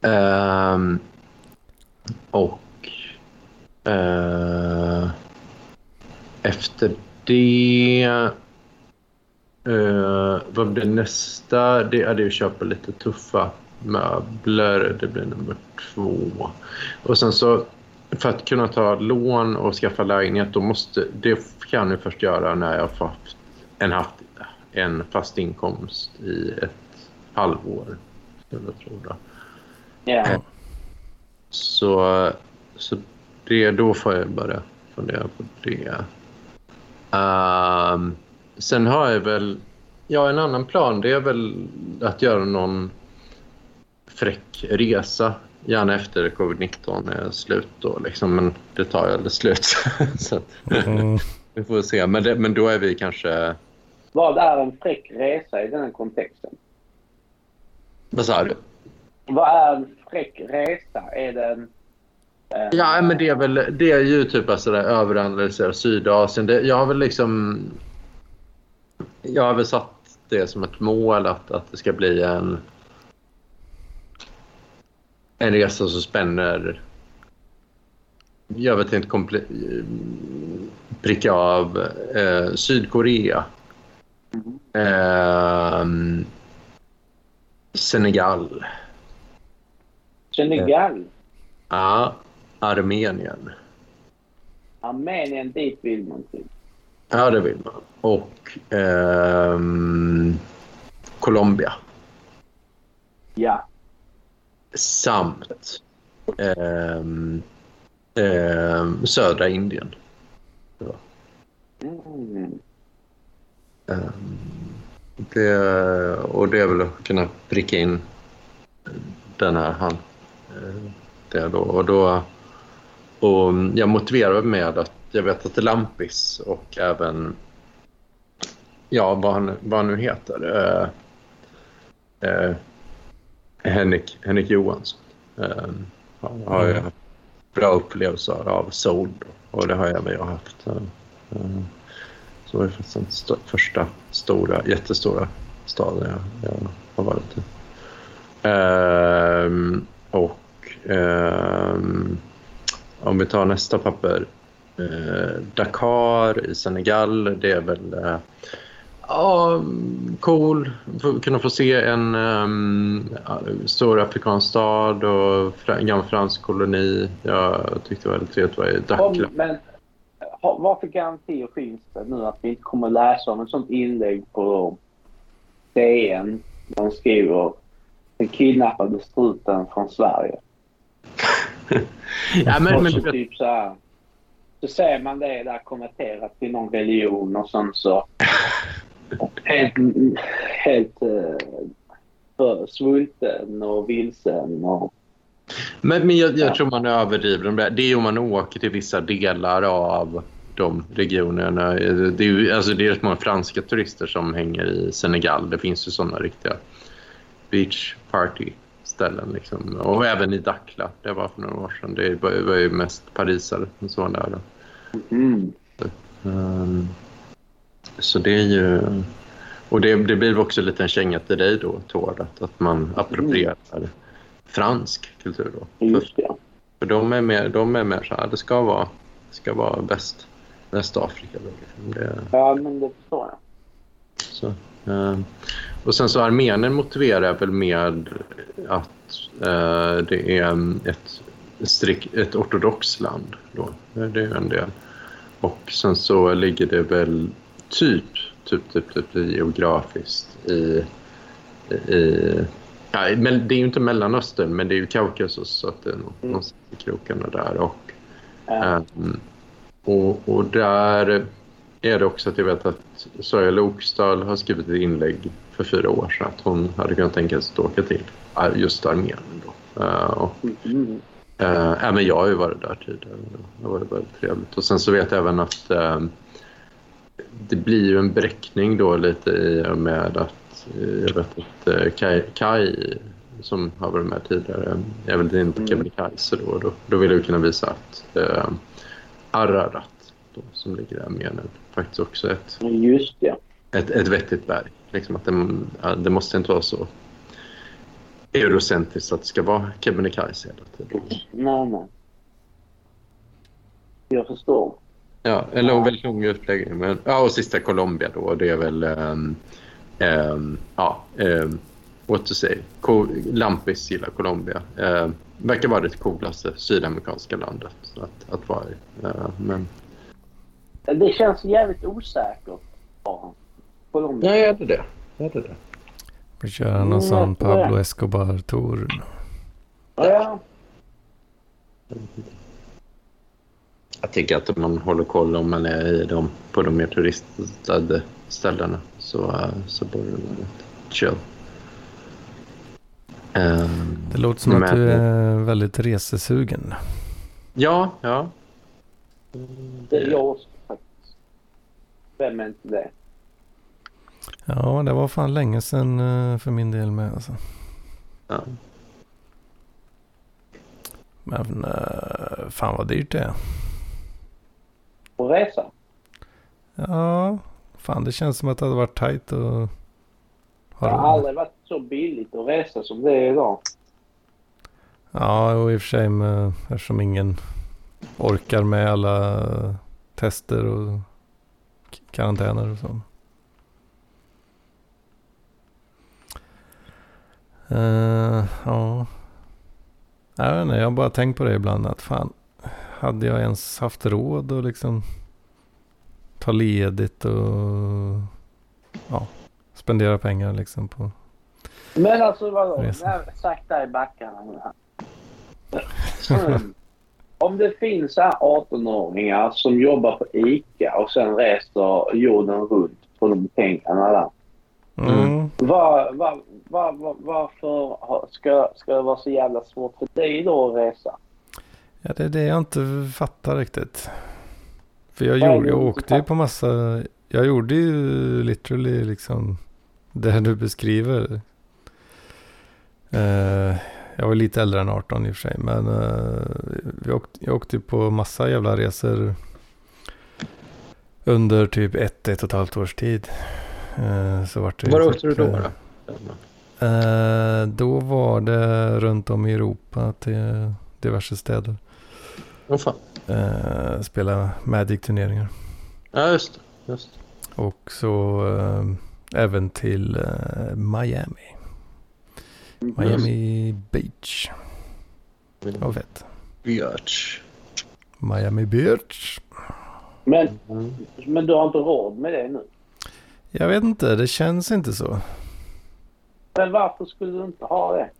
Ehm, 0.02 0.98
och 2.30 2.60
eh, 3.88 5.08
efter 6.42 6.90
det 7.24 8.30
eh, 9.64 10.38
vad 10.50 10.72
blir 10.72 10.84
nästa? 10.84 11.84
Det 11.84 12.02
är 12.02 12.14
det 12.14 12.26
att 12.26 12.32
köpa 12.32 12.64
lite 12.64 12.92
tuffa 12.92 13.50
möbler. 13.78 14.96
Det 15.00 15.06
blir 15.06 15.24
nummer 15.24 15.56
två. 15.94 16.50
Och 17.02 17.18
sen 17.18 17.32
så 17.32 17.64
för 18.10 18.28
att 18.28 18.44
kunna 18.48 18.68
ta 18.68 18.94
lån 18.94 19.56
och 19.56 19.74
skaffa 19.74 20.04
lägenhet 20.04 20.52
då 20.52 20.60
måste 20.60 21.06
det 21.20 21.38
kan 21.70 21.90
jag 21.90 22.00
först 22.00 22.22
göra 22.22 22.54
när 22.54 22.74
jag 22.74 22.88
har 22.98 23.06
haft 23.06 23.36
en, 23.78 23.92
haft 23.92 24.14
en 24.72 25.04
fast 25.10 25.38
inkomst 25.38 26.10
i 26.20 26.50
ett 26.62 27.08
halvår. 27.34 27.96
Skulle 28.46 28.62
jag 28.66 28.78
tro 28.78 29.00
då. 29.04 29.16
Ja. 30.04 30.26
Så, 31.50 32.32
så 32.76 32.96
det, 33.48 33.70
då 33.70 33.94
får 33.94 34.14
jag 34.14 34.28
börja 34.28 34.62
fundera 34.94 35.22
på 35.22 35.44
det. 35.62 36.04
Ehm, 37.10 38.16
sen 38.58 38.86
har 38.86 39.10
jag 39.10 39.20
väl... 39.20 39.56
Ja, 40.06 40.30
en 40.30 40.38
annan 40.38 40.64
plan 40.64 41.00
det 41.00 41.12
är 41.12 41.20
väl 41.20 41.68
att 42.00 42.22
göra 42.22 42.44
någon 42.44 42.90
fräck 44.06 44.64
resa. 44.70 45.34
Gärna 45.64 45.94
efter 45.94 46.30
covid-19 46.30 47.12
är 47.12 47.30
slut 47.30 47.68
då 47.80 47.98
liksom. 48.04 48.36
Men 48.36 48.54
det 48.74 48.84
tar 48.84 49.06
ju 49.08 49.14
aldrig 49.14 49.32
slut. 49.32 49.64
så 50.18 50.36
att, 50.36 50.44
Mm. 50.86 51.18
vi 51.54 51.64
får 51.64 51.82
se. 51.82 52.06
Men, 52.06 52.22
det, 52.22 52.34
men 52.34 52.54
då 52.54 52.68
är 52.68 52.78
vi 52.78 52.94
kanske... 52.94 53.54
Vad 54.12 54.38
är 54.38 54.56
en 54.56 54.76
fräck 54.82 55.10
resa 55.10 55.62
i 55.62 55.68
den 55.68 55.80
här 55.80 55.90
kontexten? 55.90 56.50
Vad 58.10 58.26
sa 58.26 58.44
du? 58.44 58.54
Vad 59.26 59.48
är 59.48 59.76
en 59.76 59.96
fräck 60.10 60.40
resa? 60.48 61.00
Är 61.12 61.32
det 61.32 61.46
en... 61.46 61.68
ja, 62.72 63.02
men 63.02 63.18
det 63.18 63.28
är 63.28 63.34
väl 63.34 63.54
det 63.54 63.92
är 63.92 64.00
ju 64.00 64.24
typ 64.24 64.48
alltså 64.50 64.70
det 64.70 64.82
överanalysera 64.82 65.72
Sydasien. 65.72 66.46
Det, 66.46 66.60
jag 66.60 66.76
har 66.76 66.86
väl 66.86 66.98
liksom... 66.98 67.60
Jag 69.22 69.42
har 69.42 69.54
väl 69.54 69.66
satt 69.66 70.18
det 70.28 70.46
som 70.46 70.64
ett 70.64 70.80
mål 70.80 71.26
att, 71.26 71.50
att 71.50 71.70
det 71.70 71.76
ska 71.76 71.92
bli 71.92 72.22
en 72.22 72.58
en 75.38 75.52
resa 75.52 75.88
som 75.88 76.00
spänner 76.00 76.80
jag 78.56 78.76
vet 78.76 78.92
inte, 78.92 79.08
komple- 79.08 79.84
pricka 81.02 81.32
av 81.32 81.78
eh, 82.14 82.54
Sydkorea, 82.54 83.44
eh, 84.72 85.84
Senegal. 87.72 88.64
Senegal? 90.36 91.04
Ja, 91.68 92.14
Armenien. 92.58 93.50
Armenien, 94.80 95.52
dit 95.52 95.78
vill 95.82 96.04
man 96.04 96.22
till. 96.30 96.44
Ja, 97.08 97.30
det 97.30 97.40
vill 97.40 97.58
man. 97.64 97.82
Och 98.00 98.58
eh, 98.78 99.60
Colombia. 101.20 101.72
Ja. 103.34 103.66
Samt 104.74 105.48
eh, 106.38 107.02
eh, 108.24 109.04
södra 109.04 109.48
Indien. 109.48 109.94
Mm. 111.82 112.58
Um, 113.86 114.38
det, 115.16 115.56
och 116.16 116.48
det 116.48 116.60
är 116.60 116.66
väl 116.66 116.80
att 116.80 117.04
kunna 117.04 117.28
pricka 117.48 117.78
in 117.78 118.00
den 119.36 119.56
här 119.56 119.72
han. 119.72 119.92
Eh, 120.48 120.90
det 121.28 121.48
då. 121.48 121.58
Och, 121.58 121.84
då, 121.84 122.22
och 123.20 123.54
jag 123.74 123.88
motiverar 123.88 124.42
med 124.42 124.78
att 124.78 124.92
jag 125.10 125.22
vet 125.22 125.46
att 125.46 125.64
Lampis 125.64 126.40
och 126.46 126.78
även 126.78 127.36
ja, 128.88 129.14
vad 129.14 129.32
han, 129.32 129.50
vad 129.60 129.78
han 129.78 129.86
nu 129.86 129.96
heter 129.96 130.56
eh, 132.20 132.30
eh, 132.30 132.54
Henrik, 133.62 134.18
Henrik 134.20 134.50
Johansson 134.50 135.00
eh, 135.36 135.68
har 136.44 136.66
ju 136.66 136.74
haft 136.74 136.96
bra 137.54 137.66
upplevelser 137.66 138.48
av 138.48 138.70
soul 138.70 139.08
och 139.50 139.68
det 139.68 139.74
har 139.74 139.86
även 139.86 140.12
jag 140.12 140.24
haft. 140.24 140.66
Eh, 140.66 141.42
så 142.46 142.58
var 142.58 142.64
det 142.64 142.70
faktiskt 142.70 142.94
den 142.94 143.06
st 143.08 143.34
första 143.46 143.86
stora, 144.10 144.62
jättestora 144.66 145.28
staden 145.66 146.10
jag, 146.10 146.50
jag 146.50 146.68
har 146.96 147.04
varit 147.04 147.38
i. 147.38 147.40
Um, 148.48 149.86
och 150.10 150.38
um, 150.84 152.18
om 153.02 153.18
vi 153.18 153.26
tar 153.26 153.44
nästa 153.44 153.78
papper. 153.78 154.26
Eh, 154.78 155.42
Dakar 155.54 156.50
i 156.50 156.54
Senegal, 156.54 157.24
det 157.40 157.50
är 157.50 157.60
väl 157.60 157.94
eh, 157.94 158.16
ja, 159.08 159.62
cool. 160.20 160.70
Kunna 161.22 161.38
få 161.38 161.50
se 161.50 161.74
en 161.74 162.14
um, 162.14 163.08
stor 163.66 164.00
afrikansk 164.00 164.48
stad 164.48 165.04
och 165.04 165.68
en 165.68 165.86
gammal 165.86 166.06
fransk 166.06 166.42
koloni. 166.42 167.08
Jag 167.22 167.78
tyckte 167.88 168.08
det 168.08 168.10
var 168.10 168.18
väldigt 168.18 168.34
trevligt 168.34 168.52
att 168.52 168.58
vara 168.58 168.70
i 168.70 168.80
Dakar. 168.80 169.28
Men 169.34 169.56
vad 170.40 170.80
för 170.80 170.86
garantier 170.86 171.48
finns 171.54 171.80
det 171.92 172.04
nu 172.04 172.26
att 172.26 172.38
vi 172.40 172.48
inte 172.48 172.62
kommer 172.62 172.90
läsa 172.90 173.30
om 173.30 173.40
ett 173.40 173.50
sånt 173.50 173.70
inlägg 173.70 174.32
på 174.32 174.76
DN 175.72 176.42
där 176.68 176.82
de 176.84 176.90
skriver 176.90 177.52
den 178.16 178.28
kidnappade 178.28 179.00
struten 179.00 179.66
från 179.74 179.88
Sverige? 179.88 180.36
ja, 182.44 182.60
men, 182.60 182.82
men, 182.82 182.92
så, 182.92 183.00
typ 183.00 183.34
så, 183.34 183.44
här, 183.44 183.74
så 184.60 184.68
ser 184.68 184.98
man 184.98 185.18
det 185.18 185.42
där 185.42 185.64
konverterat 185.64 186.38
till 186.38 186.50
någon 186.50 186.72
religion 186.72 187.36
och 187.36 187.50
sen 187.50 187.70
så 187.74 188.06
helt, 189.44 189.74
helt 190.64 191.02
uh, 191.02 192.66
svulten 192.66 193.62
och 193.62 193.90
vilsen 193.90 194.64
och 194.64 194.94
men, 195.80 196.06
men 196.06 196.16
jag, 196.16 196.38
jag, 196.38 196.54
tror 196.54 196.70
man 196.70 196.86
överdriver. 196.86 197.70
Det 197.70 197.82
är 197.82 197.96
om 197.96 198.02
man 198.02 198.18
åker 198.18 198.60
till 198.60 198.70
vissa 198.70 199.00
delar 199.00 199.62
av 199.62 200.22
de 200.54 200.84
regionerna. 200.94 201.72
Det 201.72 202.24
är, 202.24 202.28
ju, 202.28 202.52
alltså 202.52 202.74
det 202.74 202.86
är 202.86 202.90
rätt 202.90 203.02
många 203.02 203.16
franska 203.16 203.62
turister 203.62 204.06
som 204.06 204.34
hänger 204.34 204.66
i 204.66 204.92
Senegal. 204.92 205.50
Det 205.50 205.58
finns 205.58 205.88
ju 205.88 205.90
sådana 205.90 206.18
riktiga 206.18 206.56
beach 207.50 207.94
party 208.10 208.52
ställen. 208.98 209.30
Liksom. 209.34 209.76
Och 209.76 210.06
även 210.06 210.32
i 210.32 210.38
Dakla. 210.38 210.90
Det 211.02 211.12
var 211.12 211.28
för 211.28 211.42
några 211.42 211.56
år 211.56 211.78
sedan. 211.80 211.94
Det 211.94 212.22
var 212.22 212.56
ju 212.56 212.70
mest 212.70 213.14
parisare 213.14 213.66
som 213.88 214.02
var 214.02 214.10
där. 214.10 214.38
Mm. 215.10 215.52
Så, 215.78 215.84
um, 216.28 216.88
så 217.98 218.18
det 218.18 218.34
är 218.34 218.42
ju... 218.42 218.80
Och 219.68 219.80
det, 219.80 219.94
det 219.94 220.16
blir 220.16 220.38
också 220.38 220.62
lite 220.62 220.82
en 220.82 220.88
känga 220.88 221.18
till 221.18 221.38
dig 221.38 221.58
då, 221.58 221.80
Tord, 221.86 222.20
att, 222.20 222.42
att 222.42 222.60
man 222.60 222.92
approprierar 222.96 223.56
mm. 223.72 223.88
fransk 224.46 225.12
kultur 225.22 225.52
då. 225.58 225.86
Just 225.86 226.16
det. 226.16 226.28
För 226.78 226.86
de 226.86 227.12
är 227.12 227.20
mer, 227.20 227.48
de 227.48 227.76
är 227.76 227.84
mer 227.84 228.02
så 228.02 228.14
här, 228.14 228.26
det 228.26 228.36
ska 228.36 228.60
vara, 228.60 228.88
ska 229.30 229.54
vara 229.54 229.82
bäst 229.82 230.26
Västafrika. 230.70 231.38
Liksom. 231.38 231.92
Det... 231.92 232.18
Ja, 232.32 232.54
men 232.54 232.80
det 232.80 232.90
förstår 233.00 233.26
jag. 233.30 233.38
Så, 234.16 234.46
eh, 234.92 235.18
och 235.88 235.94
sen 235.94 236.08
så 236.08 236.20
Armenien 236.20 236.74
motiverar 236.74 237.34
väl 237.34 237.50
med 237.50 238.08
att 238.68 239.28
eh, 239.40 239.96
det 239.96 240.38
är 240.38 240.74
ett, 240.88 241.22
strick, 241.60 242.14
ett 242.14 242.34
ortodox 242.34 243.00
land. 243.00 243.36
Då. 243.52 243.70
Det 243.94 244.20
är 244.20 244.36
en 244.36 244.48
del. 244.48 244.70
Och 245.40 245.58
sen 245.72 245.96
så 245.96 246.34
ligger 246.34 246.66
det 246.66 246.82
väl 246.82 247.28
typ, 247.68 248.04
typ, 248.44 248.72
typ, 248.72 248.94
typ 248.94 249.14
geografiskt 249.14 250.48
i, 250.48 250.84
i 251.92 252.34
ja, 252.90 253.08
men 253.16 253.48
det 253.48 253.54
är 253.54 253.58
ju 253.58 253.64
inte 253.64 253.80
Mellanöstern, 253.80 254.56
men 254.56 254.68
det 254.68 254.74
är 254.74 254.76
ju 254.76 254.86
Kaukasus 254.86 255.48
så 255.48 255.68
att 255.68 255.84
det 255.84 255.90
är 255.90 255.96
någonstans 256.20 256.54
i 256.70 256.76
krokarna 256.76 257.28
där. 257.28 257.56
Och, 257.56 257.92
um, 258.96 259.20
och, 259.84 260.28
och 260.28 260.44
där 260.44 261.26
är 261.82 261.98
det 261.98 262.04
också 262.04 262.30
att 262.30 262.38
jag 262.38 262.44
vet 262.44 262.66
att 262.66 263.06
Sörja 263.20 263.50
Lokstad 263.50 264.16
har 264.16 264.36
skrivit 264.36 264.68
ett 264.68 264.76
inlägg 264.76 265.30
för 265.58 265.64
fyra 265.64 265.90
år 265.90 266.14
sedan 266.18 266.26
att 266.26 266.40
hon 266.40 266.68
hade 266.76 266.94
kunnat 266.94 267.14
tänka 267.14 267.40
sig 267.40 267.52
att 267.52 267.58
åka 267.58 267.82
till 267.82 268.02
just 268.54 268.86
Armenien. 268.86 269.18
Då. 269.44 269.82
Uh, 269.82 270.10
och, 270.10 270.36
uh, 270.44 271.84
även 271.84 272.06
jag 272.06 272.16
har 272.16 272.26
ju 272.26 272.34
varit 272.34 272.60
där 272.60 272.78
tidigare. 272.86 273.16
Det 273.58 273.64
har 273.64 273.70
varit 273.70 273.92
väldigt 273.92 274.20
trevligt. 274.20 274.56
Och 274.56 274.64
sen 274.64 274.78
så 274.78 274.92
vet 274.92 275.10
jag 275.10 275.18
även 275.18 275.40
att 275.40 275.70
uh, 275.70 276.00
det 277.48 277.56
blir 277.56 277.84
ju 277.84 277.98
en 277.98 278.12
bräckning 278.12 278.76
då 278.76 278.96
lite 278.96 279.30
i 279.30 279.64
och 279.70 279.78
med 279.78 280.16
att 280.16 280.66
jag 281.06 281.14
vet 281.14 281.38
att 281.38 281.96
Kai, 281.96 282.22
Kai 282.34 282.98
som 283.40 283.72
har 283.78 283.90
varit 283.90 284.06
med 284.06 284.20
tidigare 284.28 284.80
är 285.06 285.16
väl 285.16 285.34
inne 285.34 285.52
på 285.52 285.66
Kebnekaise 285.66 286.36
då, 286.36 286.58
då. 286.58 286.72
Då 286.86 286.96
vill 286.96 287.10
jag 287.10 287.24
kunna 287.24 287.38
visa 287.38 287.66
att 287.66 288.06
Ararat 289.30 290.12
då, 290.34 290.40
som 290.52 290.76
ligger 290.76 290.96
där 290.96 291.08
med 291.08 291.30
nu. 291.36 291.42
Faktiskt 291.70 292.00
också 292.00 292.30
ett, 292.30 292.58
Just 292.60 293.14
ja. 293.18 293.38
ett, 293.70 293.90
ett 293.90 294.08
vettigt 294.08 294.46
berg. 294.46 294.70
Liksom 294.90 295.16
att 295.16 295.24
det, 295.24 295.94
det 295.96 296.10
måste 296.10 296.36
inte 296.36 296.52
vara 296.52 296.62
så 296.62 296.86
eurocentriskt 298.32 299.12
att 299.12 299.20
det 299.20 299.26
ska 299.26 299.42
vara 299.42 299.70
Kebnekaise 299.80 300.48
hela 300.48 300.64
tiden. 300.76 301.02
Nej, 301.30 301.66
nej. 301.66 301.86
Jag 304.08 304.26
förstår. 304.26 304.74
Ja, 305.22 305.44
en 305.52 305.66
lång, 305.66 305.84
väldigt 305.84 306.04
lång 306.04 306.24
utläggning. 306.24 306.78
Men, 306.78 306.98
ja, 307.04 307.22
och 307.22 307.30
sista 307.30 307.60
Colombia 307.60 308.10
då. 308.14 308.34
Det 308.34 308.48
är 308.48 308.56
väl... 308.56 308.84
Um, 308.84 309.36
um, 309.98 310.58
ja, 310.76 311.04
um, 311.16 311.58
what 312.06 312.26
to 312.26 312.34
say. 312.34 312.58
Lampis 313.32 313.90
gillar 313.90 314.08
Colombia. 314.08 314.62
Uh, 314.78 315.10
verkar 315.38 315.68
vara 315.68 315.80
det 315.80 315.98
coolaste 315.98 316.52
sydamerikanska 316.56 317.36
landet 317.36 317.72
att, 317.96 318.34
att 318.34 318.48
vara 318.48 318.64
i. 318.64 319.06
Uh, 319.06 319.30
men... 319.36 319.68
Det 320.82 321.12
känns 321.12 321.44
jävligt 321.44 321.84
osäkert. 321.84 322.60
Ja, 323.04 323.34
Colombia. 323.98 324.36
Ja, 324.36 324.46
är 324.46 324.52
det 324.52 324.64
det? 324.64 324.84
Är 325.18 325.30
det 325.32 325.40
det? 325.40 325.54
Vi 326.40 326.50
köra 326.50 326.84
någon 326.84 327.02
sån 327.02 327.34
Pablo 327.34 327.76
Escobar-tour. 327.78 328.88
Ja. 329.96 330.38
Jag 334.00 334.12
tycker 334.12 334.36
att 334.36 334.56
man 334.56 334.78
håller 334.78 335.04
koll 335.04 335.36
om 335.36 335.50
man 335.50 335.66
är 335.66 336.02
i 336.02 336.04
dem 336.04 336.30
på 336.52 336.62
de 336.62 336.76
mer 336.76 336.86
turistade 336.86 338.02
ställena 338.28 338.80
så, 338.98 339.50
så 339.66 339.84
borde 339.84 340.10
det 340.10 340.16
vara 340.16 340.48
chill. 340.90 341.14
Um, 343.34 343.98
det 344.12 344.18
låter 344.18 344.40
som 344.40 344.62
att 344.62 344.74
du 344.74 344.90
är 344.90 345.36
väldigt 345.38 345.78
resesugen. 345.78 346.74
Ja, 347.54 347.90
ja. 348.00 348.30
Det 349.88 349.96
är 349.96 350.10
jag 350.10 350.30
också 350.30 350.48
faktiskt. 350.66 351.16
Vem 352.18 352.40
är 352.40 352.46
inte 352.46 352.68
det? 352.68 352.88
Ja, 354.44 354.82
det 354.82 354.92
var 354.92 355.08
fan 355.08 355.34
länge 355.34 355.60
sedan 355.60 356.00
eh, 356.00 356.38
för 356.38 356.50
min 356.50 356.70
del 356.70 356.90
med 356.90 357.12
alltså. 357.12 357.32
Ja. 358.26 358.40
Men 361.24 361.64
uh, 361.64 362.48
fan 362.50 362.76
vad 362.76 362.88
dyrt 362.88 363.12
det 363.12 363.18
är. 363.18 363.32
Och 365.16 365.30
resa? 365.30 365.64
Ja, 366.74 367.38
fan 367.76 368.04
det 368.04 368.12
känns 368.12 368.38
som 368.38 368.48
att 368.48 368.58
det 368.58 368.64
hade 368.64 368.76
varit 368.76 368.98
tajt 368.98 369.32
och... 369.32 369.68
Det 370.78 370.86
har 370.86 371.08
aldrig 371.14 371.34
varit 371.34 371.54
så 371.64 371.80
billigt 371.80 372.34
att 372.34 372.48
resa 372.48 372.82
som 372.82 373.02
det 373.02 373.12
är 373.12 373.32
idag. 373.32 373.58
Ja, 375.10 375.54
och 375.54 375.72
i 375.72 375.76
och 375.76 375.80
för 375.80 375.88
sig 375.88 376.08
med, 376.08 376.52
eftersom 376.68 377.00
ingen 377.00 377.36
orkar 378.18 378.62
med 378.62 378.90
alla 378.90 379.44
tester 380.14 380.64
och 380.64 381.00
karantäner 382.10 382.68
och 382.72 382.78
så. 382.78 383.00
Uh, 387.72 388.44
ja. 388.64 389.06
Jag 390.36 390.54
vet 390.54 390.62
inte, 390.62 390.76
jag 390.76 390.84
har 390.84 390.90
bara 390.90 391.10
tänkt 391.10 391.36
på 391.36 391.44
det 391.44 391.54
ibland 391.54 391.86
att 391.86 392.02
fan, 392.02 392.32
hade 393.00 393.26
jag 393.26 393.40
ens 393.40 393.78
haft 393.78 394.06
råd 394.06 394.52
att 394.52 394.64
liksom 394.64 395.02
ta 396.38 396.52
ledigt 396.52 397.24
och 397.24 397.32
ja, 399.08 399.26
spendera 399.74 400.18
pengar 400.18 400.52
liksom 400.52 400.88
på 400.88 401.10
Men 401.94 402.22
alltså 402.22 402.50
vadå, 402.50 402.92
sakta 403.34 403.84
i 403.84 403.86
backarna 403.86 404.44
nu 404.44 404.60
här. 404.62 404.72
Mm. 406.30 406.74
Om 407.38 407.58
det 407.58 407.78
finns 407.78 408.18
18-åringar 408.18 409.50
som 409.50 409.80
jobbar 409.80 410.16
på 410.16 410.26
ICA 410.32 410.98
och 410.98 411.10
sen 411.10 411.36
reser 411.36 412.16
jorden 412.16 412.60
runt 412.60 412.98
på 413.18 413.28
de 413.28 413.48
pengarna 413.48 414.12
där. 414.12 414.30
Mm. 414.98 415.50
Var, 415.56 416.12
var, 416.12 416.40
var, 416.68 416.92
var, 416.92 417.16
varför 417.18 417.96
ska, 418.30 418.68
ska 418.76 418.94
det 418.94 419.02
vara 419.02 419.16
så 419.16 419.30
jävla 419.30 419.64
svårt 419.64 419.94
för 419.98 420.08
dig 420.12 420.42
då 420.42 420.68
att 420.68 420.76
resa? 420.76 421.16
Ja, 422.02 422.12
det 422.16 422.24
är 422.24 422.28
det 422.28 422.42
jag 422.42 422.58
inte 422.58 423.10
fattar 423.14 423.56
riktigt. 423.56 424.10
För 425.12 425.24
jag, 425.24 425.38
gjorde, 425.38 425.68
jag 425.68 425.82
åkte 425.82 426.14
ju 426.14 426.22
på 426.22 426.34
massa, 426.34 427.02
jag 427.28 427.46
gjorde 427.46 427.74
ju 427.74 428.42
literally 428.42 429.04
liksom 429.04 429.58
det 430.12 430.40
du 430.40 430.54
beskriver. 430.54 431.40
Uh, 433.14 433.76
jag 434.16 434.28
var 434.28 434.34
lite 434.34 434.62
äldre 434.62 434.80
än 434.80 434.88
18 434.88 435.26
i 435.26 435.30
och 435.30 435.36
för 435.36 435.48
sig. 435.48 435.56
Men 435.58 435.88
uh, 435.88 436.42
vi 436.82 437.12
åkte, 437.12 437.38
jag 437.42 437.54
åkte 437.54 437.80
på 437.80 438.10
massa 438.10 438.50
jävla 438.50 438.76
resor. 438.76 439.34
Under 441.24 441.66
typ 441.66 441.94
ett, 441.94 442.28
ett 442.28 442.42
och 442.42 442.48
ett 442.48 442.52
halvt 442.52 442.76
års 442.76 442.94
tid. 442.94 443.28
Uh, 443.98 444.44
så 444.44 444.60
vart 444.60 444.84
det 444.84 444.90
Var 444.90 445.00
åkte 445.00 445.26
du 445.26 445.34
då? 445.34 445.46
då? 445.46 445.58
Uh, 446.86 447.68
då 447.68 448.00
var 448.00 448.40
det 448.40 449.00
runt 449.00 449.30
om 449.30 449.46
i 449.46 449.52
Europa 449.52 450.12
till 450.12 450.72
diverse 451.00 451.36
städer. 451.36 451.76
Oh, 452.68 452.78
fan. 452.78 452.94
Spela 454.02 454.50
Magic-turneringar. 454.64 455.48
Ja, 456.10 456.30
just 456.30 456.54
det. 456.54 456.92
Just 456.92 457.10
Och 457.54 457.92
så 457.92 458.42
även 459.34 459.70
till 459.70 460.26
Miami. 460.74 461.56
Miami 462.78 463.72
Beach. 463.90 464.50
Det 465.60 465.78
var 465.78 465.92
fett. 465.92 466.24
Beach. 466.62 467.40
Miami 468.18 468.66
Beach. 468.66 469.40
Men, 470.24 470.58
mm. 470.68 470.94
men 471.26 471.46
du 471.46 471.54
har 471.54 471.66
inte 471.66 471.78
råd 471.78 472.18
med 472.18 472.32
det 472.32 472.48
nu? 472.48 472.62
Jag 473.60 473.68
vet 473.68 473.84
inte, 473.84 474.16
det 474.16 474.26
känns 474.26 474.70
inte 474.70 474.92
så. 474.92 475.18
Men 476.56 476.72
varför 476.72 477.04
skulle 477.04 477.32
du 477.32 477.44
inte 477.44 477.64
ha 477.64 477.96
det? 477.96 478.10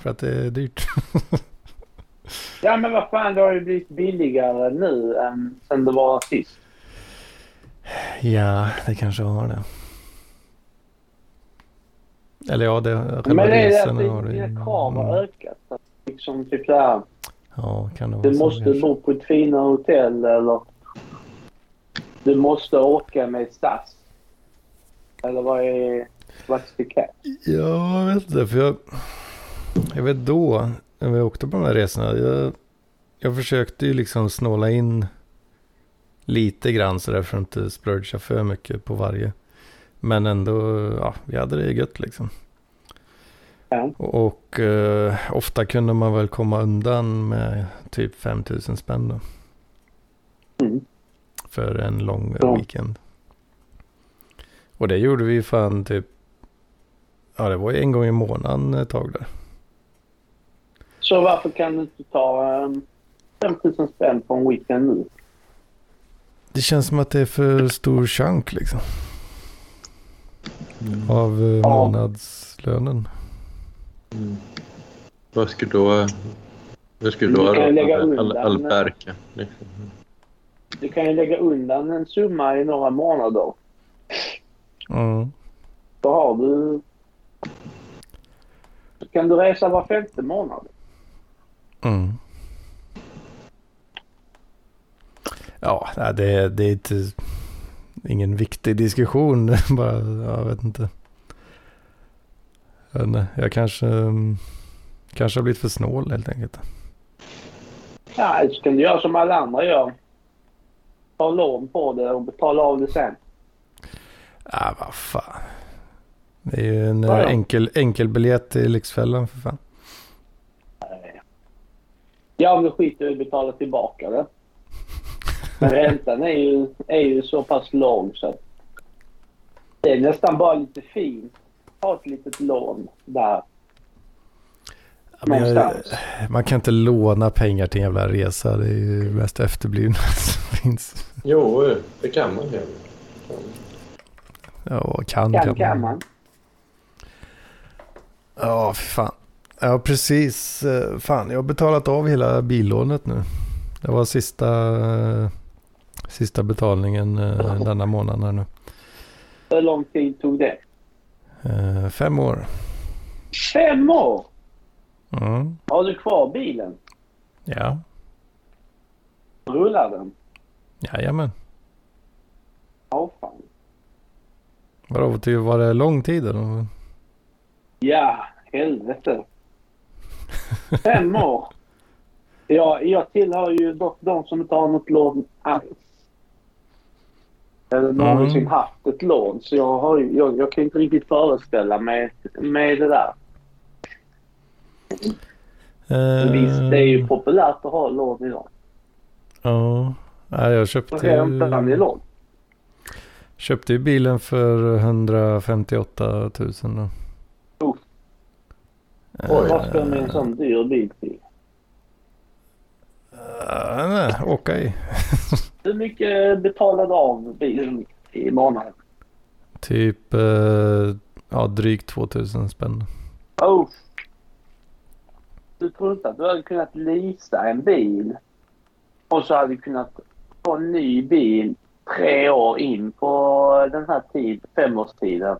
För 0.00 0.10
att 0.10 0.18
det 0.18 0.46
är 0.46 0.50
dyrt. 0.50 0.86
ja 2.62 2.76
men 2.76 2.92
vad 2.92 3.10
fan, 3.10 3.34
det 3.34 3.40
har 3.40 3.52
ju 3.52 3.60
blivit 3.60 3.88
billigare 3.88 4.70
nu 4.70 5.16
än 5.16 5.60
sen 5.68 5.84
det 5.84 5.92
var 5.92 6.20
sist. 6.20 6.58
Ja, 8.20 8.68
det 8.86 8.94
kanske 8.94 9.22
har 9.22 9.48
det. 9.48 9.62
Eller 12.52 12.64
ja, 12.64 12.80
det 12.80 12.94
Men 13.26 13.36
det 13.36 13.42
är 13.42 13.70
det 13.70 13.82
att 13.82 14.30
dina 14.30 14.64
krav 14.64 14.94
har 14.94 15.18
mm. 15.18 15.24
ökat. 15.24 15.80
Liksom 16.06 16.44
typ 16.44 16.66
såhär. 16.66 17.02
Ja, 17.54 17.90
kan 17.96 18.10
det 18.10 18.16
vara 18.16 18.30
Du 18.30 18.38
måste 18.38 18.64
kanske. 18.64 18.80
bo 18.80 18.94
på 18.94 19.10
ett 19.10 19.24
finare 19.24 19.60
hotell 19.62 20.24
eller 20.24 20.60
du 22.24 22.34
måste 22.34 22.78
åka 22.78 23.26
med 23.26 23.46
SAS. 23.52 23.96
Eller 25.22 25.42
vad 25.42 25.60
är... 25.60 26.08
What's 26.46 26.76
the 26.76 26.84
catch? 26.84 27.14
Ja, 27.44 28.00
jag 28.00 28.14
vet 28.14 28.30
inte. 28.30 28.46
För 28.46 28.58
jag, 28.58 28.76
jag 29.94 30.02
vet 30.02 30.16
då, 30.16 30.70
när 30.98 31.08
vi 31.08 31.20
åkte 31.20 31.46
på 31.46 31.56
de 31.56 31.66
här 31.66 31.74
resorna. 31.74 32.16
Jag, 32.16 32.52
jag 33.18 33.36
försökte 33.36 33.86
ju 33.86 33.94
liksom 33.94 34.30
snåla 34.30 34.70
in 34.70 35.06
lite 36.24 36.72
grann 36.72 37.00
sådär 37.00 37.22
för 37.22 37.36
att 37.36 37.40
inte 37.40 37.70
splurga 37.70 38.18
för 38.18 38.42
mycket 38.42 38.84
på 38.84 38.94
varje. 38.94 39.32
Men 40.00 40.26
ändå, 40.26 40.88
ja, 41.00 41.14
vi 41.24 41.36
hade 41.36 41.56
det 41.56 41.72
gött 41.72 42.00
liksom. 42.00 42.30
Ja. 43.68 43.90
Och 43.96 44.60
eh, 44.60 45.14
ofta 45.32 45.66
kunde 45.66 45.92
man 45.92 46.14
väl 46.14 46.28
komma 46.28 46.62
undan 46.62 47.28
med 47.28 47.66
typ 47.90 48.14
5000 48.14 48.76
spänn 48.76 49.08
då. 49.08 49.20
Mm. 50.64 50.80
För 51.58 51.78
en 51.78 51.98
lång 51.98 52.36
ja. 52.40 52.54
weekend. 52.54 52.98
Och 54.76 54.88
det 54.88 54.96
gjorde 54.96 55.24
vi 55.24 55.42
fan 55.42 55.84
typ, 55.84 56.06
ja 57.36 57.48
det 57.48 57.56
var 57.56 57.70
ju 57.70 57.80
en 57.80 57.92
gång 57.92 58.04
i 58.04 58.10
månaden 58.10 58.74
ett 58.74 58.88
tag 58.88 59.12
där. 59.12 59.26
Så 61.00 61.20
varför 61.20 61.50
kan 61.50 61.76
du 61.76 61.80
inte 61.80 62.02
ta 62.12 62.58
um, 62.64 62.72
ehm, 62.72 62.82
5000 63.40 63.88
spänn 63.88 64.20
på 64.20 64.34
en 64.34 64.48
weekend 64.48 64.86
nu? 64.86 65.04
Det 66.52 66.60
känns 66.60 66.86
som 66.86 66.98
att 66.98 67.10
det 67.10 67.20
är 67.20 67.26
för 67.26 67.68
stor 67.68 68.06
chunk 68.06 68.52
liksom. 68.52 68.80
Mm. 70.80 71.10
Av 71.10 71.42
uh, 71.42 71.62
månadslönen. 71.62 73.08
Mm. 74.10 74.36
Vad 75.32 75.50
skulle 75.50 75.70
då... 75.70 76.06
Vad 76.98 77.12
skulle 77.12 77.32
då 77.32 77.48
Alberka? 77.48 79.10
Al 79.10 79.16
liksom. 79.34 79.66
Du 80.80 80.88
kan 80.88 81.04
ju 81.04 81.12
lägga 81.12 81.36
undan 81.36 81.90
en 81.90 82.06
summa 82.06 82.56
i 82.58 82.64
några 82.64 82.90
månader. 82.90 83.52
Mm. 84.90 85.32
Då 86.00 86.12
har 86.12 86.36
du... 86.36 86.80
Så 88.98 89.08
kan 89.08 89.28
du 89.28 89.36
resa 89.36 89.68
var 89.68 89.84
femte 89.84 90.22
månad. 90.22 90.66
Mm. 91.80 92.12
Ja, 95.60 95.88
det, 96.16 96.48
det 96.48 96.64
är 96.64 96.72
inte 96.72 96.94
ingen 98.08 98.36
viktig 98.36 98.76
diskussion. 98.76 99.46
Bara, 99.70 99.92
jag 99.98 100.44
vet 100.44 100.64
inte. 100.64 100.88
Jag, 102.92 103.04
inte, 103.04 103.26
jag 103.36 103.52
kanske, 103.52 103.86
kanske 105.14 105.38
har 105.40 105.42
blivit 105.42 105.60
för 105.60 105.68
snål 105.68 106.10
helt 106.10 106.28
enkelt. 106.28 106.60
Ja, 108.16 108.42
så 108.52 108.62
kan 108.62 108.76
du 108.76 108.82
göra 108.82 109.00
som 109.00 109.16
alla 109.16 109.34
andra 109.34 109.64
gör. 109.64 109.92
Ta 111.18 111.30
lån 111.30 111.68
på 111.68 111.92
det 111.92 112.10
och 112.10 112.22
betala 112.22 112.62
av 112.62 112.80
det 112.80 112.92
sen. 112.92 113.16
Ja, 114.52 114.74
vad 114.80 114.94
fan. 114.94 115.42
Det 116.42 116.60
är 116.60 116.64
ju 116.64 116.86
en 116.86 117.02
ja, 117.02 117.22
ja. 117.22 117.28
enkel, 117.28 117.70
enkel 117.74 118.08
biljett 118.08 118.50
till 118.50 118.72
Lyxfällan 118.72 119.28
för 119.28 119.38
fan. 119.38 119.58
Ja, 122.36 122.52
om 122.52 122.64
du 122.64 122.70
skiter 122.70 123.10
i 123.10 123.12
att 123.12 123.18
betala 123.18 123.52
tillbaka 123.52 124.10
det. 124.10 124.26
Men 125.60 125.70
räntan 125.70 126.22
är 126.22 126.38
ju, 126.38 126.66
är 126.86 127.00
ju 127.00 127.22
så 127.22 127.42
pass 127.42 127.72
låg 127.72 128.16
så 128.16 128.28
att 128.28 128.42
det 129.80 129.92
är 129.92 130.00
nästan 130.00 130.38
bara 130.38 130.54
lite 130.54 130.80
fint. 130.80 131.32
Ha 131.80 131.94
ett 131.94 132.06
litet 132.06 132.40
lån 132.40 132.88
där. 133.04 133.42
Ja, 135.26 135.72
man 136.28 136.44
kan 136.44 136.56
inte 136.56 136.70
låna 136.70 137.30
pengar 137.30 137.66
till 137.66 137.80
en 137.80 137.84
jävla 137.84 138.08
resa. 138.08 138.56
Det 138.56 138.66
är 138.66 138.72
ju 138.72 139.10
mest 139.10 139.40
efterblivna 139.40 139.94
som 140.16 140.56
finns. 140.56 141.12
Jo, 141.24 141.74
det 142.00 142.08
kan 142.08 142.34
man 142.34 142.44
ju. 142.52 142.60
Ja, 144.64 145.00
kan 145.06 145.32
kan, 145.32 145.54
kan 145.54 145.80
man. 145.80 146.00
Ja, 148.40 148.74
för 148.74 148.84
fan. 148.84 149.14
Ja, 149.60 149.78
precis. 149.78 150.62
Eh, 150.62 150.98
fan, 150.98 151.30
jag 151.30 151.38
har 151.38 151.42
betalat 151.42 151.88
av 151.88 152.08
hela 152.08 152.42
billånet 152.42 153.06
nu. 153.06 153.22
Det 153.82 153.90
var 153.90 154.04
sista 154.04 154.48
Sista 156.08 156.42
betalningen 156.42 157.18
eh, 157.18 157.54
denna 157.64 157.86
månaden 157.86 158.22
här 158.22 158.32
nu. 158.32 158.44
Hur 159.50 159.62
lång 159.62 159.84
tid 159.84 160.20
tog 160.20 160.38
det? 160.38 160.56
Eh, 161.42 161.88
fem 161.88 162.18
år. 162.18 162.46
Fem 163.52 163.90
år? 163.90 164.24
Mm. 165.10 165.58
Har 165.66 165.84
du 165.84 165.94
kvar 165.94 166.30
bilen? 166.32 166.74
Ja. 167.44 167.78
Rullar 169.44 169.90
den? 169.90 170.12
Jajamän. 170.78 171.30
Ja, 172.90 173.10
fan. 173.20 173.42
Vadå, 174.88 175.40
var 175.40 175.58
det 175.58 175.72
lång 175.72 176.02
tid 176.02 176.26
eller? 176.26 176.66
Ja, 177.80 178.26
helvete. 178.52 179.24
Fem 180.84 181.16
år. 181.16 181.46
Ja, 182.46 182.80
jag 182.80 183.12
tillhör 183.12 183.50
ju 183.50 183.72
dock 183.72 183.96
de 184.00 184.24
som 184.24 184.40
inte 184.40 184.54
har 184.54 184.68
något 184.68 184.90
lån 184.90 185.24
alls. 185.42 185.62
Eller 187.70 187.92
någonsin 187.92 188.40
mm. 188.40 188.50
haft 188.50 188.86
ett 188.86 189.02
lån. 189.02 189.40
Så 189.42 189.56
jag, 189.56 189.78
har, 189.78 189.98
jag, 189.98 190.38
jag 190.38 190.52
kan 190.52 190.64
inte 190.64 190.78
riktigt 190.78 191.08
föreställa 191.08 191.78
mig 191.78 192.10
med 192.40 192.78
det 192.78 192.88
där. 192.88 193.12
Uh, 195.90 196.32
Visst, 196.32 196.70
det 196.70 196.78
är 196.78 196.86
ju 196.86 197.06
populärt 197.06 197.64
att 197.64 197.72
ha 197.72 197.88
lån 197.88 198.24
idag. 198.24 198.48
Ja, 199.42 199.94
jag 200.28 200.68
köpte 200.68 201.06
ju... 201.06 201.76
lån? 201.76 202.00
Köpte 203.36 203.72
ju 203.72 203.78
bilen 203.78 204.18
för 204.18 204.76
158 204.76 206.30
000 206.38 206.52
då. 206.62 206.88
Oh. 207.58 207.76
Uh, 209.24 209.48
Vad 209.48 209.68
ska 209.68 209.84
med 209.84 209.98
en 209.98 210.10
sån 210.10 210.36
dyr 210.36 210.64
bil 210.64 210.90
till? 211.00 211.18
Uh, 213.12 213.88
nej, 213.88 214.14
åka 214.26 214.58
i. 214.58 214.74
Hur 215.62 215.74
mycket 215.74 216.42
betalade 216.42 216.94
av 216.94 217.34
bilen 217.38 217.86
i 218.12 218.30
månaden? 218.30 218.72
Typ 219.60 220.14
uh, 220.14 220.96
ja, 221.28 221.46
drygt 221.46 221.86
2000 221.86 222.48
spänn. 222.48 222.84
Oh. 223.42 223.68
Du 225.58 225.70
tror 225.70 225.92
inte 225.92 226.08
att 226.08 226.16
du 226.16 226.26
hade 226.26 226.42
kunnat 226.42 226.76
leasa 226.76 227.48
en 227.48 227.62
bil 227.62 228.16
och 229.08 229.24
så 229.24 229.34
hade 229.34 229.48
du 229.48 229.56
kunnat 229.56 230.00
få 230.44 230.56
en 230.56 230.72
ny 230.72 231.02
bil 231.02 231.54
tre 231.96 232.30
år 232.30 232.58
in 232.58 232.92
på 232.92 233.68
den 233.72 233.86
här 233.88 234.02
tid, 234.12 234.40
femårstiden 234.54 235.36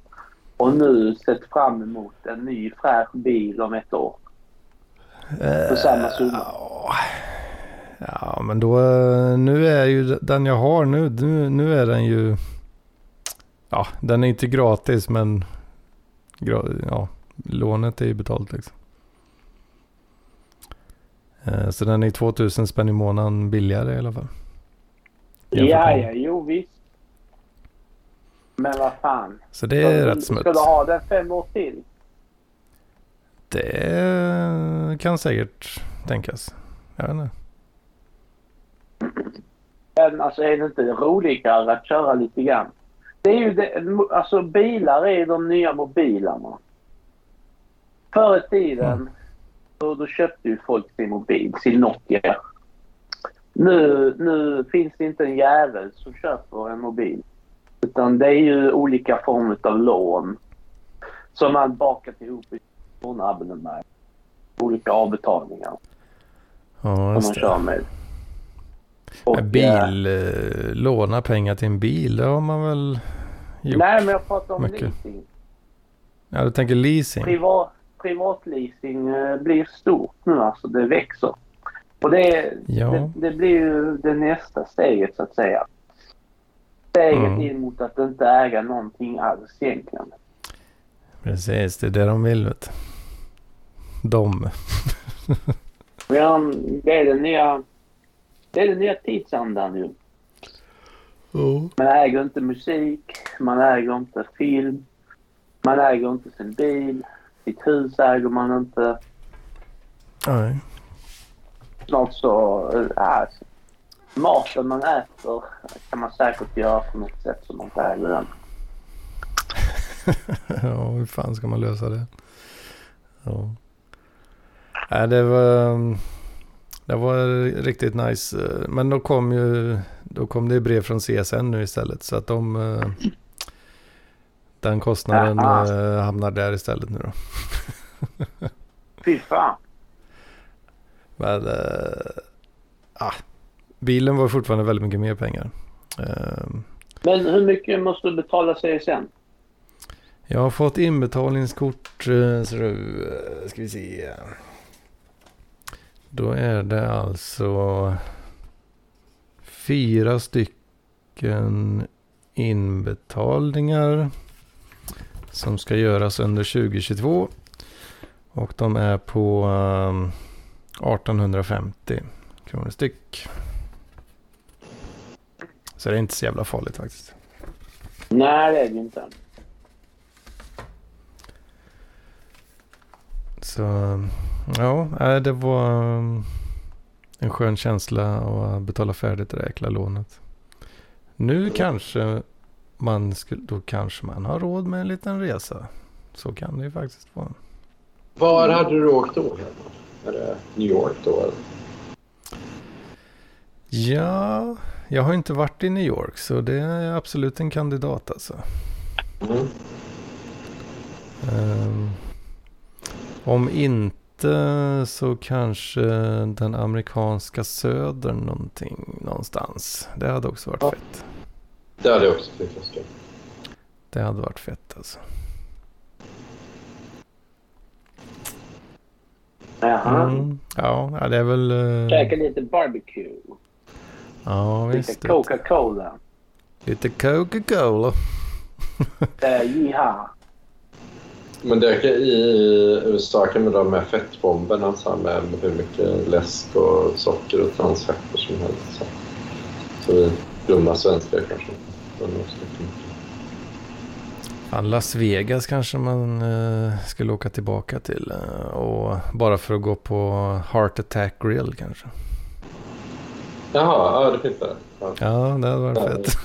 och 0.57 0.75
nu 0.75 1.15
sett 1.15 1.45
fram 1.53 1.83
emot 1.83 2.15
en 2.27 2.45
ny 2.45 2.71
fräsch 2.71 3.13
bil 3.13 3.61
om 3.61 3.75
ett 3.75 3.95
år? 3.95 4.17
För 5.39 5.77
samma 5.77 6.09
summa. 6.09 6.47
Ja, 7.99 8.43
men 8.43 8.61
då, 8.61 8.77
nu 9.39 9.67
är 9.67 9.85
ju 9.85 10.05
den 10.05 10.47
jag 10.47 10.57
har 10.57 10.85
nu, 10.85 11.11
nu, 11.11 11.51
nu 11.51 11.75
är 11.75 11.87
den 11.87 12.05
ju, 12.05 12.37
ja, 13.69 13.87
den 14.01 14.25
är 14.25 14.29
inte 14.29 14.47
gratis 14.47 15.09
men, 15.09 15.45
ja, 16.39 17.09
lånet 17.37 18.01
är 18.01 18.07
ju 18.07 18.15
betalt 18.15 18.53
liksom. 18.53 18.78
Eh, 21.49 21.71
så 21.71 21.85
den 21.85 22.03
är 22.03 22.11
2000 22.11 22.67
spänn 22.67 22.89
i 22.89 22.93
månaden 22.93 23.51
billigare 23.51 23.95
i 23.95 23.99
alla 23.99 24.13
fall. 24.13 24.27
Ja, 25.51 25.97
ja, 25.97 26.11
jo 26.13 26.41
visst. 26.41 26.69
Men 28.57 28.73
vad 28.79 28.93
fan. 29.03 29.39
Så 29.51 29.67
det 29.67 29.83
är 29.83 30.07
rätt 30.07 30.25
smutt. 30.25 30.41
Ska 30.41 30.53
du 30.53 30.59
ha 30.59 30.85
den 30.85 31.01
fem 31.01 31.33
år 31.33 31.47
till? 31.53 31.83
Det 33.49 34.97
kan 35.01 35.19
säkert 35.19 35.81
tänkas. 36.07 36.55
Jag 36.97 37.05
vet 37.05 37.13
inte. 37.13 37.31
Men 39.95 40.21
alltså 40.21 40.43
är 40.43 40.57
det 40.57 40.65
inte 40.65 40.83
roligare 40.83 41.73
att 41.73 41.87
köra 41.87 42.15
lite 42.15 42.43
grann? 42.43 42.67
Det 43.23 43.31
är 43.31 43.39
ju 43.39 43.55
det, 43.55 43.83
alltså 44.11 44.43
bilar 44.43 45.07
är 45.07 45.27
de 45.27 45.49
nya 45.49 45.73
mobilerna. 45.73 46.59
Förr 48.13 48.37
i 48.37 48.49
tiden 48.51 48.93
mm. 48.93 49.09
Då, 49.79 49.95
då 49.95 50.07
köpte 50.07 50.49
ju 50.49 50.59
folk 50.67 50.87
sin 50.97 51.11
mobil, 51.11 51.53
sin 51.63 51.81
Nokia. 51.81 52.37
Nu, 53.53 54.15
nu 54.19 54.65
finns 54.73 54.93
det 54.99 55.05
inte 55.05 55.25
en 55.25 55.37
jävel 55.37 55.91
som 55.95 56.15
köper 56.15 56.71
en 56.71 56.81
mobil. 56.81 57.23
Utan 57.81 58.19
det 58.19 58.27
är 58.27 58.41
ju 58.41 58.73
olika 58.73 59.21
former 59.25 59.57
av 59.63 59.79
lån 59.79 60.37
som 61.33 61.53
man 61.53 61.77
bakat 61.77 62.23
ihop 62.23 62.53
i 62.53 62.59
låneabonnemang. 63.01 63.83
Olika 64.59 64.93
avbetalningar. 64.93 65.77
Ja, 66.81 66.97
som 66.97 67.13
man 67.13 67.35
kör 67.35 67.59
med. 67.59 67.85
Och, 69.25 69.45
bil, 69.45 70.07
eh, 70.07 70.75
låna 70.75 71.23
pengar 71.23 71.55
till 71.55 71.67
en 71.67 71.79
bil, 71.79 72.17
det 72.17 72.25
har 72.25 72.41
man 72.41 72.63
väl 72.63 73.01
gjort 73.63 73.79
Nej, 73.79 74.05
men 74.05 74.09
jag 74.09 74.29
pratar 74.29 74.55
om 74.55 74.63
mycket. 74.63 74.81
leasing. 74.81 75.23
Ja, 76.29 76.45
du 76.45 76.51
tänker 76.51 76.75
leasing? 76.75 77.25
Privat, 77.25 77.73
privatleasing 78.03 79.09
eh, 79.09 79.37
blir 79.37 79.65
stort 79.65 80.17
nu 80.25 80.41
alltså. 80.41 80.69
Det 80.69 80.87
växer. 80.87 81.35
Och 82.03 82.11
det, 82.11 82.53
ja. 82.67 82.91
det, 82.91 83.11
det, 83.15 83.37
blir 83.37 83.49
ju 83.49 83.97
det 83.97 84.15
nästa 84.15 84.65
steget 84.65 85.17
så 85.17 85.23
att 85.23 85.35
säga. 85.35 85.67
Steget 86.91 87.19
mm. 87.19 87.41
in 87.41 87.61
mot 87.61 87.81
att 87.81 87.99
inte 87.99 88.27
äga 88.27 88.63
någonting 88.63 89.19
alls 89.19 89.57
egentligen. 89.61 90.13
Precis, 91.23 91.77
det 91.77 91.87
är 91.87 91.91
det 91.91 92.05
de 92.05 92.23
vill 92.23 92.45
vet 92.45 92.71
De. 94.03 94.49
ja, 96.09 96.41
det 96.83 97.01
är 97.01 97.05
den 97.05 97.23
nya, 97.23 97.63
det 98.51 98.61
är 98.61 98.69
den 98.69 98.79
nya 98.79 98.95
tidsandan 98.95 99.75
ju. 99.77 99.89
Oh. 101.33 101.67
Man 101.77 101.87
äger 101.87 102.23
inte 102.23 102.41
musik, 102.41 103.13
man 103.41 103.61
äger 103.61 103.97
inte 103.97 104.25
film, 104.39 104.87
man 105.63 105.81
äger 105.81 106.11
inte 106.11 106.31
sin 106.31 106.53
bil, 106.53 107.03
sitt 107.45 107.67
hus 107.67 107.99
äger 107.99 108.29
man 108.29 108.59
inte. 108.59 108.99
Nej 110.27 110.59
snart 111.89 112.15
så... 112.15 112.71
Äh, 112.97 113.29
maten 114.15 114.69
man 114.69 114.83
äter 114.83 115.45
kan 115.91 115.99
man 115.99 116.13
säkert 116.13 116.57
göra 116.57 116.81
på 116.81 116.99
något 116.99 117.23
sätt 117.23 117.45
som 117.47 117.57
man 117.57 117.71
äger 117.87 118.09
den. 118.09 118.27
ja, 120.63 120.91
hur 120.91 121.07
fan 121.07 121.35
ska 121.35 121.47
man 121.47 121.61
lösa 121.61 121.89
det? 121.89 122.07
Ja. 123.23 123.55
Nej, 124.91 125.09
det 125.09 125.23
var... 125.23 125.99
Det 126.85 126.97
var 126.97 127.45
riktigt 127.63 127.95
nice. 127.95 128.37
Men 128.69 128.91
då 128.91 129.01
kom 129.01 129.33
ju... 129.33 129.79
Då 130.05 130.27
kom 130.27 130.49
det 130.49 130.61
brev 130.61 130.83
från 130.83 131.01
CSN 131.01 131.51
nu 131.51 131.63
istället. 131.63 132.03
Så 132.03 132.17
att 132.17 132.27
de... 132.27 132.57
Eh, 134.63 134.71
den 134.71 134.81
kostnaden 134.81 135.39
Aha. 135.39 136.01
hamnar 136.01 136.31
där 136.31 136.53
istället 136.53 136.91
nu 136.91 136.99
då. 136.99 137.13
Fy 139.05 139.19
fan. 139.19 139.57
Men 141.17 141.47
äh, 141.47 143.13
bilen 143.79 144.17
var 144.17 144.29
fortfarande 144.29 144.65
väldigt 144.65 144.85
mycket 144.85 145.01
mer 145.01 145.15
pengar. 145.15 145.51
Äh, 145.99 146.47
Men 147.03 147.21
hur 147.21 147.47
mycket 147.47 147.81
måste 147.83 148.09
du 148.09 148.17
betala 148.17 148.55
CSN? 148.55 149.09
Jag 150.27 150.41
har 150.41 150.51
fått 150.51 150.79
inbetalningskort. 150.79 152.09
Eh, 152.09 152.43
så 152.43 152.57
då 152.57 153.49
ska 153.49 153.63
vi 153.63 153.69
se. 153.69 154.11
Då 156.11 156.33
är 156.33 156.63
det 156.63 156.91
alltså 156.93 157.95
fyra 159.43 160.19
stycken 160.19 161.87
inbetalningar 162.35 164.11
som 165.31 165.59
ska 165.59 165.77
göras 165.77 166.21
under 166.21 166.53
2022. 166.53 167.29
Och 168.31 168.53
de 168.57 168.77
är 168.77 168.99
på 168.99 169.49
1850 170.73 172.01
kronor 172.45 172.71
styck. 172.71 173.29
Så 175.77 175.91
det 175.91 175.97
är 175.97 175.99
inte 175.99 176.15
så 176.15 176.25
jävla 176.25 176.45
farligt 176.45 176.77
faktiskt. 176.77 177.15
Nej, 178.09 178.53
det 178.53 178.61
är 178.61 178.69
det 178.69 178.79
inte. 178.79 179.05
Så 183.41 183.63
ja, 184.57 184.89
det 185.21 185.33
var 185.33 185.83
en 187.19 187.31
skön 187.31 187.57
känsla 187.57 188.17
att 188.17 188.63
betala 188.63 188.95
färdigt 188.95 189.29
det 189.29 189.37
där 189.37 189.47
jäkla 189.47 189.69
lånet. 189.69 190.21
Nu 191.17 191.51
kanske 191.51 192.23
man 192.79 193.15
skulle, 193.15 193.43
då 193.45 193.61
kanske 193.61 194.07
man 194.07 194.25
har 194.25 194.41
råd 194.41 194.67
med 194.67 194.81
en 194.81 194.89
liten 194.89 195.21
resa. 195.21 195.67
Så 196.15 196.33
kan 196.33 196.59
det 196.59 196.65
ju 196.65 196.71
faktiskt 196.71 197.09
vara. 197.15 197.33
Var 198.15 198.49
hade 198.49 198.71
du 198.71 198.89
åkt 198.89 199.15
då? 199.15 199.37
Är 200.07 200.13
det 200.13 200.37
New 200.55 200.71
York 200.71 200.97
då? 201.05 201.21
Eller? 201.21 201.35
Ja, 203.69 204.57
jag 204.89 205.03
har 205.03 205.15
inte 205.15 205.33
varit 205.33 205.65
i 205.65 205.71
New 205.71 205.85
York 205.85 206.19
så 206.19 206.41
det 206.41 206.61
är 206.61 206.93
absolut 206.93 207.41
en 207.41 207.51
kandidat 207.51 208.11
alltså. 208.11 208.35
Mm. 209.21 209.49
Um, 211.33 211.91
om 213.25 213.51
inte 213.51 214.85
så 214.87 215.17
kanske 215.17 215.81
den 216.27 216.55
amerikanska 216.55 217.45
södern 217.45 218.17
någonting 218.17 219.01
någonstans. 219.05 219.89
Det 219.97 220.09
hade 220.09 220.29
också 220.29 220.51
varit 220.51 220.63
ja. 220.63 220.71
fett. 220.71 221.05
Det 221.83 221.93
hade 221.93 222.11
också 222.11 222.31
varit 222.39 222.53
fett. 222.53 222.87
Det 223.91 224.01
hade 224.01 224.21
varit 224.21 224.39
fett 224.39 224.75
alltså. 224.77 224.99
Jaha. 229.61 230.03
Mm, 230.03 230.39
ja, 230.57 231.07
det 231.11 231.17
är 231.17 231.23
väl... 231.23 231.53
Uh... 231.53 231.89
Käka 231.89 232.17
lite 232.17 232.43
barbecue. 232.43 233.13
Ja, 234.25 234.67
visst. 234.67 234.89
Lite 234.89 235.09
Coca-Cola. 235.09 235.93
Lite 236.65 236.89
Coca-Cola. 236.89 237.93
uh, 239.25 239.43
jiha. 239.57 240.11
Men 241.43 241.61
det, 241.61 241.83
i 241.85 242.83
USA 242.85 243.27
kan 243.27 243.45
man 243.45 243.53
dra 243.53 243.65
med 243.65 243.87
fettbomben, 243.87 244.65
alltså 244.65 244.97
med 244.97 245.23
hur 245.43 245.51
mycket 245.51 246.09
läsk 246.09 246.57
och 246.57 246.99
socker 246.99 247.41
och 247.41 247.57
transfetter 247.57 248.19
som 248.19 248.37
helst. 248.37 248.73
Så, 248.73 248.85
så 249.87 249.93
vi 249.93 250.11
dumma 250.47 250.75
svenskar 250.75 251.21
kanske. 251.29 251.53
Fan, 254.51 254.71
Las 254.71 254.95
Vegas 254.95 255.47
kanske 255.47 255.79
man 255.79 256.23
uh, 256.23 256.73
skulle 256.87 257.13
åka 257.13 257.29
tillbaka 257.29 257.81
till. 257.81 258.13
Uh, 258.13 258.47
och 258.47 258.97
bara 259.15 259.39
för 259.39 259.55
att 259.55 259.63
gå 259.63 259.75
på 259.75 260.41
Heart 260.53 260.79
Attack 260.79 261.15
Grill 261.23 261.55
kanske. 261.55 261.87
Jaha, 263.53 264.05
ja 264.05 264.11
det 264.11 264.19
finns 264.19 264.39
det. 264.39 264.57
Ja, 264.81 264.95
ja 265.01 265.39
det 265.43 265.49
hade 265.49 265.57
varit 265.57 265.79
fett. 265.79 266.19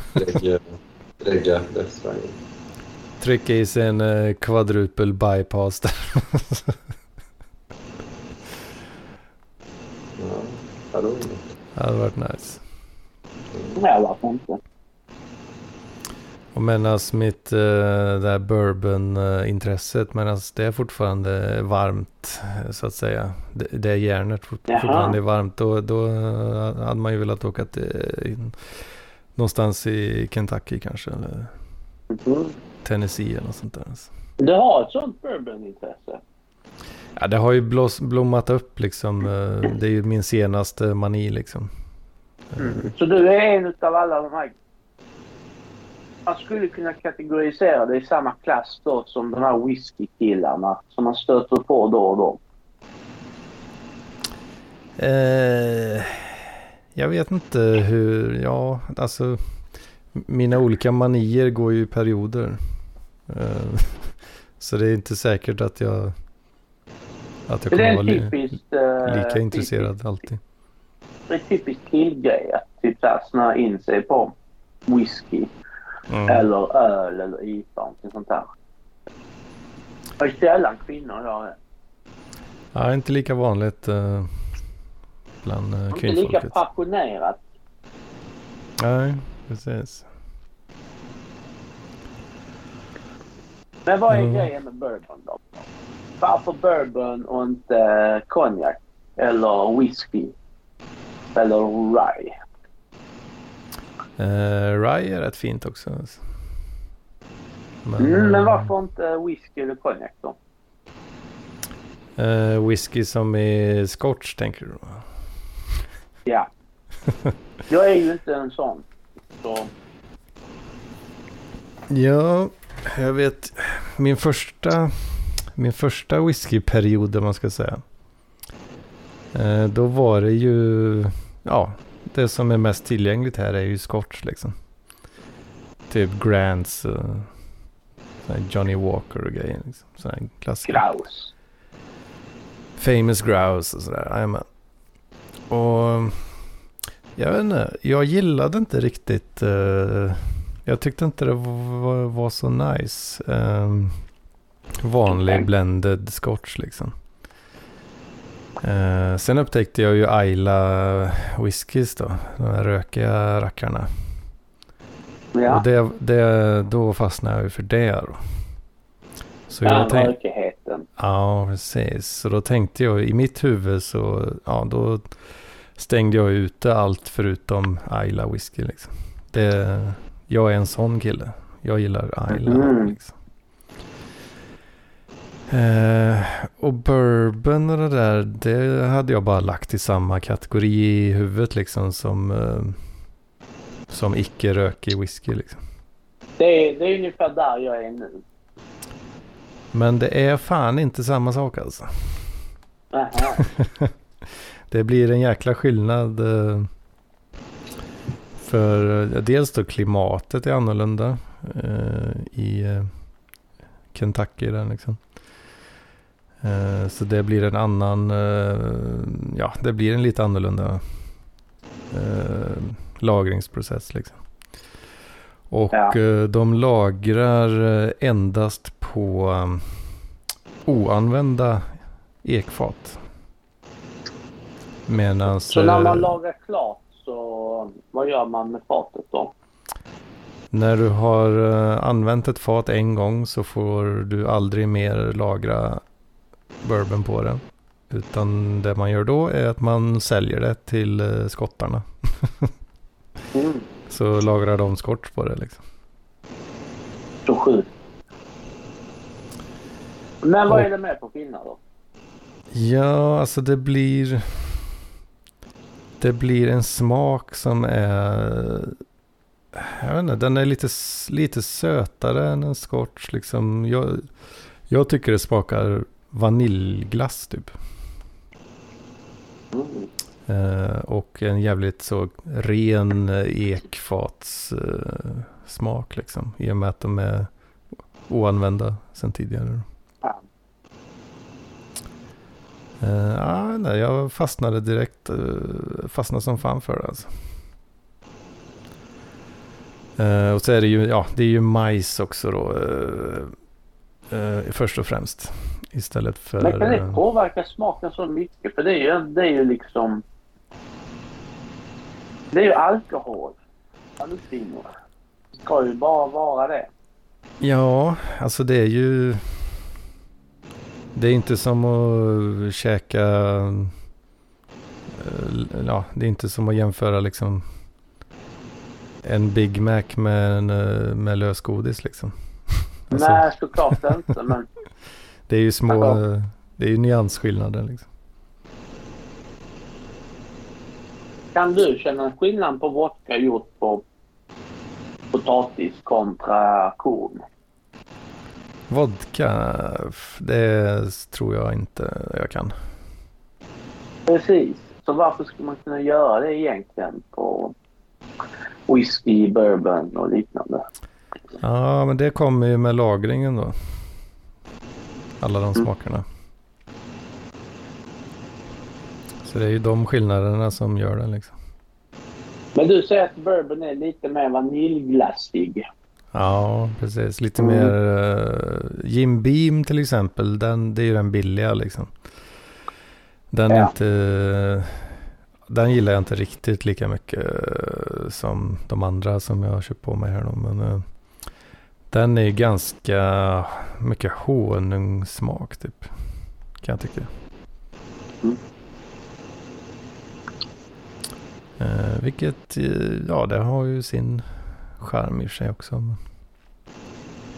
Lägga 1.17 1.61
restaurangen. 1.75 2.27
Trycka 3.21 3.53
i 3.53 3.65
sig 3.65 3.87
en 3.87 4.01
uh, 4.01 4.33
quadrupel 4.33 5.13
bypass 5.13 5.79
där. 5.79 5.91
ja, 10.19 10.25
det 10.91 10.97
hade 10.97 11.07
varit 11.07 11.27
Det 11.75 11.83
hade 11.83 11.97
varit 11.97 12.15
nice. 12.15 12.59
Nej, 13.81 14.01
varför 14.01 14.27
inte? 14.27 14.57
Och 16.53 16.61
medan 16.61 16.99
mitt 17.13 17.53
uh, 17.53 17.59
där 18.19 18.39
bourbon-intresset, 18.39 20.13
medan 20.13 20.39
det 20.55 20.63
är 20.63 20.71
fortfarande 20.71 21.61
varmt 21.61 22.41
så 22.71 22.87
att 22.87 22.93
säga. 22.93 23.31
Det, 23.53 23.67
det 23.71 23.97
järnet 23.97 24.45
fortfarande 24.45 25.17
är 25.17 25.21
varmt. 25.21 25.57
Då, 25.57 25.81
då 25.81 26.07
hade 26.83 27.01
man 27.01 27.11
ju 27.11 27.17
velat 27.17 27.45
åka 27.45 27.65
till 27.65 28.51
någonstans 29.35 29.87
i 29.87 30.27
Kentucky 30.31 30.79
kanske. 30.79 31.11
Eller 31.11 31.45
mm. 32.25 32.45
Tennessee 32.83 33.31
eller 33.31 33.47
något 33.47 33.55
sånt 33.55 33.73
där. 33.73 33.83
Du 34.37 34.53
har 34.53 34.83
ett 34.83 34.91
sånt 34.91 35.21
bourbon-intresse? 35.21 36.19
Ja, 37.19 37.27
det 37.27 37.37
har 37.37 37.51
ju 37.51 37.61
blås, 37.61 38.01
blommat 38.01 38.49
upp 38.49 38.79
liksom. 38.79 39.25
Eh, 39.25 39.71
det 39.79 39.87
är 39.87 39.91
ju 39.91 40.03
min 40.03 40.23
senaste 40.23 40.93
mani 40.93 41.29
liksom. 41.29 41.69
Mm. 42.57 42.91
Så 42.97 43.05
du 43.05 43.27
är 43.27 43.41
en 43.41 43.73
av 43.79 43.95
alla 43.95 44.21
de 44.21 44.31
här 44.31 44.51
man 46.25 46.35
skulle 46.35 46.67
kunna 46.67 46.93
kategorisera 46.93 47.85
det 47.85 47.97
i 47.97 48.05
samma 48.05 48.31
klass 48.31 48.81
då 48.83 49.03
som 49.07 49.31
de 49.31 49.43
här 49.43 49.65
whiskykillarna 49.65 50.79
som 50.89 51.03
man 51.03 51.15
stöter 51.15 51.55
på 51.55 51.87
då 51.87 52.05
och 52.05 52.17
då? 52.17 52.39
Eh, 54.97 56.03
jag 56.93 57.07
vet 57.07 57.31
inte 57.31 57.59
hur, 57.59 58.41
ja, 58.43 58.79
alltså 58.97 59.37
mina 60.11 60.59
olika 60.59 60.91
manier 60.91 61.49
går 61.49 61.73
ju 61.73 61.81
i 61.81 61.85
perioder. 61.85 62.57
Eh, 63.27 63.79
så 64.59 64.77
det 64.77 64.87
är 64.87 64.93
inte 64.93 65.15
säkert 65.15 65.61
att 65.61 65.81
jag, 65.81 66.11
att 67.47 67.65
jag 67.65 67.71
kommer 67.71 67.95
vara 67.95 68.05
typiskt, 68.05 68.73
uh, 68.73 69.15
lika 69.17 69.39
intresserad 69.39 69.87
typiskt, 69.87 70.05
alltid. 70.05 70.37
Det 71.27 71.33
är 71.33 71.39
typiskt 71.39 71.89
killgrej 71.89 72.51
att 72.51 72.81
typ 72.81 72.97
snöa 73.31 73.55
in 73.55 73.79
sig 73.79 74.01
på 74.01 74.31
whisky. 74.85 75.45
Mm. 76.11 76.29
Eller 76.29 76.75
öl 76.77 77.21
eller 77.21 77.43
IPA. 77.43 77.81
Någonting 77.81 78.11
sånt 78.11 78.27
där. 78.27 78.43
Det 80.17 80.25
är 80.25 80.35
sällan 80.39 80.77
kvinnor 80.85 81.23
gör 81.23 81.45
det. 81.45 81.55
Ja, 82.73 82.93
inte 82.93 83.11
lika 83.11 83.33
vanligt 83.33 83.87
uh, 83.87 84.25
bland 85.43 85.73
uh, 85.73 85.89
Inte 85.89 86.07
lika 86.07 86.49
passionerat. 86.49 87.39
Nej, 88.81 89.13
precis. 89.47 90.05
Men 93.85 93.99
vad 93.99 94.15
är 94.15 94.19
mm. 94.19 94.33
grejen 94.33 94.63
med 94.63 94.73
bourbon 94.73 95.21
då? 95.25 95.39
Varför 96.19 96.53
bourbon 96.53 97.25
och 97.25 97.43
inte 97.43 98.21
konjak? 98.27 98.75
Eller 99.15 99.79
whisky? 99.79 100.27
Eller 101.35 101.57
rye? 101.93 102.42
Uh, 104.19 104.81
Rye 104.81 105.15
är 105.15 105.21
rätt 105.21 105.35
fint 105.35 105.65
också. 105.65 105.89
Men, 107.83 108.05
mm, 108.05 108.31
men 108.31 108.45
varför 108.45 108.79
inte 108.79 109.17
whisky 109.17 109.61
eller 109.61 109.75
konjak 109.75 110.15
då? 110.21 110.35
Uh, 112.23 112.67
whisky 112.67 113.05
som 113.05 113.35
är 113.35 113.85
scotch 113.85 114.35
tänker 114.35 114.65
du? 114.65 114.73
Ja. 116.23 116.47
Jag 117.69 117.91
är 117.91 117.95
ju 117.95 118.11
inte 118.11 118.35
en 118.35 118.51
sån. 118.51 118.83
Så. 119.43 119.57
Ja, 121.87 122.49
jag 122.97 123.13
vet. 123.13 123.53
Min 123.97 124.17
första, 124.17 124.89
min 125.53 125.73
första 125.73 126.21
whiskyperiod 126.21 127.15
om 127.15 127.23
man 127.23 127.33
ska 127.33 127.49
säga. 127.49 127.81
Då 129.69 129.85
var 129.85 130.21
det 130.21 130.31
ju, 130.31 131.05
ja, 131.43 131.71
det 132.15 132.27
som 132.27 132.51
är 132.51 132.57
mest 132.57 132.85
tillgängligt 132.85 133.37
här 133.37 133.53
är 133.53 133.61
ju 133.61 133.77
scotch 133.77 134.23
liksom. 134.23 134.53
Typ 135.91 136.09
Grants, 136.23 136.85
uh, 136.85 137.15
Johnny 138.49 138.75
Walker 138.75 139.23
och 139.25 139.31
grejer. 139.31 139.61
Liksom. 139.65 139.87
Sådana 139.95 140.29
klassiker. 140.39 140.73
Grouse. 140.73 141.33
Famous 142.75 143.21
Grouse 143.21 143.77
och 143.77 143.83
sådär, 143.83 144.07
jajamän. 144.09 144.43
Och 145.49 146.13
jag 147.15 147.31
vet 147.31 147.41
inte, 147.41 147.77
jag 147.81 148.03
gillade 148.03 148.57
inte 148.57 148.79
riktigt. 148.79 149.43
Uh, 149.43 150.11
jag 150.63 150.79
tyckte 150.79 151.05
inte 151.05 151.25
det 151.25 151.33
var, 151.33 152.03
var 152.03 152.29
så 152.29 152.49
nice. 152.49 153.23
Um, 153.23 153.89
vanlig 154.81 155.45
blended 155.45 156.13
scotch 156.13 156.57
liksom. 156.57 156.91
Eh, 158.63 159.17
sen 159.17 159.37
upptäckte 159.37 159.81
jag 159.81 159.95
ju 159.95 160.07
Ayla 160.09 161.11
whiskys 161.39 161.95
då. 161.95 162.11
De 162.37 162.43
här 162.43 162.63
rökiga 162.63 163.41
rackarna. 163.41 163.87
Ja. 165.31 165.57
Och 165.57 165.63
det, 165.63 165.89
det, 165.99 166.63
då 166.63 166.93
fastnade 166.93 167.35
jag 167.35 167.43
ju 167.43 167.49
för 167.49 167.63
det 167.63 167.91
då. 167.91 168.15
Så 169.47 169.65
ja, 169.65 169.87
tänk... 169.91 170.07
rökigheten. 170.07 170.87
Ja, 170.97 171.47
precis. 171.49 172.07
Så 172.07 172.29
då 172.29 172.41
tänkte 172.41 172.83
jag 172.83 173.03
i 173.03 173.13
mitt 173.13 173.43
huvud 173.43 173.83
så, 173.83 174.33
ja 174.45 174.67
då 174.71 174.99
stängde 175.75 176.17
jag 176.17 176.31
ute 176.31 176.75
allt 176.75 177.09
förutom 177.09 177.79
Ayla 177.89 178.27
whisky 178.27 178.63
liksom. 178.63 178.93
Det, 179.31 179.91
jag 180.27 180.51
är 180.51 180.55
en 180.55 180.67
sån 180.67 180.99
kille. 180.99 181.29
Jag 181.61 181.79
gillar 181.79 182.13
Ayla. 182.17 182.51
Mm. 182.51 182.87
Liksom. 182.87 183.17
Eh, 185.53 186.23
och 186.59 186.73
bourbon 186.73 187.69
och 187.69 187.77
det 187.77 187.89
där, 187.89 188.23
det 188.23 188.85
hade 188.87 189.13
jag 189.13 189.23
bara 189.23 189.39
lagt 189.39 189.73
i 189.73 189.79
samma 189.79 190.19
kategori 190.19 191.07
i 191.07 191.11
huvudet 191.11 191.55
liksom 191.55 191.93
som, 191.93 192.31
eh, 192.31 192.63
som 193.87 194.15
icke-rökig 194.15 194.99
whisky 194.99 195.33
liksom. 195.33 195.59
Det 196.37 196.45
är, 196.45 196.79
det 196.79 196.85
är 196.85 196.97
ungefär 196.97 197.29
där 197.29 197.57
jag 197.57 197.85
är 197.85 197.91
nu. 197.91 198.21
Men 199.71 199.99
det 199.99 200.21
är 200.25 200.37
fan 200.37 200.79
inte 200.79 201.03
samma 201.03 201.33
sak 201.33 201.57
alltså. 201.57 201.85
det 204.69 204.83
blir 204.83 205.11
en 205.11 205.19
jäkla 205.19 205.55
skillnad. 205.55 206.19
Eh, 206.19 206.63
för 208.37 209.05
dels 209.21 209.51
då 209.51 209.63
klimatet 209.63 210.47
är 210.47 210.51
annorlunda 210.51 211.17
i 212.31 212.63
Kentucky 213.93 214.51
där 214.51 214.65
liksom. 214.65 214.97
Eh, 216.43 216.87
så 216.87 217.05
det 217.05 217.23
blir 217.23 217.43
en 217.43 217.55
annan, 217.55 218.11
eh, 218.11 218.57
ja 219.37 219.53
det 219.61 219.73
blir 219.73 219.93
en 219.93 220.03
lite 220.03 220.23
annorlunda 220.23 220.79
eh, 221.93 222.63
lagringsprocess 222.99 223.93
liksom. 223.93 224.17
Och 225.49 225.73
ja. 225.73 226.27
de 226.27 226.53
lagrar 226.53 227.93
endast 227.99 228.79
på 228.79 229.33
oanvända 230.65 231.61
ekfat. 232.23 232.99
Medans, 234.85 235.43
så 235.43 235.63
när 235.63 235.79
man 235.79 235.99
lagar 235.99 236.35
klart 236.45 236.77
så 237.05 237.71
vad 237.91 238.09
gör 238.09 238.25
man 238.25 238.51
med 238.51 238.61
fatet 238.67 239.05
då? 239.11 239.33
När 240.49 240.77
du 240.77 240.89
har 240.89 241.29
använt 241.77 242.27
ett 242.27 242.39
fat 242.39 242.69
en 242.69 242.95
gång 242.95 243.25
så 243.25 243.43
får 243.43 243.85
du 243.85 244.27
aldrig 244.27 244.67
mer 244.67 245.13
lagra 245.13 245.79
bourbon 246.67 247.03
på 247.03 247.21
den. 247.21 247.39
Utan 247.89 248.61
det 248.61 248.75
man 248.75 248.91
gör 248.91 249.03
då 249.03 249.27
är 249.27 249.47
att 249.47 249.59
man 249.59 250.01
säljer 250.01 250.39
det 250.39 250.55
till 250.65 250.99
eh, 250.99 251.27
skottarna. 251.27 251.81
mm. 253.33 253.53
Så 253.89 254.21
lagrar 254.21 254.57
de 254.57 254.75
skott 254.75 255.15
på 255.15 255.25
det 255.25 255.35
liksom. 255.35 255.63
Så 257.25 257.35
sjukt. 257.35 257.67
Men 260.21 260.49
vad 260.49 260.61
är 260.61 260.69
det 260.69 260.77
med 260.77 260.99
på 260.99 261.09
finnar 261.09 261.43
då? 261.43 261.57
Ja, 262.51 263.19
alltså 263.19 263.41
det 263.41 263.57
blir... 263.57 264.21
Det 265.99 266.13
blir 266.13 266.47
en 266.47 266.63
smak 266.63 267.35
som 267.35 267.63
är... 267.63 268.65
Jag 269.81 269.93
vet 269.93 269.99
inte, 269.99 270.15
den 270.15 270.37
är 270.37 270.45
lite, 270.45 270.67
lite 271.09 271.41
sötare 271.41 272.29
än 272.29 272.43
en 272.43 272.55
scotch 272.55 273.11
liksom. 273.11 273.65
Jag, 273.65 273.99
Jag 274.67 274.89
tycker 274.89 275.11
det 275.11 275.19
smakar 275.19 275.83
vaniljglass 276.13 277.27
typ. 277.27 277.51
Mm. 279.53 279.87
Eh, 280.27 280.79
och 280.79 281.23
en 281.23 281.41
jävligt 281.41 281.81
så 281.81 282.09
ren 282.23 283.09
eh, 283.09 283.51
ekfatssmak 283.51 284.61
eh, 285.05 285.11
smak 285.45 285.97
liksom. 285.97 286.33
I 286.37 286.51
och 286.51 286.57
med 286.57 286.69
att 286.69 286.79
de 286.79 286.99
är 286.99 287.25
oanvända 288.07 288.75
sedan 288.93 289.11
tidigare. 289.11 289.59
Eh, 292.81 293.29
ah, 293.29 293.57
nej, 293.57 293.79
jag 293.79 294.11
fastnade 294.11 294.59
direkt. 294.59 295.09
Eh, 295.09 295.15
fastnade 295.87 296.21
som 296.21 296.37
fan 296.37 296.61
för 296.61 296.75
det 296.75 296.87
alltså. 296.87 297.07
Eh, 299.97 300.31
och 300.31 300.41
så 300.41 300.51
är 300.51 300.61
det 300.61 300.67
ju, 300.67 300.85
ja, 300.85 301.05
det 301.15 301.23
är 301.23 301.27
ju 301.27 301.41
majs 301.41 301.99
också 301.99 302.31
då. 302.31 302.57
Först 304.51 304.77
och 304.77 304.87
främst. 304.87 305.31
Istället 305.73 306.17
för... 306.17 306.41
Men 306.41 306.51
kan 306.51 306.59
det 306.69 306.77
eh, 306.77 306.95
påverka 306.95 307.43
smaken 307.43 307.91
så 307.91 308.05
mycket? 308.05 308.55
För 308.55 308.63
det 308.63 308.71
är 308.71 308.77
ju, 308.99 308.99
det 309.13 309.21
är 309.21 309.31
ju 309.31 309.45
liksom... 309.45 310.01
Det 312.31 312.39
är 312.39 312.43
ju 312.43 312.53
alkohol. 312.53 313.31
Halluciner. 313.97 314.61
Ska 315.43 315.65
ju 315.65 315.73
bara 315.73 316.07
vara 316.07 316.47
det. 316.47 316.65
Ja, 317.39 317.95
alltså 318.19 318.43
det 318.43 318.55
är 318.55 318.65
ju... 318.65 319.15
Det 320.93 321.07
är 321.07 321.11
inte 321.11 321.37
som 321.37 321.65
att 321.65 322.53
käka... 322.53 323.01
eh, 323.01 323.51
Ja, 325.67 325.83
det 325.93 326.05
är 326.05 326.09
inte 326.09 326.29
som 326.29 326.49
att 326.49 326.55
jämföra 326.55 326.99
liksom 326.99 327.41
en 329.03 329.33
Big 329.33 329.61
Mac 329.61 329.83
med, 329.95 330.37
en, 330.37 330.49
eh, 330.49 330.95
med 330.95 331.17
lösgodis 331.17 331.83
liksom. 331.83 332.11
Alltså, 332.91 333.07
Nej, 333.11 333.31
såklart 333.39 333.83
inte. 333.95 334.23
Men 334.23 334.47
Det 335.33 335.37
är 335.37 335.41
ju 335.41 335.51
små... 335.51 335.83
Eh, 335.85 336.21
Det 336.55 336.65
är 336.65 336.69
ju 336.69 336.77
nyansskillnader 336.77 337.63
liksom. 337.63 337.87
kan 341.33 341.53
du 341.53 341.77
känna 341.79 342.11
skillnad 342.19 342.59
på 342.59 342.69
vodka 342.69 343.17
gjort 343.17 343.59
på 343.59 343.81
potatis 345.11 345.73
kontra 345.83 346.73
korn? 346.77 347.21
Vodka, 348.67 349.31
det 350.19 350.91
tror 351.11 351.35
jag 351.35 351.53
inte 351.53 352.07
jag 352.17 352.29
kan. 352.29 352.53
Precis. 354.05 354.57
Så 354.85 354.93
varför 354.93 355.23
skulle 355.23 355.45
man 355.45 355.55
kunna 355.63 355.81
göra 355.81 356.19
det 356.19 356.33
egentligen 356.35 357.03
på 357.11 357.53
whisky, 358.67 359.31
bourbon 359.31 359.97
och 359.97 360.09
liknande? 360.09 360.63
Ja, 361.39 361.85
men 361.85 361.97
det 361.97 362.09
kommer 362.09 362.47
ju 362.47 362.57
med 362.57 362.75
lagringen 362.75 363.35
då. 363.35 363.51
Alla 365.23 365.39
de 365.39 365.53
smakerna. 365.53 366.03
Så 369.23 369.39
det 369.39 369.45
är 369.45 369.49
ju 369.49 369.59
de 369.59 369.85
skillnaderna 369.85 370.51
som 370.51 370.77
gör 370.77 370.97
det 370.97 371.07
liksom. 371.07 371.35
Men 372.53 372.67
du 372.67 372.81
säger 372.81 373.03
att 373.05 373.15
bourbon 373.15 373.63
är 373.63 373.75
lite 373.75 374.09
mer 374.09 374.29
vaniljglassig. 374.29 375.63
Ja, 376.11 376.69
precis. 376.79 377.21
Lite 377.21 377.41
Mm. 377.41 377.55
mer 377.55 377.65
uh, 377.73 378.71
Jim 378.83 379.21
Beam 379.23 379.63
till 379.63 379.79
exempel. 379.79 380.39
Den, 380.39 380.75
det 380.75 380.81
är 380.81 380.85
ju 380.85 380.93
den 380.93 381.11
billiga 381.11 381.53
liksom. 381.53 381.87
Den 383.29 383.51
är 383.51 383.55
Ja. 383.57 383.67
inte... 383.67 384.63
Den 385.47 385.71
gillar 385.71 385.91
jag 385.91 385.99
inte 386.01 386.15
riktigt 386.15 386.65
lika 386.65 386.87
mycket 386.87 387.25
eh, 387.25 388.09
som 388.09 388.57
de 388.67 388.83
andra 388.83 389.19
som 389.19 389.43
jag 389.43 389.51
har 389.51 389.61
köpt 389.61 389.81
på 389.81 389.95
mig 389.95 390.11
här 390.11 390.23
då. 390.23 390.31
Men 390.35 390.61
eh, 390.61 390.79
den 391.93 392.17
är 392.17 392.29
ganska 392.29 393.45
mycket 393.79 394.11
honungssmak 394.11 395.57
typ. 395.57 395.85
Kan 396.61 396.73
jag 396.73 396.79
tycka. 396.79 397.01
Mm. 398.23 398.37
Eh, 401.59 401.99
vilket, 402.03 402.57
eh, 402.57 403.07
ja 403.07 403.25
det 403.25 403.37
har 403.39 403.63
ju 403.65 403.81
sin 403.81 404.21
charm 404.79 405.21
i 405.21 405.29
sig 405.29 405.49
också. 405.49 405.83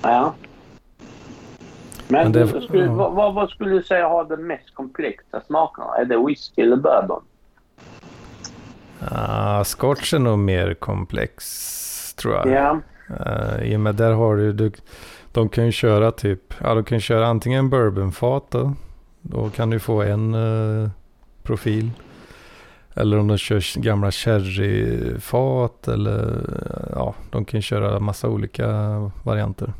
Ja. 0.01 0.33
Men, 2.07 2.23
Men 2.23 2.31
det- 2.31 2.61
skulle, 2.61 2.85
ja. 2.85 2.93
vad, 2.93 3.13
vad- 3.13 3.33
vad 3.33 3.49
skulle 3.49 3.69
du 3.71 3.83
säga 3.83 4.07
har 4.09 4.25
den 4.25 4.47
mest 4.47 4.73
komplexa 4.75 5.41
smakerna? 5.47 5.95
Är 5.97 6.05
det 6.05 6.17
whisky 6.25 6.61
eller 6.61 6.75
bourbon? 6.75 7.21
Ah, 9.11 9.63
Scotch 9.63 10.13
är 10.13 10.19
nog 10.19 10.39
mer 10.39 10.73
komplex 10.73 12.13
tror 12.17 12.33
jag. 12.35 12.47
Ja. 12.47 12.79
Uh, 13.09 13.63
I 13.63 13.75
och 13.75 13.79
med 13.79 13.95
där 13.95 14.11
har 14.11 14.35
du, 14.35 14.53
du, 14.53 14.71
de 15.31 15.49
kan 15.49 15.65
ju 15.65 15.71
köra 15.71 16.11
typ, 16.11 16.53
ja 16.63 16.73
de 16.73 16.83
kan 16.83 16.99
köra 16.99 17.27
antingen 17.27 17.69
bourbonfat 17.69 18.51
då. 18.51 18.73
Då 19.21 19.49
kan 19.49 19.69
du 19.69 19.79
få 19.79 20.01
en 20.01 20.35
uh, 20.35 20.89
profil. 21.43 21.91
Eller 22.93 23.19
om 23.19 23.27
de 23.27 23.37
kör 23.37 23.81
gamla 23.81 24.11
sherryfat 24.11 25.87
eller 25.87 26.23
eh, 26.23 26.91
ja, 26.95 27.15
de 27.29 27.45
kan 27.45 27.61
köra 27.61 27.99
massa 27.99 28.29
olika 28.29 28.67
varianter. 29.23 29.73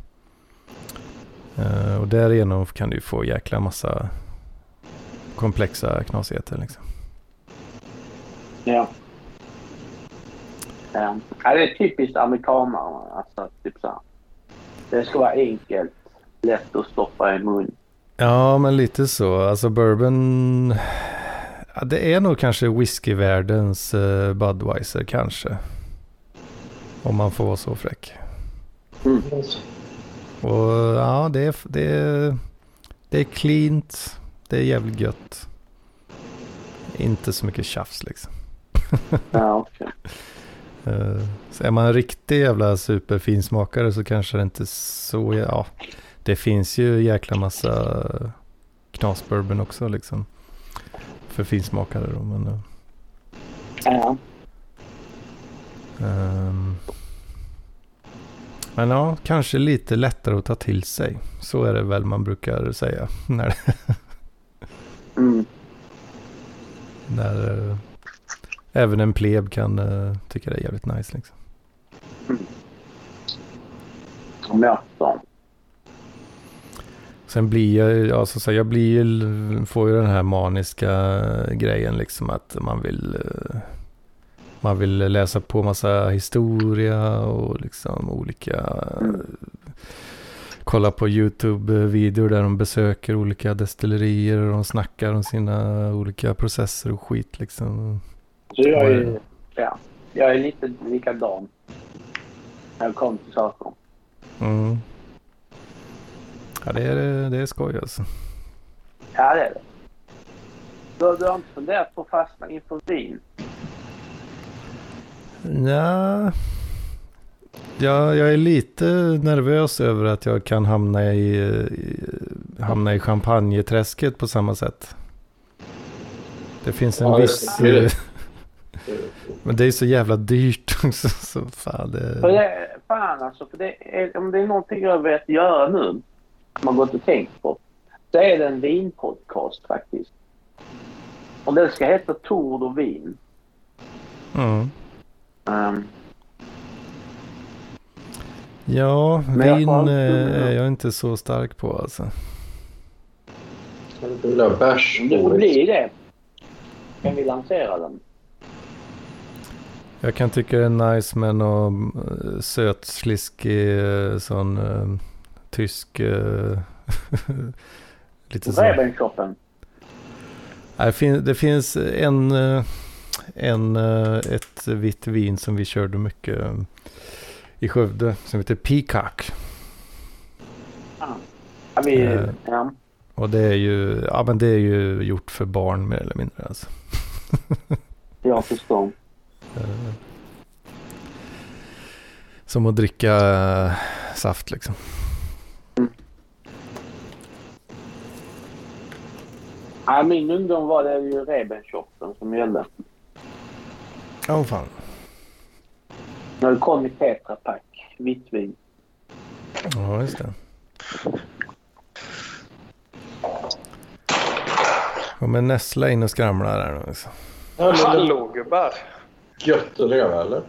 Uh, 1.60 1.98
och 2.02 2.08
därigenom 2.08 2.66
kan 2.66 2.90
du 2.90 3.02
få 3.02 3.26
jäkla 3.26 3.60
massa 3.60 4.10
komplexa 5.36 6.04
knasigheter 6.04 6.58
liksom. 6.58 6.84
Ja. 8.64 8.88
Ja. 10.96 11.54
det 11.54 11.64
är 11.64 11.78
typiskt 11.78 12.18
amerikanare. 12.18 13.12
Alltså, 13.12 13.50
typ 13.64 13.74
så 13.82 13.88
här. 13.88 13.98
Det 14.90 15.06
ska 15.06 15.20
vara 15.20 15.32
enkelt, 15.32 15.92
lätt 16.42 16.76
att 16.76 16.86
stoppa 16.86 17.36
i 17.36 17.40
mun. 17.40 17.72
Ja, 18.18 18.58
men 18.58 18.78
lite 18.78 19.08
så. 19.08 19.42
Alltså 19.42 19.70
bourbon. 19.70 20.76
Ja, 21.76 21.86
det 21.86 22.14
är 22.14 22.20
nog 22.20 22.38
kanske 22.38 22.70
whiskyvärldens 22.70 23.94
uh, 23.94 24.34
Budweiser 24.34 25.04
kanske. 25.04 25.58
Om 27.04 27.16
man 27.16 27.32
får 27.32 27.46
vara 27.46 27.58
så 27.58 27.76
fräck. 27.76 28.14
Mm. 29.06 29.22
Och 30.42 30.96
ja, 30.96 31.30
det 31.34 31.40
är, 31.40 31.56
det 31.64 31.86
är, 31.86 32.38
det 33.10 33.20
är 33.20 33.24
cleant. 33.24 34.20
Det 34.50 34.58
är 34.58 34.64
jävligt 34.64 35.00
gött. 35.00 35.48
Inte 36.98 37.34
så 37.34 37.46
mycket 37.46 37.66
tjafs 37.66 38.04
liksom. 38.04 38.32
Ja, 39.32 39.54
okej. 39.54 39.88
Eh, 40.86 41.22
så 41.52 41.64
är 41.64 41.72
man 41.72 41.86
en 41.86 41.94
riktig 41.94 42.40
jävla 42.40 42.78
superfinsmakare 42.78 43.94
så 43.94 44.04
kanske 44.04 44.38
det 44.38 44.44
inte 44.44 44.66
så, 44.66 45.34
ja. 45.34 45.66
Det 46.24 46.36
finns 46.36 46.78
ju 46.78 47.02
jäkla 47.04 47.38
massa 47.38 48.04
knasbourbon 48.92 49.60
också 49.60 49.88
liksom. 49.88 50.26
För 51.28 51.44
finsmakare 51.44 52.08
då, 52.14 52.24
men. 52.24 52.48
eh, 52.48 52.60
Ja. 53.86 54.18
ehm, 56.00 56.76
men 58.76 58.90
ja, 58.90 59.18
kanske 59.24 59.58
lite 59.58 59.96
lättare 59.96 60.36
att 60.36 60.46
ta 60.46 60.56
till 60.56 60.84
sig. 60.84 61.18
Så 61.42 61.64
är 61.64 61.74
det 61.74 61.82
väl 61.84 62.06
man 62.06 62.24
brukar 62.24 62.72
säga. 62.72 63.08
När, 63.28 63.56
Mm. 65.18 65.46
när 67.08 67.70
eh, 67.70 67.78
även 68.76 69.00
en 69.00 69.14
pleb 69.14 69.50
kan 69.50 69.80
eh, 69.80 70.16
tycka 70.28 70.50
det 70.50 70.58
är 70.58 70.64
jävligt 70.64 70.86
nice 70.86 71.16
liksom. 71.16 71.36
Om 74.48 74.64
jag 74.64 74.80
så. 74.98 75.22
Sen 77.28 77.50
blir 77.50 77.78
jag 77.78 78.20
alltså, 78.20 78.40
så 78.40 78.52
jag 78.52 78.66
blir 78.66 79.66
får 79.66 79.90
ju 79.90 79.96
den 79.96 80.06
här 80.06 80.24
maniska 80.24 81.22
grejen 81.52 81.96
liksom 81.98 82.30
att 82.30 82.58
man 82.62 82.82
vill 82.82 83.16
eh, 83.16 83.60
man 84.62 84.78
vill 84.80 84.98
läsa 84.98 85.42
på 85.42 85.64
massa 85.64 86.10
historia 86.10 87.20
och 87.20 87.62
liksom 87.62 88.10
olika 88.10 88.84
Mm. 89.02 89.38
kolla 90.64 90.92
på 90.92 91.08
YouTube-videor 91.08 92.30
där 92.30 92.42
de 92.42 92.58
besöker 92.58 93.16
olika 93.16 93.54
destillerier 93.54 94.38
och 94.38 94.52
de 94.52 94.64
snackar 94.64 95.14
om 95.14 95.24
sina 95.24 95.88
olika 95.94 96.34
processer 96.34 96.92
och 96.92 97.02
skit 97.02 97.40
liksom. 97.40 98.02
Så 98.56 98.62
jag 98.62 98.92
är 98.92 99.20
ja, 99.56 99.78
jag 100.14 100.32
är 100.32 100.40
lite 100.40 100.72
likadan. 100.86 101.48
När 102.80 102.88
det 102.88 102.94
kommer 102.94 103.18
till 103.18 103.34
saker. 103.34 103.72
Mm. 104.42 104.78
Ja, 106.66 106.72
det 106.72 106.84
är, 106.84 107.30
det 107.30 107.38
är 107.38 107.46
skoj 107.46 107.78
alltså. 107.78 108.04
Ja, 109.14 109.36
det 109.36 109.42
är 109.42 109.54
det. 109.54 109.62
Du, 110.98 111.18
du 111.18 111.26
har 111.26 111.36
inte 111.36 111.48
funderat 111.54 111.96
på 111.96 112.02
att 112.02 112.10
fastna 112.10 112.50
inför 112.50 112.82
vin? 112.86 113.20
Ja, 115.68 116.32
jag, 117.78 118.16
jag 118.18 118.34
är 118.34 118.38
lite 118.38 118.86
nervös 119.24 119.82
över 119.82 120.06
att 120.06 120.26
jag 120.26 120.44
kan 120.44 120.66
hamna 120.66 121.14
i, 121.14 121.38
i, 121.38 122.04
hamna 122.60 122.96
i 122.96 123.00
champagneträsket 123.00 124.18
på 124.18 124.28
samma 124.28 124.56
sätt. 124.56 124.96
Det 126.64 126.72
finns 126.72 127.02
en 127.02 127.08
Ja, 127.08 127.18
viss... 127.18 127.58
det. 127.58 127.98
Men 129.44 129.56
det 129.56 129.66
är 129.66 129.72
så 129.72 129.86
jävla 129.86 130.16
dyrt 130.16 130.76
också. 130.84 131.10
Så 131.10 131.46
fan 131.46 131.92
För 131.92 132.28
det... 132.28 132.38
det, 132.38 132.68
fan 132.88 133.22
alltså, 133.24 133.46
för 133.46 133.58
det 133.58 134.00
är, 134.00 134.18
om 134.18 134.32
det 134.32 134.40
är 134.40 134.48
någonting 134.48 134.82
jag 134.84 135.02
vet 135.04 135.30
göra 135.30 135.70
nu 135.70 136.02
man 136.62 136.76
gått 136.76 136.94
och 136.94 137.06
tänkt 137.06 137.42
på. 137.42 137.58
Så 138.12 138.18
är 138.18 138.40
det 138.40 138.48
en 138.48 138.62
vinpodcast 138.62 139.68
faktiskt. 139.68 140.12
Och 141.46 141.54
den 141.54 141.72
ska 141.72 141.86
heta 141.86 142.14
Tord 142.14 142.64
och 142.64 142.78
vin. 142.78 143.18
Mm. 144.36 144.70
Um, 145.46 145.84
Ja, 148.66 149.24
Men 149.28 149.48
jag 149.48 149.56
vin 149.58 149.68
har- 149.70 149.88
eh, 149.90 150.48
är 150.48 150.52
jag 150.52 150.68
inte 150.68 150.92
så 150.92 151.18
stark 151.18 151.58
på 151.58 151.78
alltså. 151.78 152.04
Du 154.22 154.30
vill 154.30 154.40
ha 154.40 154.50
bärs? 154.50 155.02
det 155.10 155.22
får 155.22 155.34
bli 155.38 155.66
det. 155.66 155.90
Kan 157.02 157.16
vi 157.16 157.24
lansera 157.26 157.78
den? 157.80 158.00
Jag 160.00 160.16
kan 160.16 160.30
tycka 160.30 160.58
det 160.58 160.66
är 160.66 160.94
nice 160.96 161.18
med 161.20 161.36
någon 161.36 161.92
eh, 162.36 162.40
söt, 162.40 162.86
sliskig 162.86 163.80
eh, 163.80 164.18
sån 164.18 164.58
eh, 164.58 164.98
tysk... 165.50 166.00
Eh, 166.00 166.60
lite 168.30 168.54
så. 168.54 168.62
Rebenshoppen. 168.62 169.36
Det, 170.78 170.92
fin- 170.92 171.26
det 171.26 171.36
finns 171.36 171.78
en, 171.78 172.32
en, 173.36 173.76
ett 173.76 174.68
vitt 174.68 175.08
vin 175.08 175.38
som 175.38 175.56
vi 175.56 175.66
körde 175.66 175.98
mycket 175.98 176.40
i 177.60 177.68
Skövde 177.70 178.16
som 178.26 178.40
heter 178.40 178.56
Peacock. 178.56 179.32
Ja, 181.00 181.82
vi, 181.86 182.02
Eh. 182.02 182.30
ja. 182.46 182.72
Och 183.16 183.30
det 183.30 183.40
är 183.40 183.54
ju, 183.54 184.02
ja 184.08 184.24
men 184.28 184.38
det 184.38 184.48
är 184.48 184.58
ju 184.58 185.02
gjort 185.02 185.32
för 185.32 185.46
barn 185.46 185.90
mer 185.90 185.98
eller 185.98 186.16
mindre 186.16 186.44
alltså. 186.44 186.68
Jag 188.22 188.46
förstår. 188.46 188.92
Som 192.46 192.66
att 192.66 192.76
dricka 192.76 193.14
eh, 193.16 193.72
saft 194.16 194.52
liksom. 194.52 194.76
Ja, 199.86 200.04
min 200.04 200.32
ungdom 200.32 200.68
var 200.68 200.84
det 200.84 201.00
ju 201.00 201.26
Rebenshoppen 201.26 202.14
som 202.20 202.34
gällde. 202.34 202.66
Åh 204.30 204.44
fan. 204.44 204.66
När 206.40 206.52
det 206.52 206.58
kom 206.58 206.86
i 206.86 206.90
tetrapack. 206.90 207.62
Vitt 207.98 208.28
vin. 208.30 208.56
Ja 209.76 210.02
just 210.02 210.18
det. 210.18 210.34
Kommer 215.20 215.42
Nessla 215.42 215.90
in 215.90 216.04
och 216.04 216.10
skramlar 216.10 216.64
här 216.64 216.74
nu 216.74 216.92
också. 216.92 217.10
Hallå 217.58 218.32
gubbar! 218.34 218.74
Gött 219.38 219.80
att 219.80 219.90
leva 219.90 220.22
eller? 220.22 220.42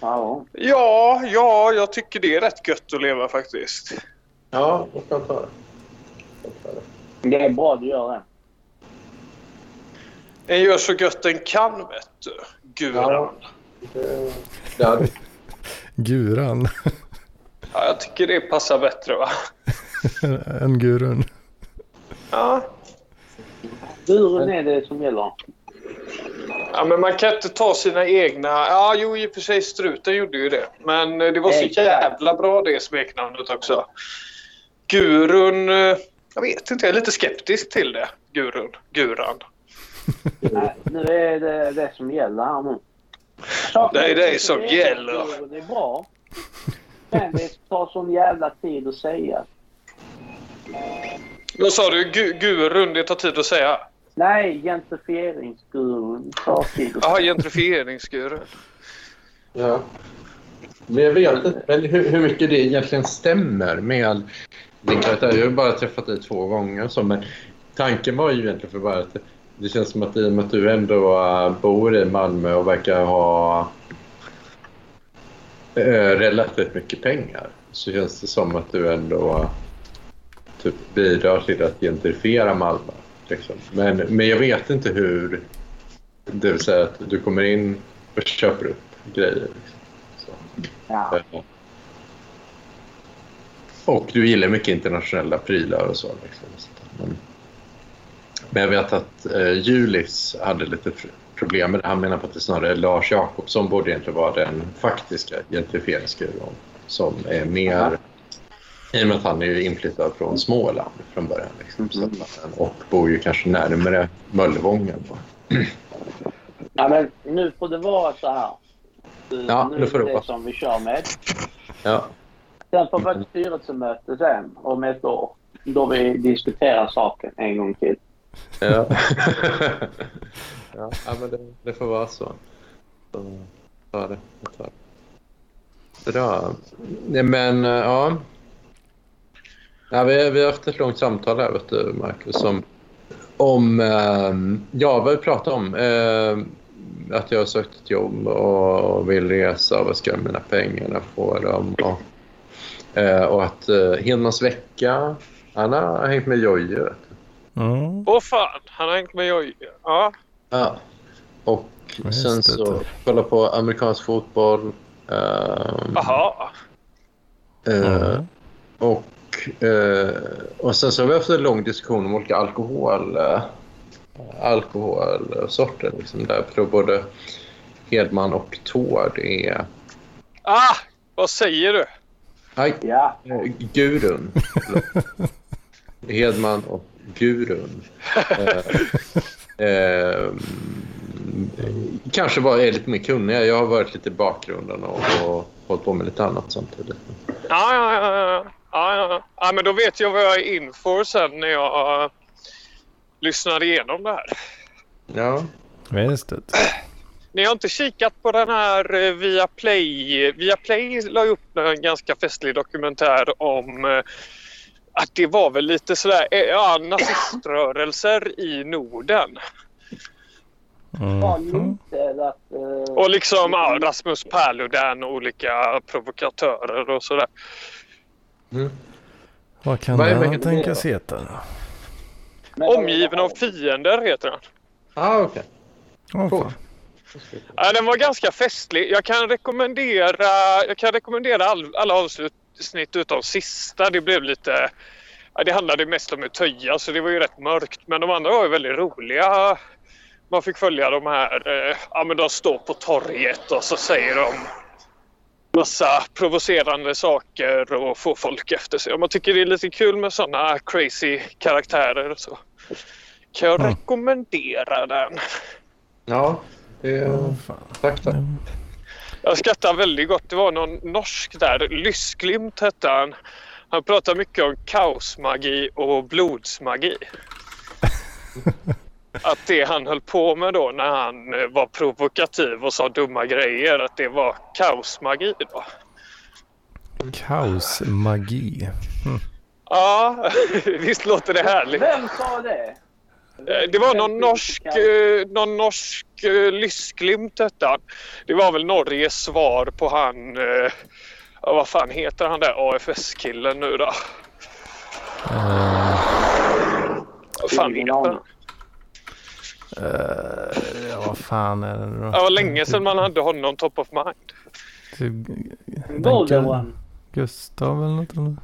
Ja. 0.00 0.44
Ja, 0.52 1.22
ja, 1.32 1.72
jag 1.72 1.92
tycker 1.92 2.20
det 2.20 2.36
är 2.36 2.40
rätt 2.40 2.68
gött 2.68 2.94
att 2.94 3.02
leva 3.02 3.28
faktiskt. 3.28 3.94
Ja, 4.50 4.86
vad 4.92 5.02
skönt 5.08 5.30
att 5.30 5.36
höra. 5.36 5.46
Det 7.22 7.44
är 7.44 7.50
bra 7.50 7.76
du 7.76 7.86
gör 7.86 8.12
det. 8.12 8.22
En 10.54 10.62
gör 10.62 10.78
så 10.78 10.92
gött 10.92 11.22
den 11.22 11.38
kan 11.46 11.78
vet 11.78 12.10
du. 12.18 12.30
Guran. 12.74 13.12
Ja. 13.12 13.32
Det, 13.92 14.32
det 14.76 14.84
hade, 14.84 15.08
Guran. 15.94 16.68
Ja, 17.72 17.84
jag 17.84 18.00
tycker 18.00 18.26
det 18.26 18.40
passar 18.40 18.78
bättre 18.78 19.16
va? 19.16 19.28
en 20.60 20.78
gurun. 20.78 21.24
Ja. 22.30 22.64
Buren 24.06 24.48
är 24.48 24.62
det 24.62 24.86
som 24.86 25.02
gäller. 25.02 25.32
Ja, 26.72 26.84
men 26.84 27.00
man 27.00 27.16
kan 27.16 27.34
inte 27.34 27.48
ta 27.48 27.74
sina 27.74 28.06
egna... 28.06 28.48
Ja, 28.48 28.94
jo 28.98 29.16
i 29.16 29.26
och 29.26 29.34
för 29.34 29.40
sig 29.40 29.62
struten 29.62 30.14
gjorde 30.16 30.38
ju 30.38 30.48
det. 30.48 30.68
Men 30.84 31.20
eh, 31.20 31.32
det 31.32 31.40
var 31.40 31.52
så 31.52 31.64
jävla 31.64 32.34
bra 32.34 32.62
det 32.62 32.82
smeknamnet 32.82 33.50
också. 33.50 33.86
Gurun... 34.86 35.68
eh, 35.68 35.96
Jag 36.34 36.42
vet 36.42 36.70
inte, 36.70 36.86
jag 36.86 36.90
är 36.90 37.00
lite 37.00 37.10
skeptisk 37.10 37.70
till 37.70 37.92
det. 37.92 38.08
Gurun. 38.32 38.70
Guran. 38.90 39.38
Nej, 40.40 40.74
nu 40.84 41.00
är 41.00 41.40
det 41.40 41.70
det 41.70 41.92
som 41.96 42.10
gäller 42.10 42.44
här 42.44 42.62
nu. 42.62 42.78
Det 43.92 44.10
är 44.10 44.14
det 44.14 44.40
som 44.40 44.64
gäller. 44.66 45.48
Det 45.50 45.56
är 45.58 45.62
bra. 45.62 46.06
Men 47.10 47.32
det 47.32 47.68
tar 47.68 47.86
sån 47.86 48.12
jävla 48.12 48.50
tid 48.50 48.88
att 48.88 48.94
säga. 48.94 49.44
Vad 51.58 51.72
sa 51.72 51.90
du? 51.90 52.04
Gu, 52.04 52.32
gurun, 52.32 52.92
det 52.92 53.02
tar 53.02 53.14
tid 53.14 53.38
att 53.38 53.46
säga. 53.46 53.80
Nej, 54.18 54.62
gentrifieringsgurun 54.62 56.32
Jaha, 57.02 57.20
gentrifieringsgurun. 57.20 58.40
ja. 59.52 59.80
Men 60.86 61.04
jag 61.04 61.12
vet 61.12 61.44
inte 61.44 61.62
men 61.68 61.84
hur, 61.84 62.08
hur 62.08 62.20
mycket 62.20 62.50
det 62.50 62.60
egentligen 62.60 63.04
stämmer 63.04 63.76
med. 63.76 64.22
Jag 64.82 65.20
har 65.20 65.32
ju 65.32 65.50
bara 65.50 65.72
träffat 65.72 66.06
dig 66.06 66.20
två 66.20 66.46
gånger. 66.46 66.88
Så, 66.88 67.02
men 67.02 67.22
tanken 67.74 68.16
var 68.16 68.30
ju 68.30 68.42
egentligen 68.42 68.70
för 68.70 68.78
bara 68.78 68.98
att 68.98 69.16
det 69.58 69.68
känns 69.68 69.90
som 69.90 70.02
att 70.02 70.16
i 70.16 70.28
och 70.28 70.32
med 70.32 70.44
att 70.44 70.50
du 70.50 70.70
ändå 70.70 71.54
bor 71.60 71.96
i 71.96 72.04
Malmö 72.04 72.54
och 72.54 72.68
verkar 72.68 73.04
ha 73.04 73.70
äh, 75.74 75.82
relativt 76.18 76.74
mycket 76.74 77.02
pengar 77.02 77.48
så 77.72 77.92
känns 77.92 78.20
det 78.20 78.26
som 78.26 78.56
att 78.56 78.72
du 78.72 78.92
ändå 78.92 79.50
typ 80.62 80.94
bidrar 80.94 81.40
till 81.40 81.62
att 81.62 81.80
gentrifiera 81.80 82.54
Malmö. 82.54 82.92
Liksom. 83.28 83.56
Men, 83.72 83.96
men 83.96 84.28
jag 84.28 84.38
vet 84.38 84.70
inte 84.70 84.92
hur... 84.92 85.40
Det 86.24 86.52
vill 86.52 86.60
säga 86.60 86.84
att 86.84 87.10
du 87.10 87.20
kommer 87.20 87.42
in 87.42 87.76
och 88.16 88.22
köper 88.22 88.66
upp 88.66 88.82
grejer. 89.14 89.48
Liksom. 90.14 90.34
Ja. 90.86 91.20
Och 93.84 94.10
du 94.12 94.28
gillar 94.28 94.48
mycket 94.48 94.68
internationella 94.68 95.38
prylar 95.38 95.84
och 95.86 95.96
så. 95.96 96.08
Liksom. 96.22 96.48
Men, 96.98 97.16
men 98.50 98.62
jag 98.62 98.70
vet 98.70 98.92
att 98.92 99.26
eh, 99.26 99.52
Julis 99.52 100.36
hade 100.42 100.66
lite 100.66 100.90
pr- 100.90 101.10
problem 101.34 101.70
med 101.70 101.80
det. 101.80 101.88
Han 101.88 102.00
menar 102.00 102.18
på 102.18 102.26
att 102.26 102.34
det 102.34 102.40
snarare 102.40 102.70
är 102.70 102.76
Lars 102.76 103.10
Jakobsson 103.10 103.68
borde 103.68 103.90
egentligen 103.90 104.16
vara 104.16 104.34
den 104.34 104.62
faktiska 104.78 105.36
gentrifieringsgurun 105.50 106.52
som 106.86 107.14
är 107.28 107.44
mer... 107.44 107.98
I 108.92 109.04
och 109.04 109.08
med 109.08 109.16
att 109.16 109.22
han 109.22 109.42
är 109.42 109.46
ju 109.46 109.64
inflyttad 109.64 110.12
från 110.18 110.38
Småland 110.38 110.90
från 111.12 111.26
början. 111.26 111.48
Liksom, 111.58 111.90
så 111.90 112.04
att, 112.04 112.58
och 112.58 112.74
bor 112.90 113.10
ju 113.10 113.18
kanske 113.18 113.48
närmare 113.48 114.08
Möllevången. 114.30 115.04
Ja, 116.72 116.88
men 116.88 117.10
nu 117.22 117.52
får 117.58 117.68
det 117.68 117.78
vara 117.78 118.12
så 118.12 118.28
här. 118.28 118.50
Ja, 119.48 119.68
nu 119.72 119.78
nu 119.78 119.86
får 119.86 119.98
det 119.98 120.04
det 120.04 120.12
vara. 120.12 120.22
som 120.22 120.44
vi 120.44 120.52
kör 120.52 120.78
med. 120.78 121.02
Ja. 121.82 122.04
Sen 122.70 122.88
får 122.90 122.98
vi 122.98 123.20
ett 123.20 123.28
styrelsemöte 123.28 124.16
sen 124.16 124.56
om 124.62 124.84
ett 124.84 125.04
år. 125.04 125.30
Då 125.64 125.86
vi 125.86 126.16
diskuterar 126.16 126.88
saken 126.88 127.30
en 127.36 127.56
gång 127.56 127.74
till. 127.74 127.96
Ja. 128.60 128.68
ja, 130.76 130.90
men 131.20 131.30
det, 131.30 131.38
det 131.62 131.72
får 131.72 131.86
vara 131.86 132.06
så. 132.06 132.32
så 133.12 133.24
ta 133.90 134.08
det. 134.08 134.18
jag 134.40 134.52
tar 134.56 134.70
det. 136.04 136.12
Bra. 136.12 136.52
Men 137.22 137.64
ja. 137.64 138.16
Ja 139.90 140.04
vi, 140.04 140.30
vi 140.30 140.40
har 140.44 140.50
haft 140.50 140.68
ett 140.68 140.78
långt 140.78 140.98
samtal 140.98 141.40
här, 141.40 141.50
vet 141.52 141.68
du, 141.68 141.92
Marcus, 142.00 142.44
om, 142.44 142.62
om 143.36 143.80
eh, 143.80 144.32
ja, 144.80 144.98
vad 145.00 145.10
vi 145.10 145.16
pratar 145.16 145.52
om. 145.52 145.74
Eh, 145.74 146.38
att 147.18 147.30
jag 147.32 147.38
har 147.38 147.46
sökt 147.46 147.74
ett 147.84 147.90
jobb 147.90 148.26
och 148.28 149.10
vill 149.10 149.28
resa 149.28 149.80
och 149.80 149.86
vad 149.86 149.96
ska 149.96 150.10
jag 150.10 150.18
med 150.18 150.26
mina 150.26 150.40
pengar 150.40 151.00
få 151.14 151.38
dem. 151.38 151.74
Och, 151.82 152.98
eh, 152.98 153.22
och 153.24 153.44
att 153.44 153.68
eh, 153.68 153.92
Hedmans 153.92 154.42
vecka, 154.42 155.16
han 155.54 155.72
har 155.72 156.06
hängt 156.08 156.26
med 156.26 156.38
Jojje, 156.38 156.78
vet 156.84 156.96
du. 157.54 157.62
Mm. 157.62 158.04
Åh 158.08 158.20
fan, 158.20 158.60
han 158.66 158.88
har 158.88 158.96
hängt 158.96 159.14
med 159.14 159.26
Jojje. 159.26 159.54
Ja. 159.84 160.12
Ja. 160.50 160.76
Och 161.44 161.68
sen 161.94 162.36
det. 162.36 162.42
så 162.42 162.80
kolla 163.04 163.22
på 163.22 163.46
amerikansk 163.46 164.04
fotboll. 164.04 164.72
ehm, 165.08 165.92
Jaha. 165.94 166.32
eh, 167.66 168.02
Mm. 168.12 168.26
och, 168.78 169.02
eh, 169.60 170.14
och 170.58 170.76
sen 170.76 170.92
så 170.92 171.02
har 171.02 171.08
vi 171.08 171.14
haft 171.14 171.30
en 171.30 171.42
lång 171.42 171.64
diskussion 171.64 172.06
om 172.06 172.14
olika 172.14 172.36
alkohol, 172.36 173.16
eh, 173.16 173.42
alkoholsorter. 174.40 175.92
Liksom, 175.98 176.26
där 176.26 176.34
jag 176.34 176.54
tror 176.54 176.66
både 176.66 177.04
Hedman 177.90 178.32
och 178.32 178.58
Tord 178.64 179.18
är... 179.18 179.64
Ah, 180.42 180.76
vad 181.14 181.30
säger 181.30 181.72
du? 181.72 181.84
Nej, 182.54 182.74
Ja, 182.80 183.18
eh, 183.24 183.52
Gurun. 183.72 184.32
Hedman 186.08 186.62
och 186.64 186.84
Gurun. 187.14 187.82
Eh, 189.58 189.66
eh, 189.66 190.32
kanske 192.12 192.40
bara 192.40 192.62
är 192.62 192.72
lite 192.72 192.90
mer 192.90 192.98
kunniga. 192.98 193.44
Jag 193.44 193.58
har 193.58 193.66
varit 193.66 193.94
lite 193.94 194.08
i 194.08 194.12
bakgrunden 194.12 194.82
och, 194.84 195.00
och 195.28 195.50
hållit 195.66 195.84
på 195.84 195.92
med 195.92 196.06
lite 196.06 196.24
annat 196.24 196.52
samtidigt. 196.52 196.96
Ja, 197.26 197.74
ja, 197.74 197.94
ja. 197.94 198.30
ja. 198.30 198.46
Ja, 198.78 198.96
ja, 198.96 199.08
ja. 199.10 199.24
ja, 199.46 199.52
men 199.52 199.64
då 199.64 199.72
vet 199.72 200.00
jag 200.00 200.10
vad 200.10 200.22
jag 200.22 200.34
är 200.34 200.56
in 200.56 200.72
för 200.72 201.04
sen 201.04 201.40
när 201.40 201.48
jag 201.48 202.04
uh, 202.04 202.10
lyssnar 203.20 203.62
igenom 203.62 204.02
det 204.02 204.10
här. 204.10 204.26
Ja. 205.06 205.44
Visst 205.90 206.28
det. 206.28 206.42
Ni 207.32 207.44
har 207.44 207.52
inte 207.52 207.68
kikat 207.68 208.22
på 208.22 208.32
den 208.32 208.48
här 208.48 208.94
uh, 208.94 209.14
Viaplay? 209.14 210.32
Viaplay 210.32 211.00
la 211.00 211.24
upp 211.24 211.56
en 211.56 211.82
ganska 211.82 212.16
festlig 212.16 212.54
dokumentär 212.54 213.42
om 213.42 213.84
uh, 213.84 214.02
att 214.92 215.14
det 215.14 215.26
var 215.26 215.50
väl 215.50 215.64
lite 215.64 215.96
sådär, 215.96 216.28
eh, 216.30 216.40
ja, 216.40 216.78
naziströrelser 216.82 218.40
i 218.40 218.64
Norden. 218.64 219.38
Mm. 221.00 221.78
Och 222.88 223.10
liksom 223.10 223.52
ja, 223.52 223.78
Rasmus 223.82 224.24
Paludan 224.24 225.02
och 225.02 225.12
olika 225.12 225.80
provokatörer 225.86 226.90
och 226.90 227.02
sådär. 227.02 227.26
Mm. 228.52 228.70
Vad 229.62 229.80
kan 229.80 229.96
Vad 229.96 230.08
den 230.08 230.40
tänkas 230.40 230.84
heta 230.86 231.16
då? 231.16 232.64
Omgiven 232.64 233.18
av 233.18 233.28
fiender 233.28 234.02
heter 234.06 234.30
den. 234.30 234.40
Ah, 234.94 235.18
okej. 235.18 235.42
Okay. 236.14 236.38
Oh, 236.38 236.52
ja, 237.56 237.72
den 237.72 237.84
var 237.84 237.96
ganska 237.96 238.32
festlig. 238.32 238.90
Jag 238.90 239.04
kan 239.04 239.28
rekommendera, 239.28 240.64
jag 240.68 240.76
kan 240.76 240.92
rekommendera 240.92 241.44
all, 241.44 241.76
alla 241.76 241.94
avsnitt 241.94 242.96
utom 242.96 243.22
sista. 243.22 243.90
Det 243.90 244.00
blev 244.00 244.22
lite... 244.22 244.70
Ja, 245.34 245.44
det 245.44 245.52
handlade 245.52 245.86
mest 245.86 246.12
om 246.12 246.22
att 246.22 246.34
töja 246.34 246.78
så 246.78 246.92
det 246.92 247.00
var 247.00 247.10
ju 247.10 247.18
rätt 247.18 247.38
mörkt. 247.38 247.80
Men 247.86 248.00
de 248.00 248.10
andra 248.10 248.30
var 248.30 248.42
ju 248.42 248.48
väldigt 248.48 248.78
roliga. 248.78 249.58
Man 250.28 250.42
fick 250.42 250.58
följa 250.58 250.90
de 250.90 251.06
här... 251.06 251.48
Eh, 251.48 251.76
ja, 251.90 252.04
men 252.04 252.16
de 252.16 252.28
står 252.28 252.58
på 252.58 252.74
torget 252.74 253.50
och 253.50 253.64
så 253.64 253.76
säger 253.76 254.16
de 254.16 254.34
massa 255.58 256.04
provocerande 256.14 256.94
saker 256.94 257.72
och 257.72 257.98
få 257.98 258.14
folk 258.14 258.52
efter 258.52 258.78
sig. 258.78 258.98
Man 258.98 259.08
tycker 259.08 259.34
det 259.34 259.40
är 259.40 259.46
lite 259.46 259.70
kul 259.70 259.96
med 259.96 260.12
sådana 260.12 260.58
crazy 260.58 261.20
karaktärer. 261.38 262.14
Så 262.16 262.38
kan 263.32 263.48
jag 263.48 263.60
mm. 263.60 263.70
rekommendera 263.70 264.86
den. 264.86 265.18
Ja, 266.04 266.40
det 266.80 266.90
är 266.90 267.10
oh, 267.10 267.34
fakta. 267.80 268.24
Jag 269.22 269.38
skrattar 269.38 269.74
väldigt 269.74 270.08
gott. 270.08 270.30
Det 270.30 270.36
var 270.36 270.52
någon 270.52 270.92
norsk 270.92 271.40
där. 271.40 271.68
Lyssglimt 271.68 272.60
hette 272.60 272.88
han. 272.88 273.14
Han 273.68 273.84
pratar 273.84 274.14
mycket 274.14 274.44
om 274.44 274.56
kaosmagi 274.64 275.70
och 275.74 276.04
blodsmagi. 276.04 276.96
att 279.12 279.38
det 279.46 279.68
han 279.68 279.86
höll 279.86 280.00
på 280.00 280.36
med 280.36 280.54
då 280.54 280.70
när 280.74 280.88
han 280.88 281.34
eh, 281.34 281.46
var 281.46 281.66
provokativ 281.66 282.64
och 282.64 282.72
sa 282.72 282.88
dumma 282.88 283.26
grejer, 283.26 283.78
att 283.78 283.96
det 283.96 284.08
var 284.08 284.36
kaosmagi 284.54 285.34
då. 285.38 285.64
Kaosmagi? 287.12 288.68
Mm. 289.06 289.18
Ja, 289.70 290.30
visst 290.64 291.06
låter 291.06 291.34
det 291.34 291.42
härligt. 291.42 291.82
Vem 291.82 292.08
sa 292.08 292.42
det? 292.42 292.74
Eh, 293.38 293.70
det 293.72 293.78
var 293.78 293.94
någon 293.94 294.18
norsk, 294.18 294.66
eh, 294.66 295.26
någon 295.28 295.56
norsk 295.56 296.06
lyssglimt 296.52 297.36
detta. 297.36 297.76
Det 298.26 298.34
var 298.34 298.52
väl 298.52 298.66
Norges 298.66 299.22
svar 299.22 299.66
på 299.66 299.88
han, 299.88 300.36
vad 301.40 301.68
fan 301.68 301.90
heter 301.90 302.28
han 302.28 302.40
där 302.40 302.74
AFS-killen 302.74 303.60
nu 303.60 303.76
då? 303.76 303.92
Uh, 305.30 305.98
vad 307.40 307.50
fan 307.50 307.74
heter 307.74 307.92
han? 307.92 308.18
Uh, 309.82 310.88
ja, 310.90 311.04
vad 311.06 311.18
fan 311.18 311.62
är 311.62 311.78
det 311.78 311.86
då? 311.86 312.04
Det 312.04 312.18
var 312.18 312.30
länge 312.30 312.66
sedan 312.66 312.82
man 312.82 312.98
hade 312.98 313.20
honom 313.20 313.56
top 313.56 313.78
of 313.78 313.88
mind. 313.92 314.32
Golden 315.98 316.72
Gustav 317.12 317.84
eller 317.84 317.94
något 317.94 318.12
eller? 318.12 318.36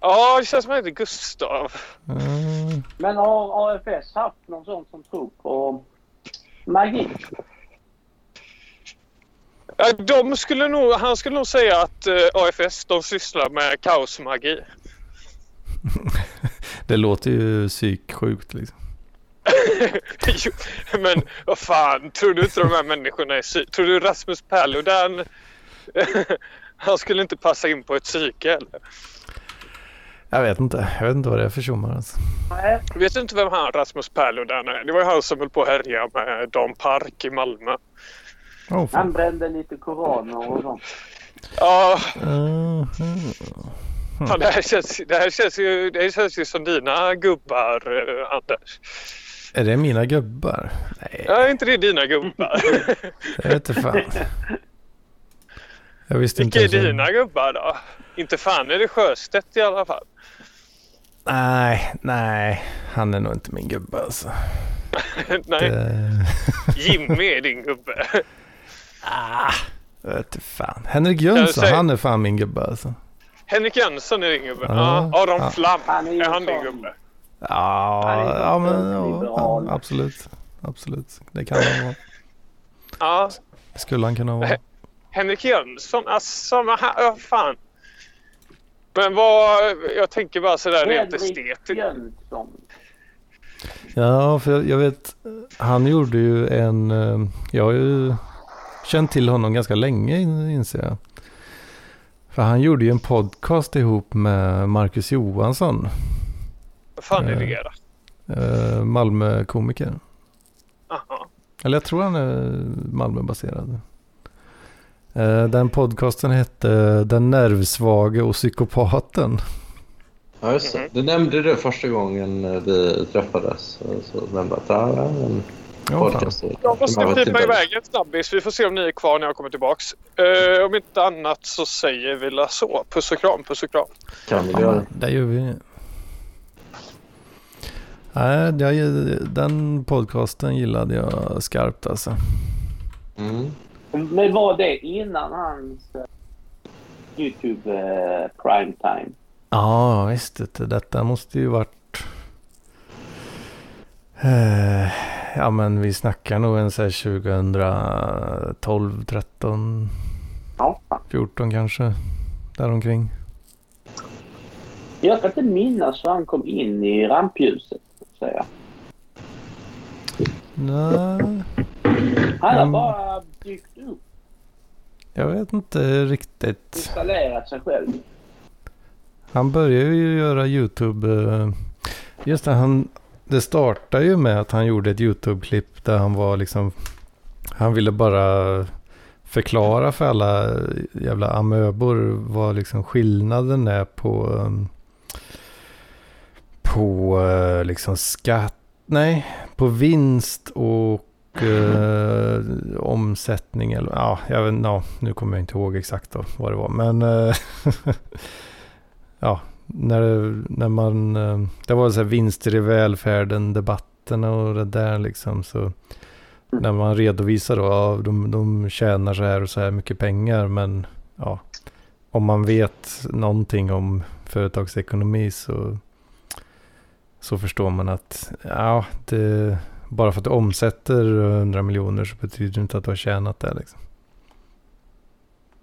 Ja, 0.00 0.38
det 0.40 0.46
känns 0.46 0.64
som 0.64 0.72
att 0.72 0.76
han 0.76 0.84
heter 0.84 0.96
Gustav. 0.96 1.72
Mm. 2.08 2.82
Men 2.98 3.16
har 3.16 3.74
AFS 3.74 4.14
haft 4.14 4.48
någon 4.48 4.64
sån 4.64 4.84
som 4.90 5.02
tror 5.02 5.30
på 5.42 5.84
magi? 6.64 7.08
Ja, 9.76 9.92
de 9.92 10.36
skulle 10.36 10.68
nog, 10.68 10.92
han 10.92 11.16
skulle 11.16 11.34
nog 11.34 11.46
säga 11.46 11.82
att 11.82 12.06
uh, 12.06 12.14
eh, 12.14 12.28
AFS 12.34 12.84
de 12.84 13.02
sysslar 13.02 13.50
med 13.50 13.80
kaosmagi. 13.80 14.60
det 16.86 16.96
låter 16.96 17.30
ju 17.30 17.68
psyksjukt 17.68 18.54
liksom. 18.54 18.78
men 21.00 21.22
vad 21.46 21.58
fan, 21.58 22.10
tror 22.10 22.34
du 22.34 22.42
inte 22.42 22.60
de 22.60 22.68
här 22.68 22.84
människorna 22.84 23.34
är 23.34 23.42
psyk? 23.42 23.70
Tror 23.70 23.86
du 23.86 24.00
Rasmus 24.00 24.42
Paludan, 24.42 25.24
han 26.76 26.98
skulle 26.98 27.22
inte 27.22 27.36
passa 27.36 27.68
in 27.68 27.82
på 27.82 27.96
ett 27.96 28.04
psyke 28.04 28.52
eller? 28.52 28.80
Jag 30.30 30.42
vet 30.42 30.60
inte. 30.60 30.88
Jag 31.00 31.06
vet 31.06 31.16
inte 31.16 31.28
vad 31.28 31.38
det 31.38 31.44
är 31.44 31.48
för 31.48 31.62
tjommar 31.62 31.94
alltså. 31.94 32.16
Vet 32.94 33.14
du 33.14 33.20
inte 33.20 33.34
vem 33.34 33.48
han 33.50 33.72
Rasmus 33.72 34.08
Paludan 34.08 34.68
är? 34.68 34.84
Det 34.84 34.92
var 34.92 35.00
ju 35.00 35.06
han 35.06 35.22
som 35.22 35.38
höll 35.38 35.50
på 35.50 35.62
att 35.62 35.68
härja 35.68 36.08
med 36.14 36.48
Dan 36.48 36.74
Park 36.74 37.24
i 37.24 37.30
Malmö. 37.30 37.76
Oh, 38.70 38.88
han 38.92 39.12
brände 39.12 39.48
lite 39.48 39.76
koraner 39.76 40.50
och 40.50 40.62
sånt. 40.62 40.82
Ja. 41.56 41.98
-huh. 42.14 42.86
ja 44.28 44.36
det, 44.36 44.46
här 44.46 44.62
känns, 44.62 45.00
det, 45.08 45.14
här 45.14 45.30
känns 45.30 45.58
ju, 45.58 45.90
det 45.90 46.02
här 46.02 46.10
känns 46.10 46.38
ju 46.38 46.44
som 46.44 46.64
dina 46.64 47.14
gubbar, 47.14 47.82
eh, 47.98 48.36
Anders. 48.36 48.80
Är 49.52 49.64
det 49.64 49.76
mina 49.76 50.06
gubbar? 50.06 50.70
Nej. 51.00 51.24
Ja, 51.28 51.36
är 51.36 51.50
inte 51.50 51.64
det 51.64 51.76
dina 51.76 52.06
gubbar? 52.06 52.60
jag 53.42 53.50
vet 53.50 53.68
inte 53.68 53.82
fan. 53.82 54.02
Jag 56.06 56.18
visste 56.18 56.42
Vilka 56.42 56.62
inte 56.62 56.78
är 56.78 56.82
dina 56.82 57.12
gubbar 57.12 57.52
då? 57.52 57.76
Inte 58.16 58.36
fan 58.36 58.70
är 58.70 58.78
det 58.78 58.88
Sjöstedt 58.88 59.56
i 59.56 59.60
alla 59.60 59.84
fall. 59.84 60.04
Nej, 61.24 61.94
nej. 62.00 62.64
Han 62.92 63.14
är 63.14 63.20
nog 63.20 63.32
inte 63.32 63.54
min 63.54 63.68
gubbe 63.68 64.02
alltså. 64.02 64.30
nej. 65.28 65.70
Det... 65.70 66.26
Jimmy 66.76 67.26
är 67.26 67.40
din 67.40 67.62
gubbe. 67.62 68.06
ah, 69.02 69.52
jag 70.02 70.10
vet 70.10 70.34
inte 70.34 70.40
fan. 70.40 70.86
Henrik 70.88 71.20
Jönsson, 71.20 71.62
säga... 71.62 71.76
han 71.76 71.90
är 71.90 71.96
fan 71.96 72.22
min 72.22 72.36
gubbe 72.36 72.64
alltså. 72.64 72.94
Henrik 73.46 73.76
Jönsson 73.76 74.22
är 74.22 74.30
din 74.30 74.44
gubbe? 74.44 74.66
Ja. 74.68 74.74
Ah, 74.74 75.22
Aron 75.22 75.40
ja. 75.40 75.50
Flam, 75.50 75.80
är 75.86 76.30
han 76.30 76.46
din 76.46 76.62
gubbe? 76.62 76.94
Ja, 77.48 78.38
ja 78.40 78.58
men 78.58 78.92
ja, 79.24 79.64
absolut. 79.68 80.28
Absolut. 80.60 81.20
Det 81.32 81.44
kan 81.44 81.58
han 81.58 81.84
vara. 81.84 81.94
Ja. 82.98 83.30
Skulle 83.74 84.06
han 84.06 84.16
kunna 84.16 84.36
vara. 84.36 84.48
Henrik 85.10 85.44
Jönsson, 85.44 86.02
alltså 86.06 86.56
ja, 86.56 87.16
fan. 87.18 87.56
Men 88.94 89.14
vad, 89.14 89.76
jag 89.96 90.10
tänker 90.10 90.40
bara 90.40 90.58
sådär 90.58 90.86
rent 90.86 91.14
estetiskt. 91.14 91.70
Ja, 93.94 94.38
för 94.38 94.52
jag, 94.52 94.68
jag, 94.68 94.76
vet, 94.76 95.16
han 95.56 95.86
gjorde 95.86 96.18
ju 96.18 96.48
en, 96.48 96.90
eh, 96.90 97.28
jag 97.52 97.64
har 97.64 97.72
ju 97.72 98.14
känt 98.86 99.10
till 99.10 99.28
honom 99.28 99.52
ganska 99.52 99.74
länge 99.74 100.20
inser 100.52 100.78
jag. 100.78 100.96
För 102.30 102.42
han 102.42 102.60
gjorde 102.60 102.84
ju 102.84 102.90
en 102.90 102.98
podcast 102.98 103.76
ihop 103.76 104.14
med 104.14 104.68
Marcus 104.68 105.12
Johansson. 105.12 105.88
Vad 107.00 107.04
fan 107.04 107.28
är 107.28 107.36
det 107.36 107.62
då? 107.62 107.70
Uh, 108.34 108.84
Malmö-komiker. 108.84 109.94
Eller 111.64 111.76
jag 111.76 111.84
tror 111.84 112.02
han 112.02 112.14
är 112.14 112.62
Malmö-baserad. 112.92 113.80
Uh, 115.16 115.44
den 115.44 115.68
podcasten 115.68 116.30
hette 116.30 117.04
Den 117.04 117.30
nervsvage 117.30 118.22
och 118.22 118.34
psykopaten. 118.34 119.38
Ja, 120.40 120.52
just 120.52 120.72
det. 120.72 120.78
Mhm. 120.78 120.88
Du 120.92 121.02
nämnde 121.02 121.42
det 121.42 121.56
första 121.56 121.88
gången 121.88 122.62
vi 122.64 123.06
träffades. 123.12 123.78
Så 124.02 124.26
nämnde 124.32 124.54
att 124.54 124.68
det 124.68 124.74
är 124.74 125.08
en 125.08 125.42
podcast. 125.86 126.44
Jag 126.62 126.80
måste 126.80 127.06
pipa 127.06 127.42
iväg 127.42 127.72
en 127.72 127.82
snabbis. 127.82 128.32
Vi 128.32 128.40
får 128.40 128.50
se 128.50 128.66
om 128.66 128.74
ni 128.74 128.80
är 128.80 128.92
kvar 128.92 129.18
när 129.18 129.26
jag 129.26 129.36
kommer 129.36 129.50
tillbaks. 129.50 129.94
Uh, 130.20 130.66
om 130.66 130.74
inte 130.74 131.02
annat 131.02 131.46
så 131.46 131.66
säger 131.66 132.16
vi 132.16 132.30
la 132.30 132.48
så. 132.48 132.84
Puss 132.90 133.12
och 133.12 133.18
kram, 133.18 133.44
puss 133.44 133.62
och 133.62 133.70
kram. 133.70 133.88
Kan 134.28 134.46
vi 134.46 134.52
göra. 134.52 134.86
Det 134.88 135.10
gör 135.10 135.24
vi. 135.24 135.54
Nej, 138.12 138.52
den 139.30 139.84
podcasten 139.84 140.56
gillade 140.56 140.94
jag 140.94 141.42
skarpt 141.42 141.86
alltså. 141.86 142.16
Mm. 143.16 143.50
Men 143.92 144.32
var 144.32 144.56
det 144.56 144.76
innan 144.76 145.32
hans 145.32 145.80
uh, 145.94 146.02
YouTube 147.16 147.70
uh, 147.70 148.28
primetime? 148.42 149.10
Ja, 149.50 150.04
visst. 150.04 150.56
Det, 150.56 150.66
detta 150.66 151.04
måste 151.04 151.38
ju 151.38 151.46
varit... 151.46 152.04
Uh, 154.24 154.88
ja, 155.36 155.50
men 155.50 155.80
vi 155.80 155.92
snackar 155.92 156.38
nog 156.38 156.58
en 156.58 156.70
så 156.70 156.82
här 156.82 157.20
2012, 157.20 159.04
13, 159.04 159.88
ja. 160.58 160.80
14 161.08 161.50
kanske. 161.50 161.92
Däromkring. 162.56 163.10
Jag 165.00 165.20
kan 165.20 165.30
inte 165.30 165.42
minnas 165.42 166.04
hur 166.04 166.10
han 166.10 166.26
kom 166.26 166.46
in 166.46 166.84
i 166.84 167.06
rampljuset 167.06 167.80
säga. 168.20 168.44
Nej. 170.54 171.42
Han 172.40 172.58
har 172.58 172.66
bara 172.66 173.22
dykt 173.42 173.78
upp. 173.78 174.00
Jag 175.14 175.26
vet 175.26 175.52
inte 175.52 176.04
riktigt. 176.04 176.76
Installerat 176.76 177.48
sig 177.48 177.60
själv. 177.60 177.88
Han 179.32 179.50
började 179.50 179.94
ju 179.94 180.18
göra 180.18 180.46
YouTube. 180.46 181.32
Eh, 181.34 181.50
just 182.24 182.44
det, 182.44 182.52
han, 182.52 182.88
det 183.24 183.40
startade 183.40 184.04
ju 184.04 184.16
med 184.16 184.40
att 184.40 184.50
han 184.50 184.66
gjorde 184.66 184.90
ett 184.90 185.00
YouTube-klipp 185.00 185.84
där 185.84 185.98
han 185.98 186.14
var 186.14 186.36
liksom. 186.36 186.72
Han 187.50 187.74
ville 187.74 187.92
bara 187.92 188.66
förklara 189.24 189.92
för 189.92 190.04
alla 190.04 190.50
jävla 190.92 191.30
amöbor 191.30 192.16
vad 192.28 192.54
liksom 192.54 192.84
skillnaden 192.84 193.68
är 193.68 193.84
på 193.84 194.26
um, 194.26 194.68
på 196.74 197.20
eh, 197.20 197.64
liksom 197.64 197.96
skatt, 197.96 198.54
nej, 198.86 199.26
på 199.56 199.66
vinst 199.66 200.50
och 200.54 201.06
eh, 201.42 202.42
omsättning 202.78 203.72
eller 203.72 203.92
ja, 203.92 204.18
jag 204.28 204.42
vet, 204.42 204.64
ja, 204.64 204.82
nu 204.98 205.12
kommer 205.12 205.36
jag 205.36 205.42
inte 205.42 205.58
ihåg 205.58 205.76
exakt 205.76 206.10
då, 206.10 206.24
vad 206.36 206.52
det 206.52 206.56
var. 206.56 206.68
Men 206.68 207.02
eh, 207.02 207.34
ja, 209.18 209.40
när, 209.66 210.02
när 210.48 210.68
man, 210.68 211.16
eh, 211.16 211.38
det 211.66 211.74
var 211.74 211.90
så 211.90 212.00
här 212.00 212.04
vinster 212.04 212.54
i 212.54 212.60
välfärden, 212.60 213.52
debatterna 213.52 214.30
och 214.30 214.54
det 214.54 214.64
där 214.64 214.98
liksom. 214.98 215.42
Så 215.42 215.72
när 216.50 216.72
man 216.72 216.96
redovisar 216.96 217.56
då, 217.56 217.62
ja, 217.62 217.98
de, 218.04 218.30
de 218.30 218.70
tjänar 218.70 219.14
så 219.14 219.22
här 219.22 219.42
och 219.42 219.50
så 219.50 219.60
här 219.60 219.70
mycket 219.70 219.98
pengar. 219.98 220.48
Men 220.48 220.86
ja, 221.16 221.38
om 222.10 222.24
man 222.24 222.42
vet 222.42 223.06
någonting 223.10 223.72
om 223.72 224.02
företagsekonomi 224.24 225.30
så, 225.30 225.78
så 227.20 227.38
förstår 227.38 227.70
man 227.70 227.88
att 227.88 228.32
ja, 228.42 228.84
det, 229.04 229.58
bara 229.88 230.12
för 230.12 230.20
att 230.20 230.24
du 230.24 230.30
omsätter 230.30 231.22
100 231.22 231.62
miljoner 231.62 232.04
så 232.04 232.16
betyder 232.16 232.54
det 232.54 232.60
inte 232.60 232.78
att 232.78 232.84
du 232.84 232.90
har 232.90 232.96
tjänat 232.96 233.40
det. 233.40 233.54
Liksom. 233.54 233.80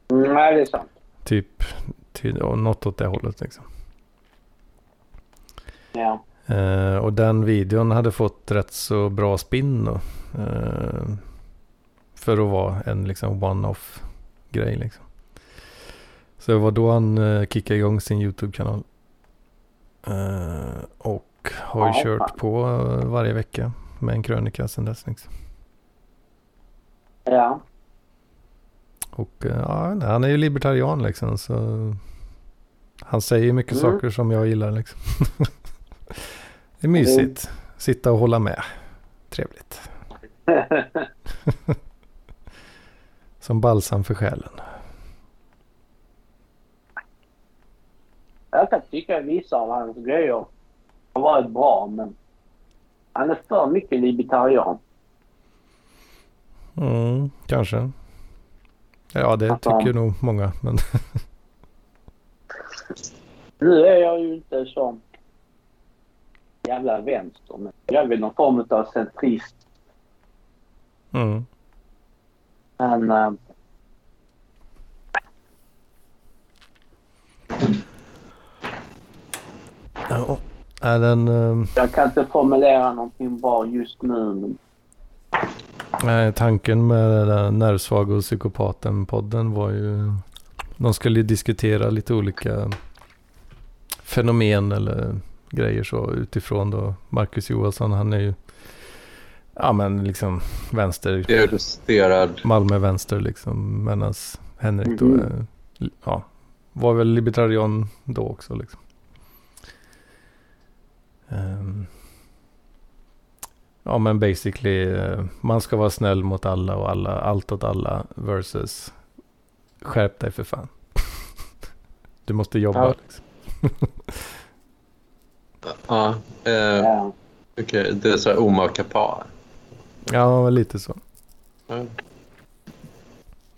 Nej, 0.09 0.55
det 0.55 0.61
är 0.61 0.65
sant. 0.65 0.89
Typ, 1.23 1.63
ty, 2.11 2.33
något 2.33 2.85
åt 2.85 2.97
det 2.97 3.07
hållet 3.07 3.41
liksom. 3.41 3.63
Ja. 5.93 6.23
Uh, 6.49 6.97
och 6.97 7.13
den 7.13 7.45
videon 7.45 7.91
hade 7.91 8.11
fått 8.11 8.51
rätt 8.51 8.71
så 8.71 9.09
bra 9.09 9.37
spinn 9.37 9.85
då. 9.85 9.99
Uh, 10.39 11.15
för 12.15 12.33
att 12.33 12.51
vara 12.51 12.81
en 12.81 13.07
liksom 13.07 13.43
one-off 13.43 14.03
grej 14.49 14.75
liksom. 14.75 15.03
Så 16.39 16.51
det 16.51 16.57
var 16.57 16.71
då 16.71 16.91
han 16.91 17.17
uh, 17.17 17.47
kickade 17.47 17.79
igång 17.79 18.01
sin 18.01 18.21
YouTube-kanal. 18.21 18.83
och 20.97 21.26
har 21.53 21.87
ju 21.87 21.93
ja, 21.97 22.03
kört 22.03 22.29
fan. 22.29 22.37
på 22.37 22.63
varje 23.05 23.33
vecka 23.33 23.71
med 23.99 24.15
en 24.15 24.23
krönika 24.23 24.67
sedan 24.67 24.85
dess. 24.85 25.07
Liksom. 25.07 25.31
Ja. 27.23 27.59
Och 29.11 29.45
ja, 29.45 29.97
han 30.01 30.23
är 30.23 30.27
ju 30.27 30.37
libertarian 30.37 31.03
liksom 31.03 31.37
så 31.37 31.55
han 33.01 33.21
säger 33.21 33.53
mycket 33.53 33.81
mm. 33.81 33.81
saker 33.81 34.09
som 34.09 34.31
jag 34.31 34.47
gillar 34.47 34.71
liksom. 34.71 34.99
Det 36.79 36.87
är 36.87 36.91
mysigt. 36.91 37.49
Sitta 37.77 38.11
och 38.11 38.17
hålla 38.17 38.39
med. 38.39 38.61
Trevligt. 39.29 39.81
Som 43.39 43.61
balsam 43.61 44.03
för 44.03 44.13
själen. 44.13 44.49
Jag 48.51 48.69
kan 48.69 48.81
tycka 48.91 49.19
vissa 49.19 49.55
av 49.55 49.69
hans 49.69 49.97
grejer 49.97 50.45
har 51.17 51.31
varit 51.31 51.49
bra 51.49 51.89
men 51.91 52.15
han 53.13 53.29
är 53.29 53.41
för 53.47 53.67
mycket 53.67 53.99
libertarian. 53.99 54.77
Mm, 56.77 57.31
kanske. 57.45 57.91
Ja, 59.13 59.35
det 59.35 59.51
alltså, 59.51 59.79
tycker 59.79 59.93
nog 59.93 60.13
många. 60.23 60.51
Men 60.61 60.77
nu 63.59 63.85
är 63.85 63.95
jag 63.95 64.19
ju 64.19 64.35
inte 64.35 64.65
sån 64.65 65.01
jävla 66.67 67.01
vänster. 67.01 67.57
Men 67.57 67.73
jag 67.85 68.03
är 68.03 68.07
väl 68.07 68.19
någon 68.19 68.33
form 68.33 68.65
av 68.69 68.85
centrist. 68.93 69.55
Mm. 71.11 71.45
Men... 72.77 73.11
Äh, 73.11 73.31
ja, 80.09 80.37
är 80.87 80.99
den... 80.99 81.27
Äh, 81.27 81.67
jag 81.75 81.91
kan 81.91 82.07
inte 82.07 82.25
formulera 82.31 82.93
någonting 82.93 83.39
bra 83.39 83.65
just 83.65 84.01
nu. 84.01 84.13
Men... 84.13 84.57
Nej, 86.03 86.33
tanken 86.33 86.87
med 86.87 87.27
den 87.27 87.59
nervsvaga 87.59 88.15
och 88.15 88.21
psykopaten-podden 88.21 89.53
var 89.53 89.69
ju... 89.69 90.11
De 90.77 90.93
skulle 90.93 91.21
diskutera 91.21 91.89
lite 91.89 92.13
olika 92.13 92.71
fenomen 94.03 94.71
eller 94.71 95.15
grejer 95.49 95.83
så 95.83 96.11
utifrån 96.11 96.71
då. 96.71 96.93
Marcus 97.09 97.49
Johansson, 97.49 97.91
han 97.91 98.13
är 98.13 98.19
ju 98.19 98.33
ja 99.53 99.73
men 99.73 100.03
liksom 100.03 100.41
vänster. 100.71 101.25
Justerad. 101.51 102.41
Malmö 102.43 102.77
vänster 102.77 103.19
liksom. 103.19 103.85
Medan 103.85 104.13
Henrik 104.57 104.99
då 104.99 105.05
mm. 105.05 105.19
är, 105.19 105.45
ja, 106.03 106.23
var 106.73 106.93
väl 106.93 107.07
libertarian 107.07 107.87
då 108.03 108.21
också 108.21 108.55
liksom. 108.55 108.79
Um, 111.29 111.87
ja 113.83 113.97
men 113.97 114.19
basically, 114.19 114.85
uh, 114.85 115.25
man 115.41 115.61
ska 115.61 115.77
vara 115.77 115.89
snäll 115.89 116.23
mot 116.23 116.45
alla 116.45 116.75
och 116.75 116.89
alla, 116.89 117.19
allt 117.19 117.51
åt 117.51 117.63
alla 117.63 118.05
versus 118.15 118.93
skärp 119.81 120.19
dig 120.19 120.31
för 120.31 120.43
fan. 120.43 120.67
du 122.25 122.33
måste 122.33 122.59
jobba 122.59 122.85
ja. 122.85 122.95
liksom. 123.03 123.25
Ja. 125.87 126.15
Eh, 126.43 126.53
ja. 126.53 127.11
Okay. 127.57 127.91
Det 127.91 128.09
är 128.09 128.17
så 128.17 128.29
här 128.29 128.39
Omar 128.39 128.67
Kapar. 128.67 129.23
Ja, 130.11 130.49
lite 130.49 130.79
så. 130.79 130.97
Ja. 131.67 131.85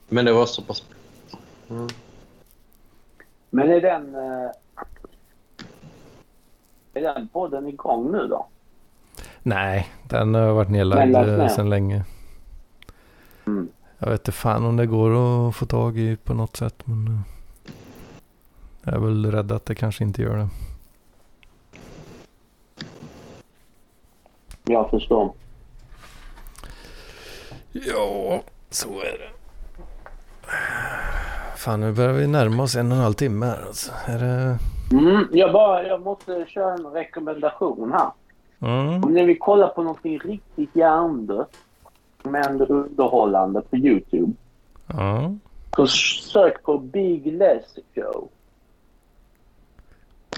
Men 0.08 0.26
det 0.26 0.34
var 0.34 0.46
så 0.46 0.62
pass... 0.62 0.84
Mm. 1.70 1.88
Men 3.50 3.72
är 3.72 3.82
den... 3.82 4.16
Eh, 4.16 4.52
är 6.94 7.02
den 7.02 7.28
podden 7.28 7.68
igång 7.68 8.11
nu 8.11 8.28
då? 8.28 8.48
Nej, 9.44 9.88
den 10.03 10.34
har 10.34 10.52
varit 10.52 10.70
nedlagd 10.70 11.16
eh, 11.16 11.48
sedan 11.48 11.70
länge. 11.70 12.03
Mm. 13.48 13.70
Jag 13.98 14.10
vet 14.10 14.22
inte 14.22 14.32
fan 14.32 14.66
om 14.66 14.78
det 14.78 14.86
går 14.86 15.11
att 15.48 15.56
få 15.56 15.66
tag 15.66 15.98
i 15.98 16.18
på 16.18 16.34
något 16.34 16.57
sätt. 16.57 16.88
Men 16.88 17.07
eh, 17.07 17.22
jag 18.84 18.94
är 18.94 18.99
väl 18.99 19.32
rädd 19.32 19.52
att 19.52 19.66
det 19.66 19.76
kanske 19.76 20.03
inte 20.03 20.22
gör 20.22 20.38
det. 20.38 20.49
Jag 24.64 24.90
förstår. 24.90 25.34
Ja, 27.72 28.41
så 28.70 28.90
är 28.90 29.18
det. 29.18 29.30
Fan, 31.56 31.80
nu 31.80 31.91
börjar 31.91 32.14
vi 32.14 32.28
närma 32.28 32.64
oss 32.64 32.76
en 32.76 32.91
och 32.91 32.98
en 32.98 33.03
halv 33.03 33.14
timme 33.14 33.45
här 33.45 33.64
alltså. 33.68 33.91
Är 34.06 34.20
det... 34.20 34.57
Mm, 34.91 35.28
jag, 35.32 35.53
bara, 35.53 35.88
jag 35.88 36.02
måste 36.02 36.45
köra 36.48 36.74
en 36.74 36.86
rekommendation 36.86 37.91
här. 37.91 38.11
Mm. 38.61 39.03
Om 39.03 39.14
ni 39.14 39.26
vill 39.26 39.40
kolla 39.40 39.68
på 39.68 39.84
någonting 39.84 40.20
riktigt 40.20 40.76
hjärndött 40.76 41.56
men 42.24 42.61
underhållande 42.61 43.61
på 43.61 43.78
YouTube. 43.78 44.34
Mm. 44.94 45.40
Så 45.76 45.88
sök 45.88 46.64
på 46.64 46.78
Big 46.78 47.26
Les 47.26 47.64
Show. 47.95 48.30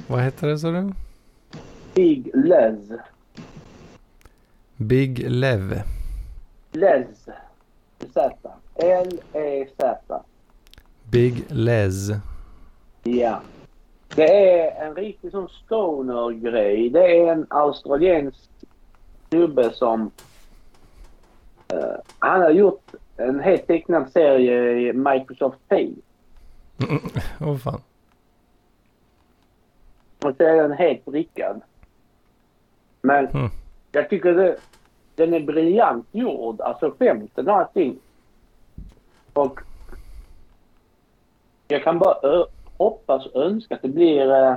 Vad 0.08 0.22
heter 0.22 0.48
det 0.48 0.60
sa 0.60 0.72
du? 0.72 0.94
Big 1.94 2.32
Les. 2.34 2.80
Big 4.78 5.30
Lev. 5.30 5.82
Lez. 6.72 7.30
Z. 8.14 8.32
L-E-Z. 8.76 10.24
Big 11.10 11.44
Lez. 11.50 12.10
Ja. 13.04 13.42
Det 14.16 14.60
är 14.60 14.88
en 14.88 14.96
riktig 14.96 15.32
sån 15.32 15.50
stoner-grej. 15.50 16.90
Det 16.90 17.18
är 17.18 17.32
en 17.32 17.48
australiensk 17.50 18.50
snubbe 19.30 19.72
som... 19.74 20.12
Uh, 21.74 21.96
han 22.20 22.42
har 22.42 22.50
gjort 22.50 22.94
en 23.18 23.40
helt 23.40 23.68
tecknad 23.68 24.12
serie 24.12 24.90
i 24.90 24.94
Microsoft 24.94 25.58
Paint. 25.68 26.06
Åh 27.42 27.50
oh, 27.50 27.58
fan. 27.58 27.82
Och 30.24 30.36
så 30.38 30.44
är 30.44 30.56
den 30.56 30.72
helt 30.72 31.08
rickad. 31.08 31.62
Men 33.02 33.28
mm. 33.28 33.50
jag 33.92 34.10
tycker 34.10 34.34
det, 34.34 34.58
den 35.16 35.34
är 35.34 35.40
briljant 35.40 36.08
gjord. 36.12 36.62
Alltså 36.62 36.96
skämten 37.00 37.50
och 37.50 37.56
allting. 37.56 38.00
Och 39.34 39.60
jag 41.68 41.84
kan 41.84 42.00
bara 42.00 42.46
hoppas 42.84 43.26
och 43.26 43.42
önska 43.42 43.76
att 43.76 43.82
det 43.82 43.88
blir 43.88 44.32
eh, 44.32 44.56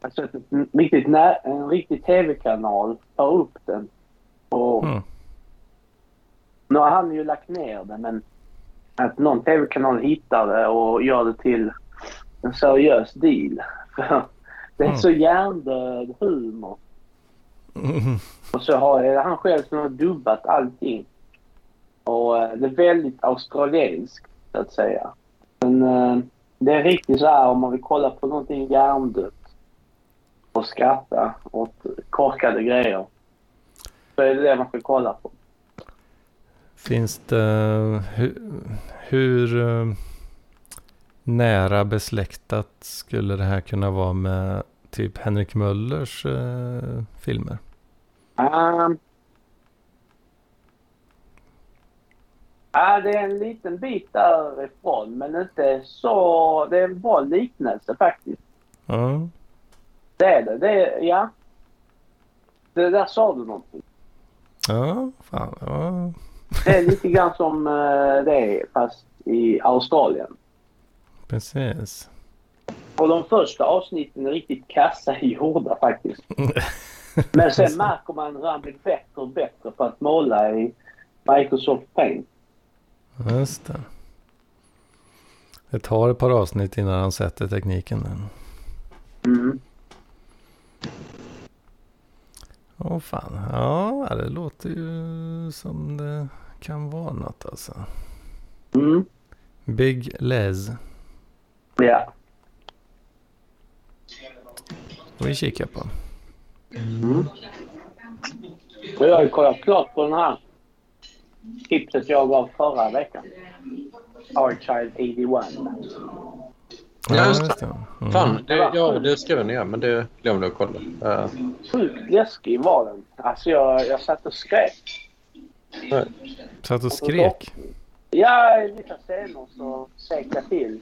alltså 0.00 0.28
en 0.50 0.68
riktigt, 0.72 1.06
en 1.44 1.68
riktig 1.68 2.04
tv-kanal 2.04 2.96
tar 3.16 3.32
upp 3.32 3.58
den. 3.64 3.88
Och 4.48 4.84
mm. 4.84 5.02
Nu 6.68 6.78
har 6.78 6.90
han 6.90 7.14
ju 7.14 7.24
lagt 7.24 7.48
ner 7.48 7.84
det 7.84 7.98
men 7.98 8.22
att 8.96 9.18
någon 9.18 9.44
tv-kanal 9.44 9.98
hittar 9.98 10.46
det 10.46 10.66
och 10.66 11.02
gör 11.02 11.24
det 11.24 11.34
till 11.34 11.70
en 12.42 12.54
seriös 12.54 13.12
deal. 13.12 13.62
det 14.76 14.84
är 14.84 14.88
mm. 14.88 14.98
så 14.98 15.10
hjärndöd 15.10 16.14
humor. 16.20 16.76
Mm. 17.74 18.18
Och 18.52 18.62
så 18.62 18.76
har 18.76 19.22
han 19.22 19.36
själv 19.36 19.62
som 19.62 19.78
har 19.78 19.88
dubbat 19.88 20.46
allting. 20.46 21.04
Och 22.04 22.34
uh, 22.34 22.52
det 22.56 22.66
är 22.66 22.70
väldigt 22.70 23.24
australienskt, 23.24 24.30
så 24.52 24.58
att 24.58 24.72
säga. 24.72 25.10
Men 25.62 25.82
uh, 25.82 26.18
det 26.58 26.72
är 26.72 26.82
riktigt 26.82 27.18
så 27.18 27.26
här 27.26 27.48
om 27.48 27.60
man 27.60 27.72
vill 27.72 27.82
kolla 27.82 28.10
på 28.10 28.26
någonting 28.26 28.68
hjärndött. 28.70 29.34
och 30.52 30.66
skratta 30.66 31.34
åt 31.50 31.74
korkade 32.10 32.62
grejer. 32.62 33.06
Så 34.14 34.22
är 34.22 34.34
det 34.34 34.42
det 34.42 34.56
man 34.56 34.68
ska 34.68 34.80
kolla 34.80 35.12
på. 35.12 35.30
Finns 36.76 37.18
det... 37.18 38.02
Hur, 38.14 38.42
hur 39.08 39.56
uh, 39.56 39.94
nära 41.22 41.84
besläktat 41.84 42.70
skulle 42.80 43.36
det 43.36 43.44
här 43.44 43.60
kunna 43.60 43.90
vara 43.90 44.12
med 44.12 44.62
typ 44.90 45.18
Henrik 45.18 45.54
Möllers 45.54 46.26
uh, 46.26 47.02
filmer? 47.20 47.58
Um, 48.36 48.98
Ja, 52.72 53.00
det 53.00 53.10
är 53.10 53.24
en 53.24 53.38
liten 53.38 53.78
bit 53.78 54.12
därifrån, 54.12 55.18
men 55.18 55.36
inte 55.36 55.80
så... 55.84 56.66
Det 56.70 56.78
är 56.78 56.84
en 56.84 57.00
bra 57.00 57.20
liknelse 57.20 57.96
faktiskt. 57.98 58.42
Ja. 58.86 59.28
Det 60.16 60.24
är 60.24 60.42
det. 60.42 60.58
det 60.58 60.86
är, 60.86 61.00
ja. 61.02 61.28
Det 62.72 62.90
där 62.90 63.06
sa 63.06 63.34
du 63.34 63.44
någonting. 63.44 63.82
Ja, 64.68 65.10
fan. 65.20 65.54
Ja. 65.60 66.12
Det 66.64 66.78
är 66.78 66.82
lite 66.82 67.08
grann 67.08 67.34
som 67.36 67.66
uh, 67.66 68.24
det 68.24 68.60
är, 68.60 68.66
fast 68.72 69.04
i 69.24 69.60
Australien. 69.60 70.36
Precis. 71.28 72.10
Och 72.96 73.08
de 73.08 73.24
första 73.24 73.64
avsnitten 73.64 74.26
är 74.26 74.30
riktigt 74.30 74.68
kassa 74.68 75.18
gjorda 75.20 75.76
faktiskt. 75.80 76.22
Men 77.32 77.50
sen 77.50 77.76
märker 77.76 78.12
man 78.12 78.36
hur 78.36 78.46
han 78.46 78.60
blir 78.60 78.76
bättre 78.82 79.20
och 79.20 79.28
bättre 79.28 79.70
på 79.70 79.84
att 79.84 80.00
måla 80.00 80.50
i 80.50 80.72
Microsoft 81.22 81.94
Paint. 81.94 82.28
Just 83.30 83.64
det. 83.64 83.80
Det 85.70 85.78
tar 85.78 86.08
ett 86.08 86.18
par 86.18 86.30
avsnitt 86.30 86.78
innan 86.78 87.00
han 87.00 87.12
sätter 87.12 87.48
tekniken. 87.48 88.06
Mm. 89.24 89.60
Åh 92.78 92.98
fan. 92.98 93.38
Ja, 93.52 94.14
det 94.16 94.28
låter 94.28 94.68
ju 94.68 95.52
som 95.52 95.96
det 95.96 96.28
kan 96.60 96.90
vara 96.90 97.12
något 97.12 97.46
alltså. 97.46 97.74
Mm. 98.74 99.04
Big 99.64 100.16
Les. 100.20 100.70
Ja. 101.76 102.12
får 105.22 105.28
vi 105.28 105.34
kika 105.34 105.66
på. 105.66 105.86
Mm. 106.74 107.28
Jag 108.98 109.14
har 109.16 109.22
ju 109.22 109.28
kollat 109.28 109.60
klart 109.60 109.94
på 109.94 110.02
den 110.02 110.12
här 110.12 110.40
tipset 111.68 112.08
jag 112.08 112.28
gav 112.28 112.50
förra 112.56 112.90
veckan. 112.90 113.24
Our 114.34 114.56
Child 114.60 114.92
81. 114.94 115.54
Ja, 117.08 117.26
just 117.26 117.58
det. 117.58 117.66
Mm. 118.00 118.12
Fan, 118.12 118.44
det, 118.46 118.54
ja, 118.54 118.98
det 118.98 119.16
skrev 119.16 119.38
jag 119.38 119.46
ner, 119.46 119.64
men 119.64 119.80
det 119.80 120.06
glömde 120.22 120.46
jag 120.46 120.54
kolla. 120.54 120.80
Uh. 121.04 121.26
Sjukt 121.72 122.10
läskig 122.10 122.60
var 122.60 122.84
den. 122.84 123.04
Alltså 123.16 123.50
jag, 123.50 123.86
jag 123.86 124.00
satt 124.00 124.26
och 124.26 124.34
skrek. 124.34 125.10
Nej. 125.90 126.04
Satt 126.62 126.84
och 126.84 126.92
skrek? 126.92 127.54
Ja, 128.10 128.62
i 128.62 128.72
vissa 128.72 128.96
scener 128.96 129.46
så 129.56 129.88
skrek 129.96 130.26
jag 130.34 130.48
till. 130.48 130.80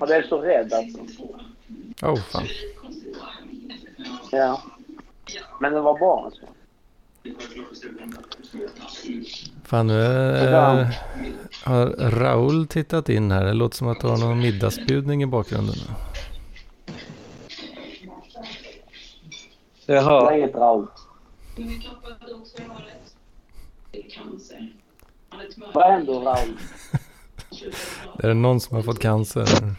Jag 0.00 0.10
är 0.10 0.22
så 0.22 0.38
rädd 0.38 0.72
alltså. 0.72 0.98
Oh, 2.02 2.16
fan. 2.16 2.46
Ja. 4.32 4.62
Men 5.60 5.72
det 5.72 5.80
var 5.80 5.98
bra 5.98 6.24
alltså. 6.24 6.42
Fan 9.64 9.86
nu 9.86 10.02
äh, 10.36 10.88
har 11.64 11.86
Raul 12.10 12.66
tittat 12.66 13.08
in 13.08 13.30
här. 13.30 13.44
Det 13.44 13.52
låter 13.52 13.76
som 13.76 13.88
att 13.88 14.00
du 14.00 14.06
har 14.06 14.16
någon 14.16 14.40
middagsbjudning 14.40 15.22
i 15.22 15.26
bakgrunden. 15.26 15.74
Jaha. 19.86 20.30
Det 20.30 20.34
är 20.34 20.38
inget 20.38 20.54
Raul. 20.54 20.86
Vad 25.74 25.92
händer 25.92 26.12
Raul? 26.12 26.58
är 28.18 28.28
det 28.28 28.34
någon 28.34 28.60
som 28.60 28.76
har 28.76 28.82
fått 28.82 28.98
cancer? 28.98 29.48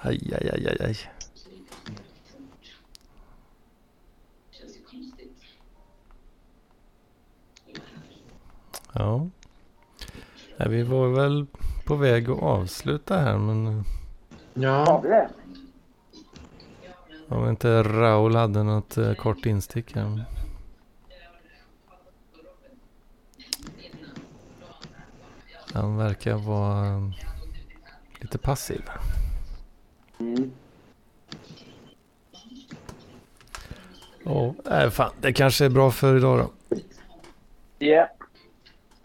Aj, 0.00 0.32
aj, 0.40 0.50
aj, 0.52 0.66
aj, 0.66 0.76
aj. 0.80 1.17
Ja. 8.92 9.28
ja. 10.56 10.68
Vi 10.68 10.82
var 10.82 11.08
väl 11.08 11.46
på 11.84 11.96
väg 11.96 12.30
att 12.30 12.42
avsluta 12.42 13.18
här 13.18 13.38
men... 13.38 13.84
Ja. 14.54 15.02
Om 17.28 17.48
inte 17.48 17.82
Raul 17.82 18.36
hade 18.36 18.62
något 18.62 18.96
eh, 18.96 19.14
kort 19.14 19.46
instick 19.46 19.94
här. 19.94 20.24
Han 25.72 25.96
verkar 25.96 26.34
vara 26.34 26.86
eh, 26.86 27.10
lite 28.20 28.38
passiv. 28.38 28.82
Mm. 30.18 30.52
Ja, 34.24 34.54
äh, 34.70 34.90
fan. 34.90 35.12
Det 35.20 35.32
kanske 35.32 35.64
är 35.64 35.70
bra 35.70 35.90
för 35.90 36.16
idag 36.16 36.38
då. 36.38 36.76
Ja. 37.78 37.86
Yeah. 37.86 38.08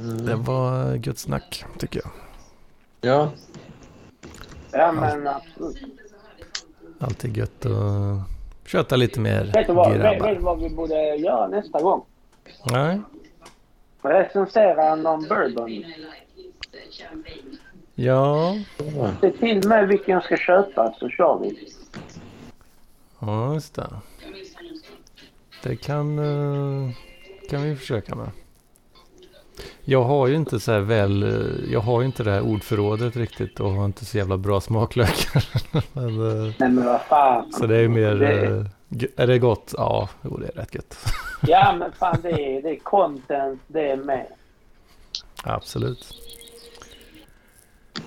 Mm. 0.04 0.26
Det 0.26 0.36
var 0.36 0.96
gött 0.96 1.18
snack 1.18 1.66
tycker 1.80 2.02
jag. 2.04 2.12
Ja. 3.02 3.32
Ja 4.72 4.92
men 4.92 5.28
absolut. 5.28 5.78
Alltid 7.00 7.38
gött 7.38 7.66
att 7.66 8.70
köta 8.70 8.96
lite 8.96 9.20
mer 9.20 9.52
vet 9.54 9.68
du, 9.68 9.74
vad, 9.74 9.92
vet, 9.92 10.22
vet 10.22 10.38
du 10.38 10.44
vad 10.44 10.60
vi 10.60 10.70
borde 10.70 11.16
göra 11.16 11.48
nästa 11.48 11.82
gång? 11.82 12.06
Nej. 12.72 13.02
Recensera 14.02 14.96
någon 14.96 15.28
bourbon. 15.28 15.84
Ja. 17.96 18.56
Se 19.22 19.32
till 19.32 19.68
med 19.68 19.88
vilken 19.88 20.14
jag 20.14 20.24
ska 20.24 20.38
köpa 20.38 20.94
så 21.00 21.10
kör 21.10 21.40
vi. 21.40 21.68
Ja, 23.20 23.54
just 23.54 23.76
det. 23.76 23.90
Det 25.64 25.76
kan, 25.76 26.20
eh, 26.20 26.92
kan 27.50 27.64
vi 27.64 27.76
försöka 27.76 28.16
med. 28.16 28.30
Jag 29.86 30.04
har 30.04 30.28
ju 30.28 30.36
inte 30.36 30.60
så 30.60 30.72
här 30.72 30.80
väl, 30.80 31.26
jag 31.72 31.80
har 31.80 32.02
ju 32.02 32.06
inte 32.06 32.24
det 32.24 32.32
här 32.32 32.42
ordförrådet 32.42 33.16
riktigt 33.16 33.60
och 33.60 33.72
har 33.72 33.86
inte 33.86 34.06
så 34.06 34.18
jävla 34.18 34.38
bra 34.38 34.62
smaklökar. 34.62 35.44
men, 35.94 36.08
eh, 36.08 36.54
Nej 36.58 36.70
men 36.70 36.86
vad 36.86 37.02
fan. 37.02 37.54
Så 37.54 37.66
det 37.66 37.78
är 37.78 37.88
mer, 37.88 38.16
det... 38.16 38.46
Eh, 38.46 38.66
är 39.16 39.28
det 39.28 39.40
gott? 39.40 39.74
Ja, 39.78 40.10
jo 40.22 40.38
det 40.38 40.48
är 40.48 40.52
rätt 40.52 40.76
gött. 40.76 40.98
ja 41.48 41.76
men 41.80 41.92
fan 41.92 42.18
det 42.22 42.30
är, 42.30 42.62
det 42.62 42.70
är 42.70 42.80
content 42.80 43.62
det 43.68 43.92
är 43.92 43.98
med. 43.98 44.28
Absolut. 45.44 46.14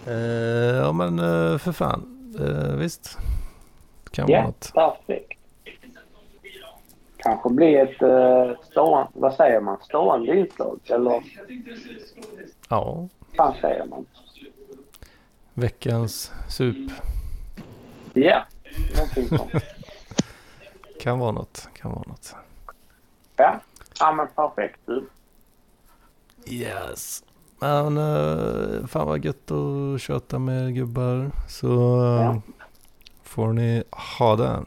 Uh, 0.09 0.14
ja 0.77 0.93
men 0.93 1.18
uh, 1.18 1.59
för 1.59 1.73
fan, 1.73 2.35
uh, 2.40 2.77
visst. 2.77 3.18
Kan 4.10 4.28
ja, 4.28 4.36
vara 4.36 4.47
något. 4.47 4.73
perfekt 4.74 5.36
kanske 7.17 7.49
bli 7.51 7.75
ett 7.75 8.03
uh, 8.03 8.61
stående, 8.63 9.11
vad 9.13 9.35
säger 9.35 9.61
man, 9.61 9.79
stående 9.83 10.37
inslag 10.37 10.81
eller? 10.87 11.23
Ja. 12.69 13.09
Vad 13.37 13.57
säger 13.57 13.87
man? 13.87 14.07
Veckans 15.55 16.33
sup. 16.49 16.91
Ja, 18.15 18.43
någonting 18.97 19.39
sånt. 19.39 19.65
kan 21.01 21.19
vara 21.19 21.33
något, 21.33 21.69
kan 21.75 21.91
vara 21.91 22.05
något. 22.07 22.35
Ja, 23.37 23.61
ja 24.01 24.13
men 24.13 24.29
perfekt 24.37 24.81
du. 24.85 25.09
Yes. 26.47 27.25
Men 27.59 27.99
uh, 27.99 28.87
fan 28.87 29.07
vad 29.07 29.25
gött 29.25 29.51
att 29.51 30.01
köta 30.01 30.39
med 30.39 30.75
gubbar. 30.75 31.31
Så 31.49 31.67
uh, 32.01 32.23
ja. 32.23 32.41
får 33.23 33.53
ni 33.53 33.85
ha 34.19 34.37
den. 34.37 34.67